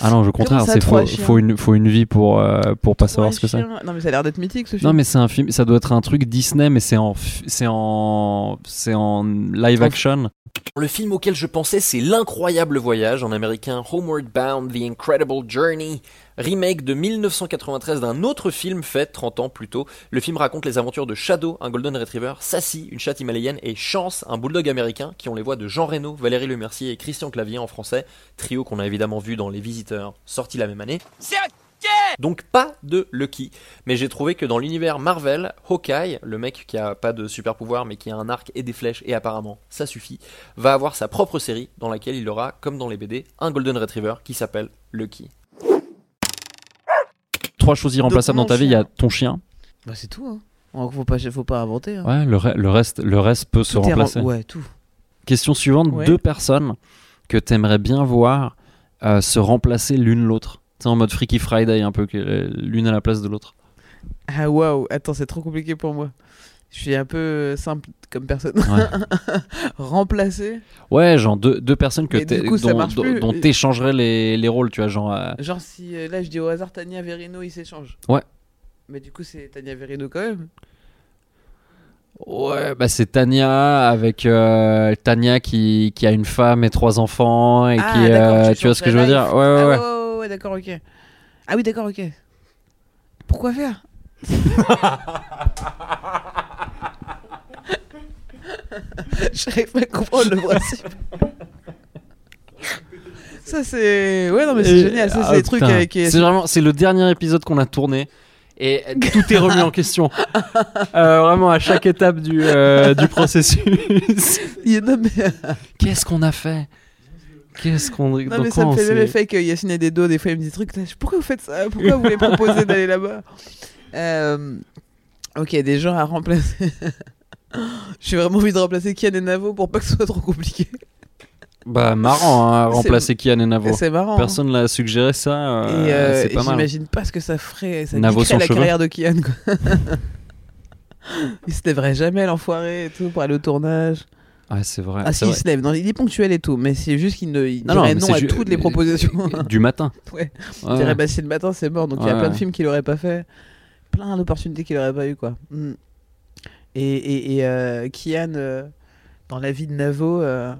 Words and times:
Ah 0.00 0.10
non, 0.10 0.26
au 0.26 0.32
contraire, 0.32 0.62
c'est 0.62 0.82
faut, 0.82 1.04
faut 1.06 1.38
une 1.38 1.56
faut 1.56 1.74
une 1.74 1.88
vie 1.88 2.06
pour 2.06 2.40
euh, 2.40 2.60
pour 2.80 2.96
pas 2.96 3.08
savoir 3.08 3.32
ce 3.32 3.40
que 3.40 3.46
c'est. 3.46 3.60
Non, 3.60 3.92
mais 3.94 4.00
ça 4.00 4.08
a 4.08 4.10
l'air 4.12 4.22
d'être 4.22 4.38
mythique 4.38 4.66
ce 4.68 4.76
film. 4.76 4.88
Non 4.88 4.94
mais 4.94 5.04
c'est 5.04 5.18
un 5.18 5.28
film, 5.28 5.50
ça 5.50 5.64
doit 5.64 5.76
être 5.76 5.92
un 5.92 6.00
truc 6.00 6.24
Disney 6.24 6.70
mais 6.70 6.80
c'est 6.80 6.96
en 6.96 7.14
c'est 7.46 7.66
en 7.68 8.58
c'est 8.66 8.94
en 8.94 9.24
live 9.24 9.82
action. 9.82 10.30
Le 10.76 10.88
film 10.88 11.12
auquel 11.12 11.36
je 11.36 11.46
pensais, 11.46 11.78
c'est 11.78 12.00
L'incroyable 12.00 12.78
voyage, 12.78 13.22
en 13.22 13.30
américain 13.30 13.84
Homeward 13.92 14.24
Bound, 14.24 14.72
The 14.72 14.82
Incredible 14.82 15.48
Journey, 15.48 16.02
remake 16.36 16.82
de 16.82 16.94
1993 16.94 18.00
d'un 18.00 18.24
autre 18.24 18.50
film 18.50 18.82
fait 18.82 19.06
30 19.06 19.38
ans 19.38 19.48
plus 19.48 19.68
tôt. 19.68 19.86
Le 20.10 20.18
film 20.18 20.36
raconte 20.36 20.66
les 20.66 20.76
aventures 20.76 21.06
de 21.06 21.14
Shadow, 21.14 21.58
un 21.60 21.70
golden 21.70 21.96
retriever, 21.96 22.34
Sassy, 22.40 22.88
une 22.90 22.98
chatte 22.98 23.20
himalayenne, 23.20 23.60
et 23.62 23.76
Chance, 23.76 24.24
un 24.28 24.36
bulldog 24.36 24.68
américain, 24.68 25.14
qui 25.16 25.28
ont 25.28 25.36
les 25.36 25.42
voix 25.42 25.54
de 25.54 25.68
Jean 25.68 25.86
Reno, 25.86 26.16
Valérie 26.16 26.48
Lemercier 26.48 26.90
et 26.90 26.96
Christian 26.96 27.30
Clavier 27.30 27.58
en 27.58 27.68
français, 27.68 28.04
trio 28.36 28.64
qu'on 28.64 28.80
a 28.80 28.86
évidemment 28.86 29.20
vu 29.20 29.36
dans 29.36 29.50
Les 29.50 29.60
Visiteurs, 29.60 30.14
sorti 30.26 30.58
la 30.58 30.66
même 30.66 30.80
année. 30.80 30.98
Donc 32.18 32.42
pas 32.44 32.72
de 32.82 33.08
Lucky, 33.10 33.50
mais 33.86 33.96
j'ai 33.96 34.08
trouvé 34.08 34.34
que 34.34 34.46
dans 34.46 34.58
l'univers 34.58 34.98
Marvel, 34.98 35.52
Hawkeye, 35.68 36.18
le 36.22 36.38
mec 36.38 36.64
qui 36.66 36.78
a 36.78 36.94
pas 36.94 37.12
de 37.12 37.26
super 37.26 37.54
pouvoir 37.56 37.84
mais 37.84 37.96
qui 37.96 38.10
a 38.10 38.16
un 38.16 38.28
arc 38.28 38.52
et 38.54 38.62
des 38.62 38.72
flèches 38.72 39.02
et 39.06 39.14
apparemment 39.14 39.58
ça 39.68 39.84
suffit, 39.86 40.18
va 40.56 40.72
avoir 40.74 40.94
sa 40.94 41.08
propre 41.08 41.38
série 41.38 41.68
dans 41.78 41.88
laquelle 41.88 42.14
il 42.14 42.28
aura, 42.28 42.52
comme 42.60 42.78
dans 42.78 42.88
les 42.88 42.96
BD, 42.96 43.24
un 43.40 43.50
Golden 43.50 43.76
Retriever 43.76 44.14
qui 44.24 44.34
s'appelle 44.34 44.68
Lucky. 44.92 45.28
Trois 47.58 47.74
choses 47.74 47.96
irremplaçables 47.96 48.36
dans 48.36 48.44
ta 48.44 48.56
vie, 48.56 48.66
il 48.66 48.70
y 48.72 48.74
a 48.74 48.84
ton 48.84 49.08
chien. 49.08 49.40
Bah, 49.86 49.94
c'est 49.94 50.08
tout. 50.08 50.26
Hein. 50.26 50.40
Faut 50.92 51.04
pas, 51.04 51.18
faut 51.18 51.44
pas 51.44 51.60
inventer. 51.60 51.96
Hein. 51.96 52.04
Ouais, 52.04 52.24
le, 52.24 52.36
re- 52.36 52.54
le 52.56 52.68
reste 52.68 53.02
le 53.02 53.18
reste 53.20 53.46
peut 53.46 53.64
se 53.64 53.78
rem- 53.78 53.86
remplacer. 53.90 54.20
Ouais, 54.20 54.42
tout. 54.44 54.64
Question 55.26 55.54
suivante, 55.54 55.88
Ouais. 55.92 56.04
deux 56.04 56.18
personnes 56.18 56.74
que 57.28 57.38
t'aimerais 57.38 57.78
bien 57.78 58.04
voir 58.04 58.56
euh, 59.02 59.20
se 59.20 59.38
remplacer 59.38 59.96
l'une 59.96 60.24
l'autre. 60.24 60.60
C'est 60.78 60.88
en 60.88 60.96
mode 60.96 61.12
Freaky 61.12 61.38
Friday 61.38 61.80
un 61.82 61.92
peu 61.92 62.06
euh, 62.14 62.50
l'une 62.56 62.86
à 62.86 62.92
la 62.92 63.00
place 63.00 63.22
de 63.22 63.28
l'autre. 63.28 63.54
Ah 64.26 64.50
waouh, 64.50 64.86
attends, 64.90 65.14
c'est 65.14 65.26
trop 65.26 65.40
compliqué 65.40 65.76
pour 65.76 65.94
moi. 65.94 66.10
Je 66.70 66.80
suis 66.80 66.94
un 66.96 67.04
peu 67.04 67.16
euh, 67.18 67.56
simple 67.56 67.88
comme 68.10 68.26
personne. 68.26 68.52
Ouais. 68.56 68.84
Remplacer. 69.78 70.60
Ouais, 70.90 71.16
genre 71.18 71.36
deux, 71.36 71.60
deux 71.60 71.76
personnes 71.76 72.08
que 72.08 72.18
du 72.18 72.48
coup, 72.48 72.58
dont, 72.58 72.86
dont- 72.88 73.18
dont 73.20 73.32
t'échangerais 73.32 73.92
les, 73.92 74.36
les 74.36 74.48
rôles, 74.48 74.70
tu 74.70 74.80
vois, 74.80 74.88
genre 74.88 75.12
euh, 75.12 75.32
Genre 75.38 75.60
si 75.60 75.92
là 76.08 76.22
je 76.22 76.28
dis 76.28 76.40
au 76.40 76.48
hasard 76.48 76.72
Tania 76.72 77.00
Verino 77.02 77.42
il 77.42 77.50
s'échange. 77.50 77.96
Ouais. 78.08 78.22
Mais 78.88 78.98
du 79.00 79.12
coup 79.12 79.22
c'est 79.22 79.48
Tania 79.52 79.74
Verino 79.76 80.08
quand 80.08 80.20
même. 80.20 80.48
Ouais, 82.26 82.74
bah 82.76 82.86
c'est 82.88 83.06
Tania 83.06 83.88
avec 83.88 84.24
euh, 84.24 84.94
Tania 85.02 85.40
qui, 85.40 85.92
qui 85.96 86.06
a 86.06 86.12
une 86.12 86.24
femme 86.24 86.62
et 86.62 86.70
trois 86.70 87.00
enfants 87.00 87.68
et 87.68 87.78
ah 87.80 87.92
qui 87.92 88.10
euh, 88.12 88.54
tu 88.54 88.66
vois 88.68 88.74
ce 88.74 88.82
que 88.82 88.90
je 88.90 88.98
veux 88.98 89.06
dire? 89.06 89.30
Ouais 89.34 89.38
ouais 89.40 89.60
Ah, 89.60 89.66
ouais. 89.66 89.76
ouais, 89.78 89.93
ouais, 90.24 90.28
d'accord 90.28 90.52
ok. 90.52 90.70
Ah 91.46 91.56
oui 91.56 91.62
d'accord 91.62 91.86
ok. 91.86 92.00
Pourquoi 93.26 93.52
faire? 93.52 93.84
J'arrive 99.32 99.70
pas 99.72 99.80
à 99.80 99.86
comprendre 99.86 100.34
le 100.34 100.40
principe. 100.40 100.86
Ça 103.44 103.62
c'est 103.62 104.30
ouais 104.30 104.46
non 104.46 104.54
mais 104.54 104.64
c'est 104.64 104.78
génial 104.80 105.10
ça 105.10 105.20
ah, 105.22 105.34
c'est 105.34 105.62
avec 105.62 105.92
C'est 105.92 106.18
vraiment 106.18 106.46
c'est 106.46 106.62
le 106.62 106.72
dernier 106.72 107.10
épisode 107.10 107.44
qu'on 107.44 107.58
a 107.58 107.66
tourné 107.66 108.08
et 108.56 108.82
tout 109.12 109.32
est 109.32 109.38
remis 109.38 109.60
en 109.60 109.70
question. 109.72 110.10
Euh, 110.94 111.20
vraiment 111.20 111.50
à 111.50 111.58
chaque 111.58 111.84
étape 111.86 112.20
du 112.20 112.40
euh, 112.42 112.94
du 112.94 113.08
processus. 113.08 113.60
Qu'est-ce 115.78 116.04
qu'on 116.06 116.22
a 116.22 116.32
fait? 116.32 116.68
Qu'est-ce 117.62 117.90
qu'on 117.90 118.08
Non, 118.10 118.18
dans 118.24 118.42
mais 118.42 118.48
quoi 118.50 118.50
ça 118.50 118.66
me 118.66 118.72
fait 118.74 118.88
le 118.88 118.94
même 118.94 119.04
effet 119.04 119.26
que 119.26 119.36
Yacine 119.36 119.70
et 119.70 119.78
Dedo, 119.78 120.08
des 120.08 120.18
fois 120.18 120.32
il 120.32 120.36
me 120.38 120.40
dit 120.42 120.46
des 120.48 120.52
trucs. 120.52 120.72
Pourquoi 120.98 121.18
vous 121.18 121.24
faites 121.24 121.40
ça? 121.40 121.64
Pourquoi 121.70 121.96
vous 121.96 122.02
voulez 122.02 122.16
proposer 122.16 122.64
d'aller 122.64 122.86
là-bas? 122.86 123.22
Euh, 123.96 124.56
Ok, 125.36 125.50
des 125.54 125.78
gens 125.78 125.94
à 125.94 126.02
remplacer. 126.02 126.72
J'ai 128.00 128.16
vraiment 128.16 128.38
envie 128.38 128.52
de 128.52 128.58
remplacer 128.58 128.92
Kian 128.94 129.10
et 129.14 129.20
Navo 129.20 129.54
pour 129.54 129.70
pas 129.70 129.78
que 129.78 129.84
ce 129.84 129.94
soit 129.94 130.06
trop 130.06 130.18
compliqué. 130.20 130.66
Bah 131.64 131.94
marrant 131.94 132.52
hein, 132.52 132.66
remplacer 132.66 133.14
Kian 133.14 133.38
et 133.38 133.46
Navo. 133.46 133.72
C'est 133.72 133.90
marrant. 133.90 134.14
hein. 134.14 134.18
Personne 134.18 134.50
l'a 134.50 134.66
suggéré 134.66 135.12
ça. 135.12 135.30
euh, 135.62 135.86
et 135.86 135.92
euh, 135.92 136.22
c'est 136.22 136.28
pas 136.30 136.42
mal. 136.42 136.54
j'imagine 136.54 136.86
pas 136.88 137.04
ce 137.04 137.12
que 137.12 137.20
ça 137.20 137.38
ferait. 137.38 137.86
Ça 137.86 137.98
Navo 138.00 138.20
la 138.20 138.26
cheveux. 138.26 138.54
carrière 138.54 138.78
de 138.80 138.86
Kian. 138.88 139.14
Quoi. 139.22 139.54
il 141.46 141.54
se 141.54 141.60
lèverait 141.64 141.94
jamais 141.94 142.26
l'enfoiré 142.26 142.86
et 142.86 142.90
tout 142.90 143.10
pour 143.10 143.22
aller 143.22 143.34
au 143.34 143.38
tournage. 143.38 144.06
Ouais, 144.50 144.62
c'est 144.62 144.82
vrai. 144.82 145.02
ah 145.06 145.12
c'est 145.12 145.24
si, 145.24 145.30
il 145.30 145.34
se 145.34 145.44
lève. 145.44 145.60
Non, 145.62 145.72
il 145.72 145.86
est 145.88 145.92
ponctuel 145.94 146.30
et 146.32 146.38
tout, 146.38 146.56
mais 146.56 146.74
c'est 146.74 146.98
juste 146.98 147.16
qu'il 147.16 147.32
ne 147.32 147.46
il 147.46 147.64
Non, 147.66 147.74
dirait 147.74 147.94
non, 147.94 148.06
c'est 148.06 148.12
à 148.12 148.18
ju- 148.18 148.26
toutes 148.26 148.48
les 148.48 148.58
propositions. 148.58 149.10
du 149.48 149.58
matin. 149.58 149.90
Ouais. 150.12 150.30
Il 150.62 150.68
Ouais. 150.68 150.76
dirait 150.76 150.94
bah 150.94 151.06
si 151.06 151.22
le 151.22 151.28
matin 151.28 151.52
c'est 151.52 151.70
mort 151.70 151.88
donc 151.88 152.00
il 152.02 152.06
y 152.06 152.10
a 152.10 152.14
plein 152.18 152.28
de 152.30 152.34
films 152.36 152.52
qu'il 152.52 152.66
aurait 152.66 152.82
pas 152.82 152.96
fait 152.96 153.26
plein 153.90 154.16
d'opportunités 154.16 154.64
qu'il 154.64 154.76
aurait 154.76 154.92
pas 154.92 155.06
eu 155.08 155.16
quoi 155.16 155.36
Mm. 155.50 155.72
et, 156.74 156.82
et, 156.96 157.34
et 157.36 157.46
euh, 157.46 157.88
Kian 157.88 158.32
euh, 158.36 158.64
dans 159.28 159.38
la 159.38 159.50
vie 159.52 159.66
de 159.66 159.72
Navo 159.72 160.20
euh, 160.20 160.52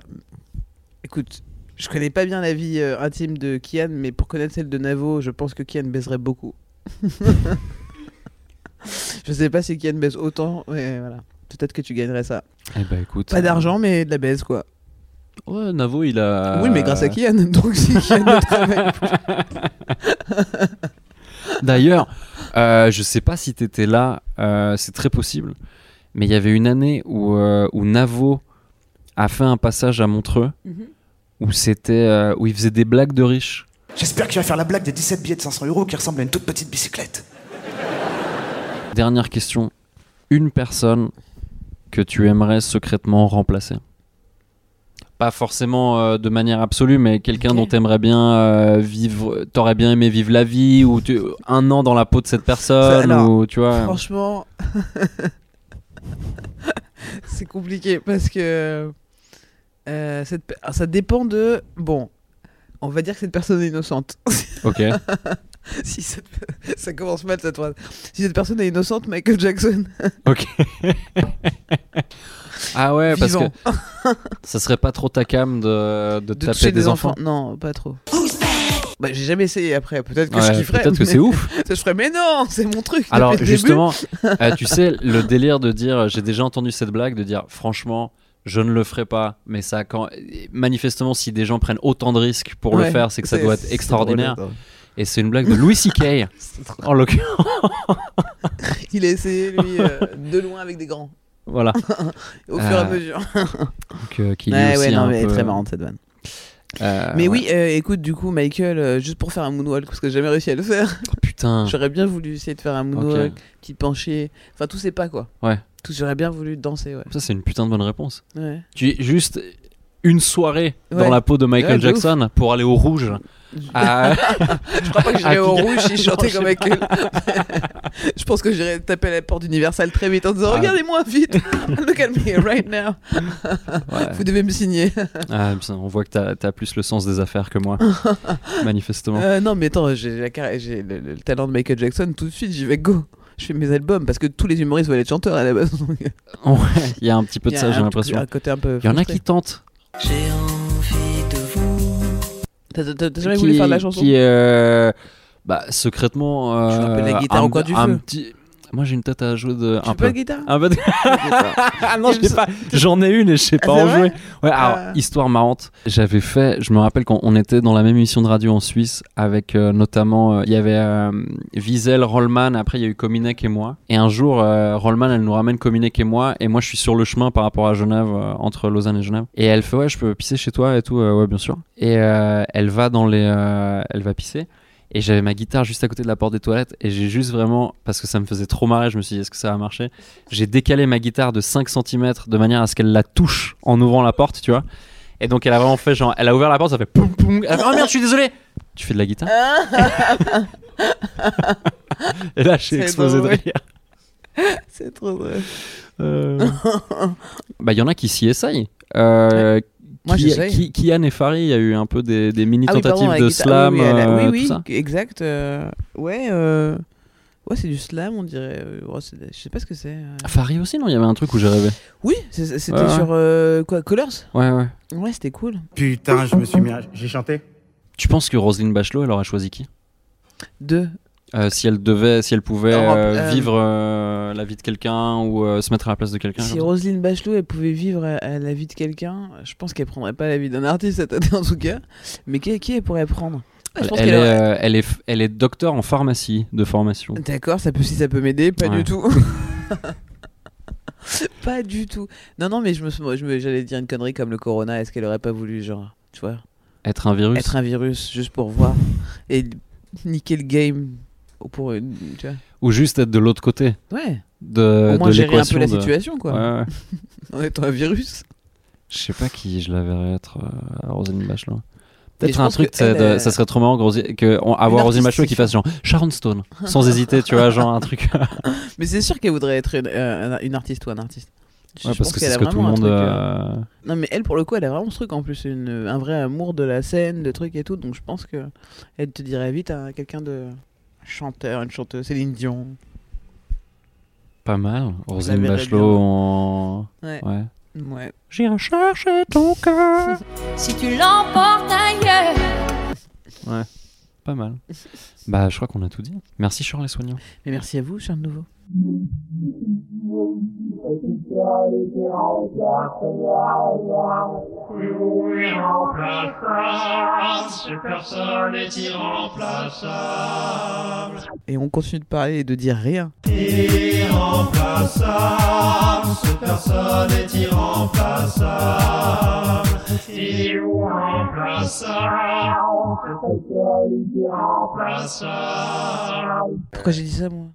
écoute 1.05 1.43
je 1.77 1.89
connais 1.89 2.11
pas 2.11 2.25
bien 2.25 2.41
la 2.41 2.55
vie 2.55 2.79
euh, 2.79 2.99
intime 3.01 3.37
de 3.37 3.59
Kian 3.59 3.89
mais 3.91 4.13
pour 4.13 4.29
connaître 4.29 4.55
celle 4.55 4.69
de 4.69 4.79
Navo 4.79 5.21
je 5.21 5.31
pense 5.31 5.53
que 5.55 5.63
Kian 5.63 5.85
baiserait 5.85 6.19
beaucoup 6.19 6.55
Je 9.27 9.33
sais 9.33 9.49
pas 9.51 9.63
si 9.63 9.79
Kian 9.79 9.95
baise 9.95 10.17
autant, 10.17 10.65
mais 10.69 10.99
voilà. 11.01 11.23
Peut-être 11.49 11.73
que 11.73 11.83
tu 11.83 11.95
gagnerais 11.95 12.25
ça. 12.25 12.43
Eh 12.77 12.85
ben 12.85 13.03
écoute. 13.03 13.31
Pas 13.31 13.43
d'argent, 13.43 13.79
mais 13.79 14.05
de 14.05 14.11
la 14.11 14.19
baise, 14.19 14.43
quoi. 14.43 14.65
Ouais, 15.47 15.73
Navo, 15.73 16.03
il 16.05 16.19
a. 16.19 16.61
Oui, 16.63 16.71
mais 16.71 16.83
grâce 16.83 17.03
à 17.03 17.09
Kian. 17.09 17.35
Donc 17.51 17.75
si 17.75 17.93
Kian 17.95 18.21
ne 18.25 18.41
travaille 18.41 18.93
D'ailleurs, 21.63 22.09
euh, 22.57 22.91
je 22.91 23.03
sais 23.03 23.21
pas 23.21 23.37
si 23.37 23.53
t'étais 23.55 23.87
là, 23.87 24.23
euh, 24.39 24.77
c'est 24.77 24.93
très 24.93 25.11
possible, 25.11 25.55
mais 26.15 26.27
il 26.27 26.33
y 26.33 26.35
avait 26.35 26.53
une 26.53 26.67
année 26.67 27.03
où, 27.05 27.37
euh, 27.37 27.69
où 27.73 27.85
Navo 27.85 28.41
a 29.17 29.29
fait 29.29 29.45
un 29.45 29.57
passage 29.57 30.01
à 30.01 30.07
Montreux 30.07 30.51
Mhm. 30.65 30.87
où 31.41 31.53
c'était 31.53 31.93
euh, 31.93 32.35
où 32.39 32.47
il 32.47 32.55
faisait 32.55 32.71
des 32.71 32.85
blagues 32.85 33.13
de 33.13 33.23
riches. 33.23 33.67
J'espère 33.97 34.27
que 34.27 34.33
tu 34.33 34.39
vas 34.39 34.43
faire 34.45 34.57
la 34.57 34.65
blague 34.65 34.83
des 34.83 34.93
17 34.93 35.23
billets 35.23 35.37
de 35.37 35.43
500 35.43 35.67
euros 35.67 35.85
qui 35.85 35.95
ressemblent 35.97 36.21
à 36.21 36.23
une 36.25 36.31
toute 36.31 36.45
petite 36.45 36.71
bicyclette. 36.71 37.25
Dernière 38.95 39.29
question, 39.29 39.71
une 40.31 40.51
personne 40.51 41.11
que 41.95 42.03
tu 42.03 42.29
aimerais 42.29 42.61
secrètement 42.61 43.29
remplacer 43.29 43.77
Pas 45.19 45.31
forcément 45.31 46.01
euh, 46.01 46.19
de 46.19 46.29
manière 46.29 46.61
absolue, 46.61 46.99
mais 46.99 47.21
quelqu'un 47.21 47.51
Ok. 47.51 47.57
dont 47.57 47.67
t'aimerais 47.67 48.01
bien 48.01 48.33
euh, 48.35 48.79
vivre, 48.79 49.45
t'aurais 49.53 49.77
bien 49.77 49.93
aimé 49.93 50.09
vivre 50.11 50.33
la 50.33 50.43
vie, 50.43 50.85
ou 50.85 51.01
tu- 51.01 51.21
un 51.47 51.71
an 51.71 51.85
dans 51.85 51.95
la 51.95 52.05
peau 52.05 52.21
de 52.21 52.27
cette 52.27 52.43
personne, 52.45 53.13
Alors, 53.13 53.31
ou 53.31 53.47
tu 53.47 53.61
vois. 53.61 53.85
Franchement, 53.85 54.45
c'est 57.27 57.47
compliqué 57.47 58.01
parce 58.01 58.29
que 58.29 58.93
euh, 59.89 60.25
cette 60.25 60.55
ça 60.73 60.87
dépend 60.87 61.25
de. 61.25 61.63
Bon, 61.77 62.11
on 62.81 62.89
va 62.89 63.03
dire 63.03 63.15
que 63.15 63.21
cette 63.21 63.33
personne 63.33 63.63
est 63.63 63.69
innocente. 63.69 64.17
Ok. 64.65 64.83
si 65.85 66.03
cette- 66.03 66.25
ça 66.77 66.93
commence 66.93 67.25
mal 67.25 67.39
cette 67.41 67.57
phrase. 67.57 67.75
Si 68.13 68.23
cette 68.23 68.35
personne 68.35 68.61
est 68.61 68.69
innocente, 68.69 69.07
Michael 69.09 69.39
Jackson. 69.41 69.85
Ok. 70.27 70.47
ah 72.75 72.95
ouais, 72.95 73.15
parce 73.17 73.35
que 73.37 73.45
ça 74.43 74.59
serait 74.61 74.77
pas 74.77 74.93
trop 74.93 75.09
ta 75.09 75.25
cam 75.25 75.61
de, 75.61 76.21
de, 76.21 76.27
de 76.27 76.35
taper 76.35 76.53
toucher 76.53 76.73
des, 76.73 76.89
enfants. 76.89 77.15
Non, 77.19 77.57
pas 77.57 77.73
trop. 77.73 77.97
Bah, 79.01 79.09
j'ai 79.13 79.25
jamais 79.25 79.45
essayé 79.45 79.75
après. 79.75 80.03
Peut-être 80.03 80.31
que 80.31 80.37
Ouais, 80.37 80.55
je 80.55 80.59
kifferais. 80.61 80.83
peut-être 80.83 80.95
que 80.95 81.01
mais- 81.01 81.05
c'est 81.11 81.19
ouf. 81.19 81.49
Ça, 81.67 81.75
je 81.75 81.81
ferais, 81.81 81.95
mais 81.95 82.11
non, 82.11 82.47
c'est 82.49 82.65
mon 82.65 82.81
truc. 82.83 83.07
Alors 83.11 83.37
justement, 83.39 83.93
euh, 84.25 84.55
tu 84.57 84.67
sais, 84.67 84.95
le 85.03 85.23
délire 85.23 85.61
de 85.61 85.73
dire, 85.73 86.09
j'ai 86.09 86.23
déjà 86.23 86.45
entendu 86.45 86.71
cette 86.71 86.91
blague, 86.91 87.15
de 87.15 87.23
dire, 87.25 87.45
franchement, 87.49 88.13
je 88.47 88.61
ne 88.61 88.71
le 88.71 88.85
ferai 88.85 89.05
pas, 89.05 89.39
mais 89.47 89.63
ça, 89.63 89.85
quand 89.85 90.09
manifestement, 90.53 91.15
si 91.15 91.33
des 91.33 91.45
gens 91.45 91.59
prennent 91.59 91.79
autant 91.83 92.13
de 92.13 92.19
risques 92.19 92.55
pour 92.61 92.77
le 92.77 92.85
faire, 92.85 93.11
c'est 93.11 93.23
que 93.23 93.29
ça 93.29 93.39
doit 93.39 93.55
être 93.55 93.71
extraordinaire. 93.73 94.37
drôle, 94.37 94.51
Et 94.97 95.05
c'est 95.05 95.21
une 95.21 95.31
blague 95.31 95.49
de 95.49 95.55
Louis 95.55 95.75
C.K. 95.77 96.29
en 96.85 96.93
l'occurrence. 96.95 97.47
Il 98.93 99.05
a 99.05 99.09
essayé, 99.09 99.51
lui, 99.51 99.79
euh, 99.81 99.99
de 100.31 100.39
loin 100.39 100.61
avec 100.61 100.77
des 100.77 100.87
grands. 100.87 101.11
Voilà. 101.47 101.73
Au 102.49 102.59
fur 102.59 102.71
et 102.71 102.75
à 102.75 102.87
Euh, 102.87 102.91
mesure. 102.95 103.19
Donc, 103.35 104.21
euh, 104.21 104.35
qui 104.35 104.51
ouais, 104.53 104.71
aussi 104.71 104.79
ouais, 104.79 104.89
est 104.89 104.93
non, 104.93 105.01
un 105.03 105.07
mais 105.09 105.17
elle 105.19 105.25
est 105.25 105.27
peu- 105.27 105.33
très 105.35 105.45
marrante 105.45 105.69
cette 105.69 105.81
vanne. 105.81 105.97
Euh, 106.81 107.13
mais 107.17 107.29
oui, 107.29 107.47
euh, 107.51 107.69
écoute, 107.69 108.01
du 108.01 108.15
coup, 108.15 108.31
Michael, 108.31 108.79
euh, 108.79 108.99
juste 108.99 109.17
pour 109.17 109.33
faire 109.33 109.45
un 109.45 109.51
moonwalk, 109.51 109.87
parce 109.87 110.01
que 110.01 110.09
j'ai 110.09 110.15
jamais 110.15 110.29
réussi 110.29 110.51
à 110.51 110.55
le 110.57 110.63
faire, 110.63 111.01
Oh, 111.09 111.13
putain. 111.23 111.67
j'aurais 111.67 111.89
bien 111.89 112.07
voulu 112.07 112.35
essayer 112.35 112.55
de 112.55 112.61
faire 112.61 112.75
un 112.75 112.83
moonwalk, 112.85 113.33
petit 113.61 113.75
penché, 113.75 114.31
enfin 114.55 114.67
tous 114.67 114.79
ces 114.79 114.91
pas 114.91 115.09
quoi. 115.09 115.29
Ouais. 115.43 115.59
Tout, 115.85 115.93
j'aurais 115.93 116.17
bien 116.17 116.31
voulu 116.31 116.57
danser, 116.57 116.97
ouais. 116.97 117.05
Ça, 117.13 117.21
c'est 117.21 117.33
une 117.33 117.43
putain 117.43 117.65
de 117.67 117.71
bonne 117.71 117.83
réponse. 117.83 118.25
Ouais. 118.37 118.61
Tu 118.75 118.89
es 118.91 118.97
juste 119.03 119.41
une 120.03 120.19
soirée 120.19 120.75
dans 120.91 121.09
la 121.11 121.21
peau 121.21 121.39
de 121.39 121.47
Michael 121.47 121.73
Ouais, 121.75 121.79
de 121.79 121.87
ouf. 121.93 122.03
Jackson 122.03 122.29
pour 122.35 122.53
aller 122.53 122.65
au 122.65 122.75
rouge. 122.75 123.13
Ah, 123.73 124.15
Je 124.85 124.91
crois 124.91 125.03
pas 125.03 125.13
que 125.13 125.19
j'irais 125.19 125.37
Ah, 125.37 125.43
au 125.45 125.55
rouge 125.55 125.79
si 125.81 125.97
je 125.97 126.03
chantais 126.03 126.27
Non, 126.27 126.33
je 126.33 126.39
comme 126.39 126.47
sais 126.47 126.57
Michael. 126.71 126.89
je 128.17 128.25
pense 128.25 128.43
que 128.43 128.53
j'irais 128.53 128.81
taper 128.81 129.09
à 129.09 129.11
la 129.13 129.23
porte 129.23 129.43
d'Universal 129.43 129.91
très 129.91 130.09
vite 130.09 130.27
en 130.27 130.33
disant 130.33 130.51
Ah. 130.53 130.57
Regardez-moi 130.57 131.03
vite, 131.05 131.35
look 131.69 132.01
at 132.01 132.09
me 132.09 132.41
right 132.41 132.69
now. 132.69 132.95
Ouais. 133.93 134.13
Vous 134.13 134.25
devez 134.25 134.43
me 134.43 134.51
signer. 134.51 134.93
Ah, 135.31 135.53
putain, 135.59 135.75
on 135.75 135.89
voit 135.89 136.05
que 136.05 136.11
t'as 136.11 136.49
as 136.49 136.53
plus 136.53 136.77
le 136.77 136.83
sens 136.83 137.07
des 137.07 137.21
affaires 137.21 137.51
que 137.51 137.59
moi, 137.59 137.79
manifestement. 138.65 139.21
Euh, 139.23 139.41
non, 139.41 139.55
mais 139.55 139.67
attends, 139.67 139.95
j'ai 139.95 140.11
le, 140.11 140.99
le 141.01 141.17
talent 141.25 141.47
de 141.47 141.53
Michael 141.53 141.79
Jackson, 141.79 142.13
tout 142.17 142.27
de 142.27 142.31
suite, 142.31 142.53
j'y 142.53 142.65
vais 142.65 142.79
go. 142.79 143.05
Je 143.37 143.47
fais 143.47 143.55
mes 143.55 143.73
albums 143.73 144.07
parce 144.07 144.19
que 144.19 144.29
tous 144.29 144.47
les 144.47 144.61
humoristes 144.61 144.89
veulent 144.89 145.01
être 145.01 145.09
chanteurs 145.09 145.35
à 145.35 145.43
la 145.43 145.53
base. 145.53 145.73
Ouais, 146.45 146.57
il 147.01 147.09
y 147.09 147.11
a 147.11 147.17
un 147.17 147.25
petit 147.25 147.41
peu 147.41 147.51
de 147.51 147.57
ça, 147.57 147.73
j'ai 147.73 147.81
l'impression. 147.81 148.17
Il 148.83 148.85
y 148.85 148.89
en 148.89 148.97
a 148.97 149.05
qui 149.05 149.21
tentent. 149.21 149.65
J'ai 150.03 150.11
envie. 150.31 150.64
T'as 152.75 153.21
jamais 153.21 153.37
voulu 153.37 153.55
faire 153.55 153.67
de 153.67 153.71
la 153.71 153.79
chanson? 153.79 154.01
qui, 154.01 154.15
euh, 154.17 154.91
bah, 155.47 155.65
secrètement. 155.71 156.69
Euh, 156.69 156.99
un 157.31 157.43
du 157.63 157.75
un 157.75 157.87
feu. 157.87 157.99
petit- 158.05 158.33
Moi, 158.75 158.85
j'ai 158.85 158.95
une 158.95 159.03
tête 159.03 159.23
à 159.23 159.37
jouer 159.37 159.55
de. 159.55 159.81
Tu 159.83 159.89
un 159.89 159.95
peu. 159.95 160.05
pas 160.07 160.11
de 160.11 160.15
guitare 160.17 160.39
Un 160.47 160.59
peu 160.59 160.69
de- 160.69 160.77
Ah 161.83 161.97
non, 162.01 162.11
je 162.13 162.35
pas. 162.35 162.47
J'en 162.73 163.01
ai 163.03 163.09
une 163.11 163.29
et 163.29 163.37
je 163.37 163.43
sais 163.43 163.59
Ah, 163.63 163.67
pas 163.67 163.73
en 163.73 163.89
jouer. 163.89 164.13
Ouais, 164.43 164.51
alors, 164.51 164.77
Ah. 164.79 164.93
histoire 164.95 165.29
marrante. 165.29 165.71
J'avais 165.87 166.21
fait, 166.21 166.61
je 166.61 166.73
me 166.73 166.79
rappelle 166.79 167.05
quand 167.05 167.21
on 167.23 167.37
était 167.37 167.61
dans 167.61 167.73
la 167.75 167.83
même 167.83 167.97
émission 167.97 168.21
de 168.23 168.27
radio 168.27 168.53
en 168.53 168.61
Suisse 168.61 169.03
avec 169.17 169.55
euh, 169.55 169.73
notamment, 169.73 170.39
euh, 170.39 170.43
il 170.47 170.53
y 170.53 170.57
avait 170.57 170.75
euh, 170.75 171.11
Wiesel, 171.57 172.03
Rollman, 172.03 172.55
après 172.55 172.79
il 172.79 172.83
y 172.83 172.85
a 172.85 172.89
eu 172.89 172.95
Kominek 172.95 173.45
et 173.45 173.49
moi. 173.49 173.77
Et 173.89 173.97
un 173.97 174.09
jour, 174.09 174.37
Rollman, 174.37 175.11
elle 175.11 175.23
nous 175.23 175.33
ramène 175.33 175.59
Kominek 175.59 175.99
et 176.01 176.05
moi. 176.05 176.35
Et 176.41 176.49
moi, 176.49 176.61
je 176.61 176.67
suis 176.69 176.79
sur 176.79 176.95
le 176.97 177.05
chemin 177.05 177.31
par 177.31 177.45
rapport 177.45 177.69
à 177.69 177.75
Genève, 177.75 178.09
entre 178.39 178.69
Lausanne 178.71 178.97
et 178.97 179.03
Genève. 179.03 179.25
Et 179.37 179.45
elle 179.47 179.63
fait, 179.63 179.77
ouais, 179.77 179.89
je 179.89 179.99
peux 179.99 180.15
pisser 180.15 180.37
chez 180.37 180.51
toi 180.51 180.77
et 180.77 180.83
tout. 180.83 180.97
Ouais, 180.97 181.27
bien 181.27 181.39
sûr. 181.39 181.57
Et 181.79 181.93
elle 181.93 182.71
va 182.71 182.89
dans 182.91 183.07
les. 183.07 183.21
elle 183.91 184.03
va 184.03 184.15
pisser. 184.15 184.47
Et 184.93 185.01
j'avais 185.01 185.23
ma 185.23 185.35
guitare 185.35 185.65
juste 185.65 185.83
à 185.83 185.89
côté 185.89 186.03
de 186.03 186.09
la 186.09 186.15
porte 186.17 186.33
des 186.33 186.41
toilettes 186.41 186.77
et 186.81 186.91
j'ai 186.91 187.09
juste 187.09 187.33
vraiment, 187.33 187.75
parce 187.85 188.01
que 188.01 188.07
ça 188.07 188.21
me 188.21 188.27
faisait 188.27 188.47
trop 188.47 188.67
marrer, 188.67 188.91
je 188.91 188.97
me 188.97 189.03
suis 189.03 189.17
dit 189.17 189.21
est-ce 189.23 189.31
que 189.31 189.37
ça 189.37 189.51
va 189.51 189.57
marcher? 189.57 189.91
J'ai 190.31 190.47
décalé 190.47 190.87
ma 190.87 190.99
guitare 191.01 191.33
de 191.33 191.41
5 191.41 191.69
cm 191.69 192.13
de 192.27 192.39
manière 192.39 192.63
à 192.63 192.67
ce 192.67 192.75
qu'elle 192.77 192.93
la 192.93 193.03
touche 193.03 193.57
en 193.63 193.81
ouvrant 193.81 194.03
la 194.03 194.13
porte, 194.13 194.41
tu 194.41 194.51
vois. 194.53 194.63
Et 195.21 195.27
donc 195.29 195.47
elle 195.47 195.53
a 195.53 195.59
vraiment 195.59 195.77
fait 195.77 195.95
genre, 195.95 196.15
elle 196.17 196.29
a 196.29 196.35
ouvert 196.37 196.49
la 196.49 196.59
porte, 196.59 196.71
ça 196.71 196.79
fait 196.79 196.87
poum 196.87 197.09
poum. 197.15 197.43
Elle 197.45 197.53
a 197.53 197.59
fait, 197.59 197.65
oh 197.67 197.71
merde, 197.75 197.87
je 197.87 197.91
suis 197.91 198.01
désolé 198.01 198.31
Tu 198.77 198.87
fais 198.87 198.95
de 198.95 198.99
la 198.99 199.07
guitare? 199.07 199.29
Et 202.37 202.43
là 202.45 202.57
j'ai 202.57 202.77
C'est 202.77 202.83
explosé 202.83 203.21
de 203.21 203.27
rire. 203.27 203.53
C'est 204.69 204.93
trop 204.93 205.13
drôle. 205.13 205.41
Euh, 206.01 206.49
Bah 207.61 207.73
il 207.73 207.79
y 207.79 207.83
en 207.83 207.87
a 207.87 207.95
qui 207.95 208.09
s'y 208.09 208.29
essayent. 208.29 208.69
Euh, 208.97 209.61
Moi, 210.07 210.17
qui, 210.17 210.23
j'essaye. 210.29 210.71
qui, 210.71 210.89
Kian 210.89 211.03
et 211.03 211.11
Farid, 211.11 211.43
il 211.43 211.49
y 211.49 211.53
a 211.55 211.57
eu 211.57 211.75
un 211.75 211.87
peu 211.87 212.03
des, 212.03 212.31
des 212.33 212.45
mini 212.45 212.67
Ah 212.69 212.75
oui, 212.75 212.81
tentatives 212.83 213.07
pardon, 213.09 213.25
de 213.25 213.29
guitare- 213.31 213.47
slam, 213.47 213.75
oui, 213.75 213.81
euh, 213.83 214.31
oui, 214.31 214.43
tout 214.43 214.49
ça. 214.49 214.63
oui, 214.69 214.75
exact. 214.75 215.23
euh, 215.23 215.71
Ouais, 215.97 216.29
euh, 216.31 216.77
ouais, 217.49 217.57
c'est 217.57 217.69
du 217.69 217.79
slam, 217.79 218.13
on 218.15 218.23
dirait. 218.23 218.65
ouais, 218.87 219.01
c'est- 219.01 219.17
je 219.33 219.39
sais 219.39 219.49
pas 219.49 219.61
ce 219.61 219.67
que 219.67 219.75
c'est. 219.75 219.95
euh. 219.95 220.17
Farid 220.27 220.61
aussi, 220.61 220.79
non? 220.79 220.89
Il 220.89 220.93
y 220.93 220.95
avait 220.97 221.05
un 221.07 221.15
truc 221.15 221.33
où 221.33 221.39
j'ai 221.39 221.49
rêvé. 221.49 221.71
Oui, 222.03 222.15
c'est- 222.31 222.59
c'était 222.59 222.79
Ouais, 222.81 222.85
ouais. 222.87 222.95
sur 222.95 223.09
euh, 223.13 223.65
quoi, 223.65 223.81
Colors? 223.83 224.09
Ouais, 224.35 224.51
ouais. 224.51 224.67
Ouais, 224.93 225.13
c'était 225.13 225.31
cool. 225.31 225.55
Putain, 225.75 226.27
je 226.27 226.37
me 226.37 226.45
suis 226.45 226.61
mis 226.61 226.71
à... 226.71 226.81
J'ai 226.93 227.09
chanté. 227.09 227.41
Tu 227.97 228.07
penses 228.09 228.29
que 228.29 228.37
Roselyne 228.37 228.73
Bachelot, 228.75 229.05
elle 229.05 229.11
aurait 229.11 229.25
choisi 229.25 229.49
qui? 229.51 229.67
Deux. 230.61 230.89
Euh, 231.35 231.49
Si 231.51 231.67
elle 231.67 231.83
devait, 231.83 232.23
si 232.23 232.35
elle 232.35 232.43
pouvait 232.43 232.75
euh, 232.75 232.95
euh, 233.15 233.31
vivre 233.33 233.55
euh, 233.57 234.35
la 234.35 234.45
vie 234.45 234.57
de 234.57 234.63
quelqu'un 234.63 235.19
ou 235.21 235.45
se 235.61 235.73
mettre 235.73 235.89
à 235.89 235.93
la 235.93 235.97
place 235.97 236.13
de 236.13 236.19
quelqu'un. 236.19 236.43
Si. 236.43 236.61
Roselyne 236.61 237.01
Bachelot 237.01 237.35
elle 237.35 237.45
pouvait 237.45 237.73
vivre 237.73 238.05
à, 238.05 238.17
à 238.19 238.39
la 238.39 238.55
vie 238.55 238.67
de 238.67 238.75
quelqu'un, 238.75 239.31
je 239.43 239.55
pense 239.59 239.73
qu'elle 239.73 239.87
prendrait 239.87 240.13
pas 240.13 240.29
la 240.29 240.39
vie 240.39 240.51
d'un 240.51 240.63
artiste 240.65 240.97
cette 240.99 241.13
année 241.13 241.27
en 241.33 241.43
tout 241.43 241.57
cas. 241.57 241.79
Mais 242.27 242.39
qui, 242.39 242.59
qui 242.61 242.75
elle 242.77 242.83
pourrait 242.83 243.07
prendre? 243.07 243.43
Je 243.77 243.81
Elle, 243.83 243.89
pense 243.89 243.99
elle 243.99 244.05
qu'elle 244.05 244.15
est, 244.15 244.19
aurait- 244.19 244.59
elle, 244.61 244.77
est, 244.77 244.87
f- 244.89 245.01
elle 245.09 245.21
est 245.23 245.29
docteur 245.29 245.75
en 245.75 245.83
pharmacie 245.83 246.47
de 246.53 246.65
formation. 246.65 247.15
D'accord, 247.15 247.59
ça 247.59 247.73
peut 247.73 247.83
si 247.83 247.95
ça 247.97 248.07
peut 248.07 248.21
m'aider, 248.21 248.53
pas 248.53 248.69
Ouais. 248.69 248.77
du 248.77 248.85
tout. 248.85 249.03
pas 251.45 251.63
du 251.63 251.87
tout. 251.87 252.07
Non 252.39 252.49
non, 252.49 252.61
mais 252.61 252.75
je 252.75 252.85
me 252.85 252.91
je 252.91 253.25
me- 253.25 253.39
j'allais 253.39 253.65
dire 253.65 253.79
une 253.79 253.87
connerie 253.89 254.15
comme 254.15 254.31
le 254.31 254.39
corona, 254.39 254.81
est-ce 254.81 254.93
qu'elle 254.93 255.05
aurait 255.05 255.19
pas 255.19 255.33
voulu 255.33 255.63
genre, 255.63 255.97
tu 256.13 256.21
vois, 256.21 256.39
Être 256.85 257.07
un 257.09 257.15
virus. 257.15 257.39
être 257.39 257.57
un 257.57 257.63
virus 257.63 258.13
juste 258.13 258.31
pour 258.31 258.49
voir 258.51 258.75
et 259.29 259.45
niquer 260.05 260.37
le 260.37 260.43
game 260.45 260.91
pour 261.49 261.73
une, 261.73 261.95
tu 262.19 262.27
vois. 262.27 262.37
Ou 262.63 262.71
juste 262.73 262.99
être 262.99 263.11
de 263.11 263.19
l'autre 263.19 263.43
côté 263.43 263.77
Ouais. 263.93 264.21
de, 264.41 264.93
Au 264.95 264.99
moins 264.99 265.09
de 265.09 265.13
gérer 265.13 265.39
un 265.39 265.45
peu 265.45 265.59
la 265.59 265.67
de- 265.67 265.71
situation 265.71 266.17
quoi. 266.19 266.33
Ouais, 266.33 266.61
ouais. 266.61 266.67
en 267.39 267.43
étant 267.43 267.63
un 267.65 267.71
virus. 267.71 268.23
Je 268.89 268.99
sais 268.99 269.13
pas 269.13 269.29
qui 269.29 269.61
je 269.61 269.73
la 269.73 269.83
verrais 269.83 270.13
être 270.13 270.39
euh, 270.39 270.89
à 270.89 270.93
Roselyne 270.93 271.27
Bachelot. 271.27 271.61
Peut-être 272.19 272.41
un 272.41 272.49
truc, 272.49 272.71
elle, 272.79 272.95
de- 272.97 273.01
euh, 273.03 273.19
ça 273.19 273.33
serait 273.33 273.45
trop 273.45 273.59
marrant 273.61 273.77
que 273.77 274.13
que 274.13 274.39
on- 274.43 274.55
avoir 274.55 274.85
Roselyne 274.85 275.05
Bachelot 275.05 275.27
qui 275.27 275.35
fasse 275.35 275.51
genre 275.53 275.65
Sharon 275.83 276.11
Stone, 276.11 276.43
sans 276.65 276.89
hésiter, 276.89 277.23
tu 277.23 277.35
vois, 277.35 277.51
genre 277.51 277.71
un 277.75 277.81
truc. 277.81 278.09
Mais 278.79 278.87
c'est 278.87 279.01
sûr 279.01 279.19
qu'elle 279.19 279.33
voudrait 279.33 279.57
être 279.57 279.75
une, 279.75 279.89
euh, 279.89 280.39
une 280.43 280.55
artiste 280.55 280.87
ou 280.87 280.91
un 280.91 280.97
artiste. 280.99 281.29
Je- 281.83 281.89
Ouais, 281.89 281.95
je 281.95 281.99
parce 281.99 282.13
que 282.13 282.21
qu'elle 282.21 282.29
c'est 282.29 282.35
a 282.37 282.39
ce 282.39 282.45
que 282.45 282.51
tout 282.51 282.59
le 282.59 282.63
monde. 282.63 282.77
truc, 282.77 282.87
euh, 282.87 283.09
euh, 283.09 283.55
Non 283.85 283.97
mais 283.97 284.07
elle 284.13 284.23
pour 284.23 284.37
le 284.37 284.45
coup 284.45 284.55
elle 284.55 284.65
a 284.65 284.71
vraiment 284.71 284.91
ce 284.91 284.95
truc 284.95 285.13
en 285.13 285.25
plus 285.25 285.45
une, 285.45 285.69
un 285.89 285.99
vrai 285.99 286.15
amour 286.15 286.55
de 286.55 286.63
la 286.63 286.83
scène, 286.83 287.25
de 287.25 287.33
trucs 287.33 287.57
et 287.57 287.65
tout 287.65 287.75
donc 287.75 287.97
je 287.97 288.01
pense 288.07 288.27
que 288.27 288.45
elle 288.97 289.11
te 289.11 289.23
dirait 289.23 289.51
vite 289.51 289.73
à 289.73 289.93
quelqu'un 289.93 290.21
de 290.21 290.45
chanteur, 291.05 291.63
une 291.63 291.71
chanteuse, 291.71 292.07
Céline 292.07 292.33
Dion. 292.33 292.67
Pas 294.45 294.57
mal. 294.57 294.95
Verrais 295.09 295.39
Bachelot 295.39 295.97
en. 295.99 296.89
Ouais. 297.03 297.21
Ouais. 297.25 297.45
Ouais. 297.87 298.13
J'irai 298.31 298.59
chercher 298.59 299.25
ton 299.31 299.55
cœur. 299.55 300.19
Si 300.57 300.75
tu 300.77 300.91
l'emportes 300.91 301.71
ailleurs. 301.71 302.37
Ouais. 303.47 303.63
Pas 304.23 304.35
mal. 304.35 304.55
bah, 305.27 305.49
je 305.49 305.57
crois 305.57 305.69
qu'on 305.69 305.83
a 305.83 305.89
tout 305.89 306.01
dit. 306.03 306.15
Merci 306.39 306.63
Charles 306.65 306.85
et 306.85 306.89
soignants. 306.89 307.19
Mais 307.45 307.53
merci 307.53 307.79
à 307.79 307.83
vous, 307.83 307.99
Charles 307.99 308.21
Nouveau. 308.21 308.45
Et 321.47 321.57
on 321.59 321.69
continue 321.69 322.01
de 322.01 322.05
parler 322.05 322.39
et 322.41 322.45
de 322.45 322.55
dire 322.55 322.77
rien. 322.77 323.13
Pourquoi 336.73 336.93
j'ai 336.93 337.03
dit 337.03 337.11
ça, 337.11 337.29
moi? 337.29 337.47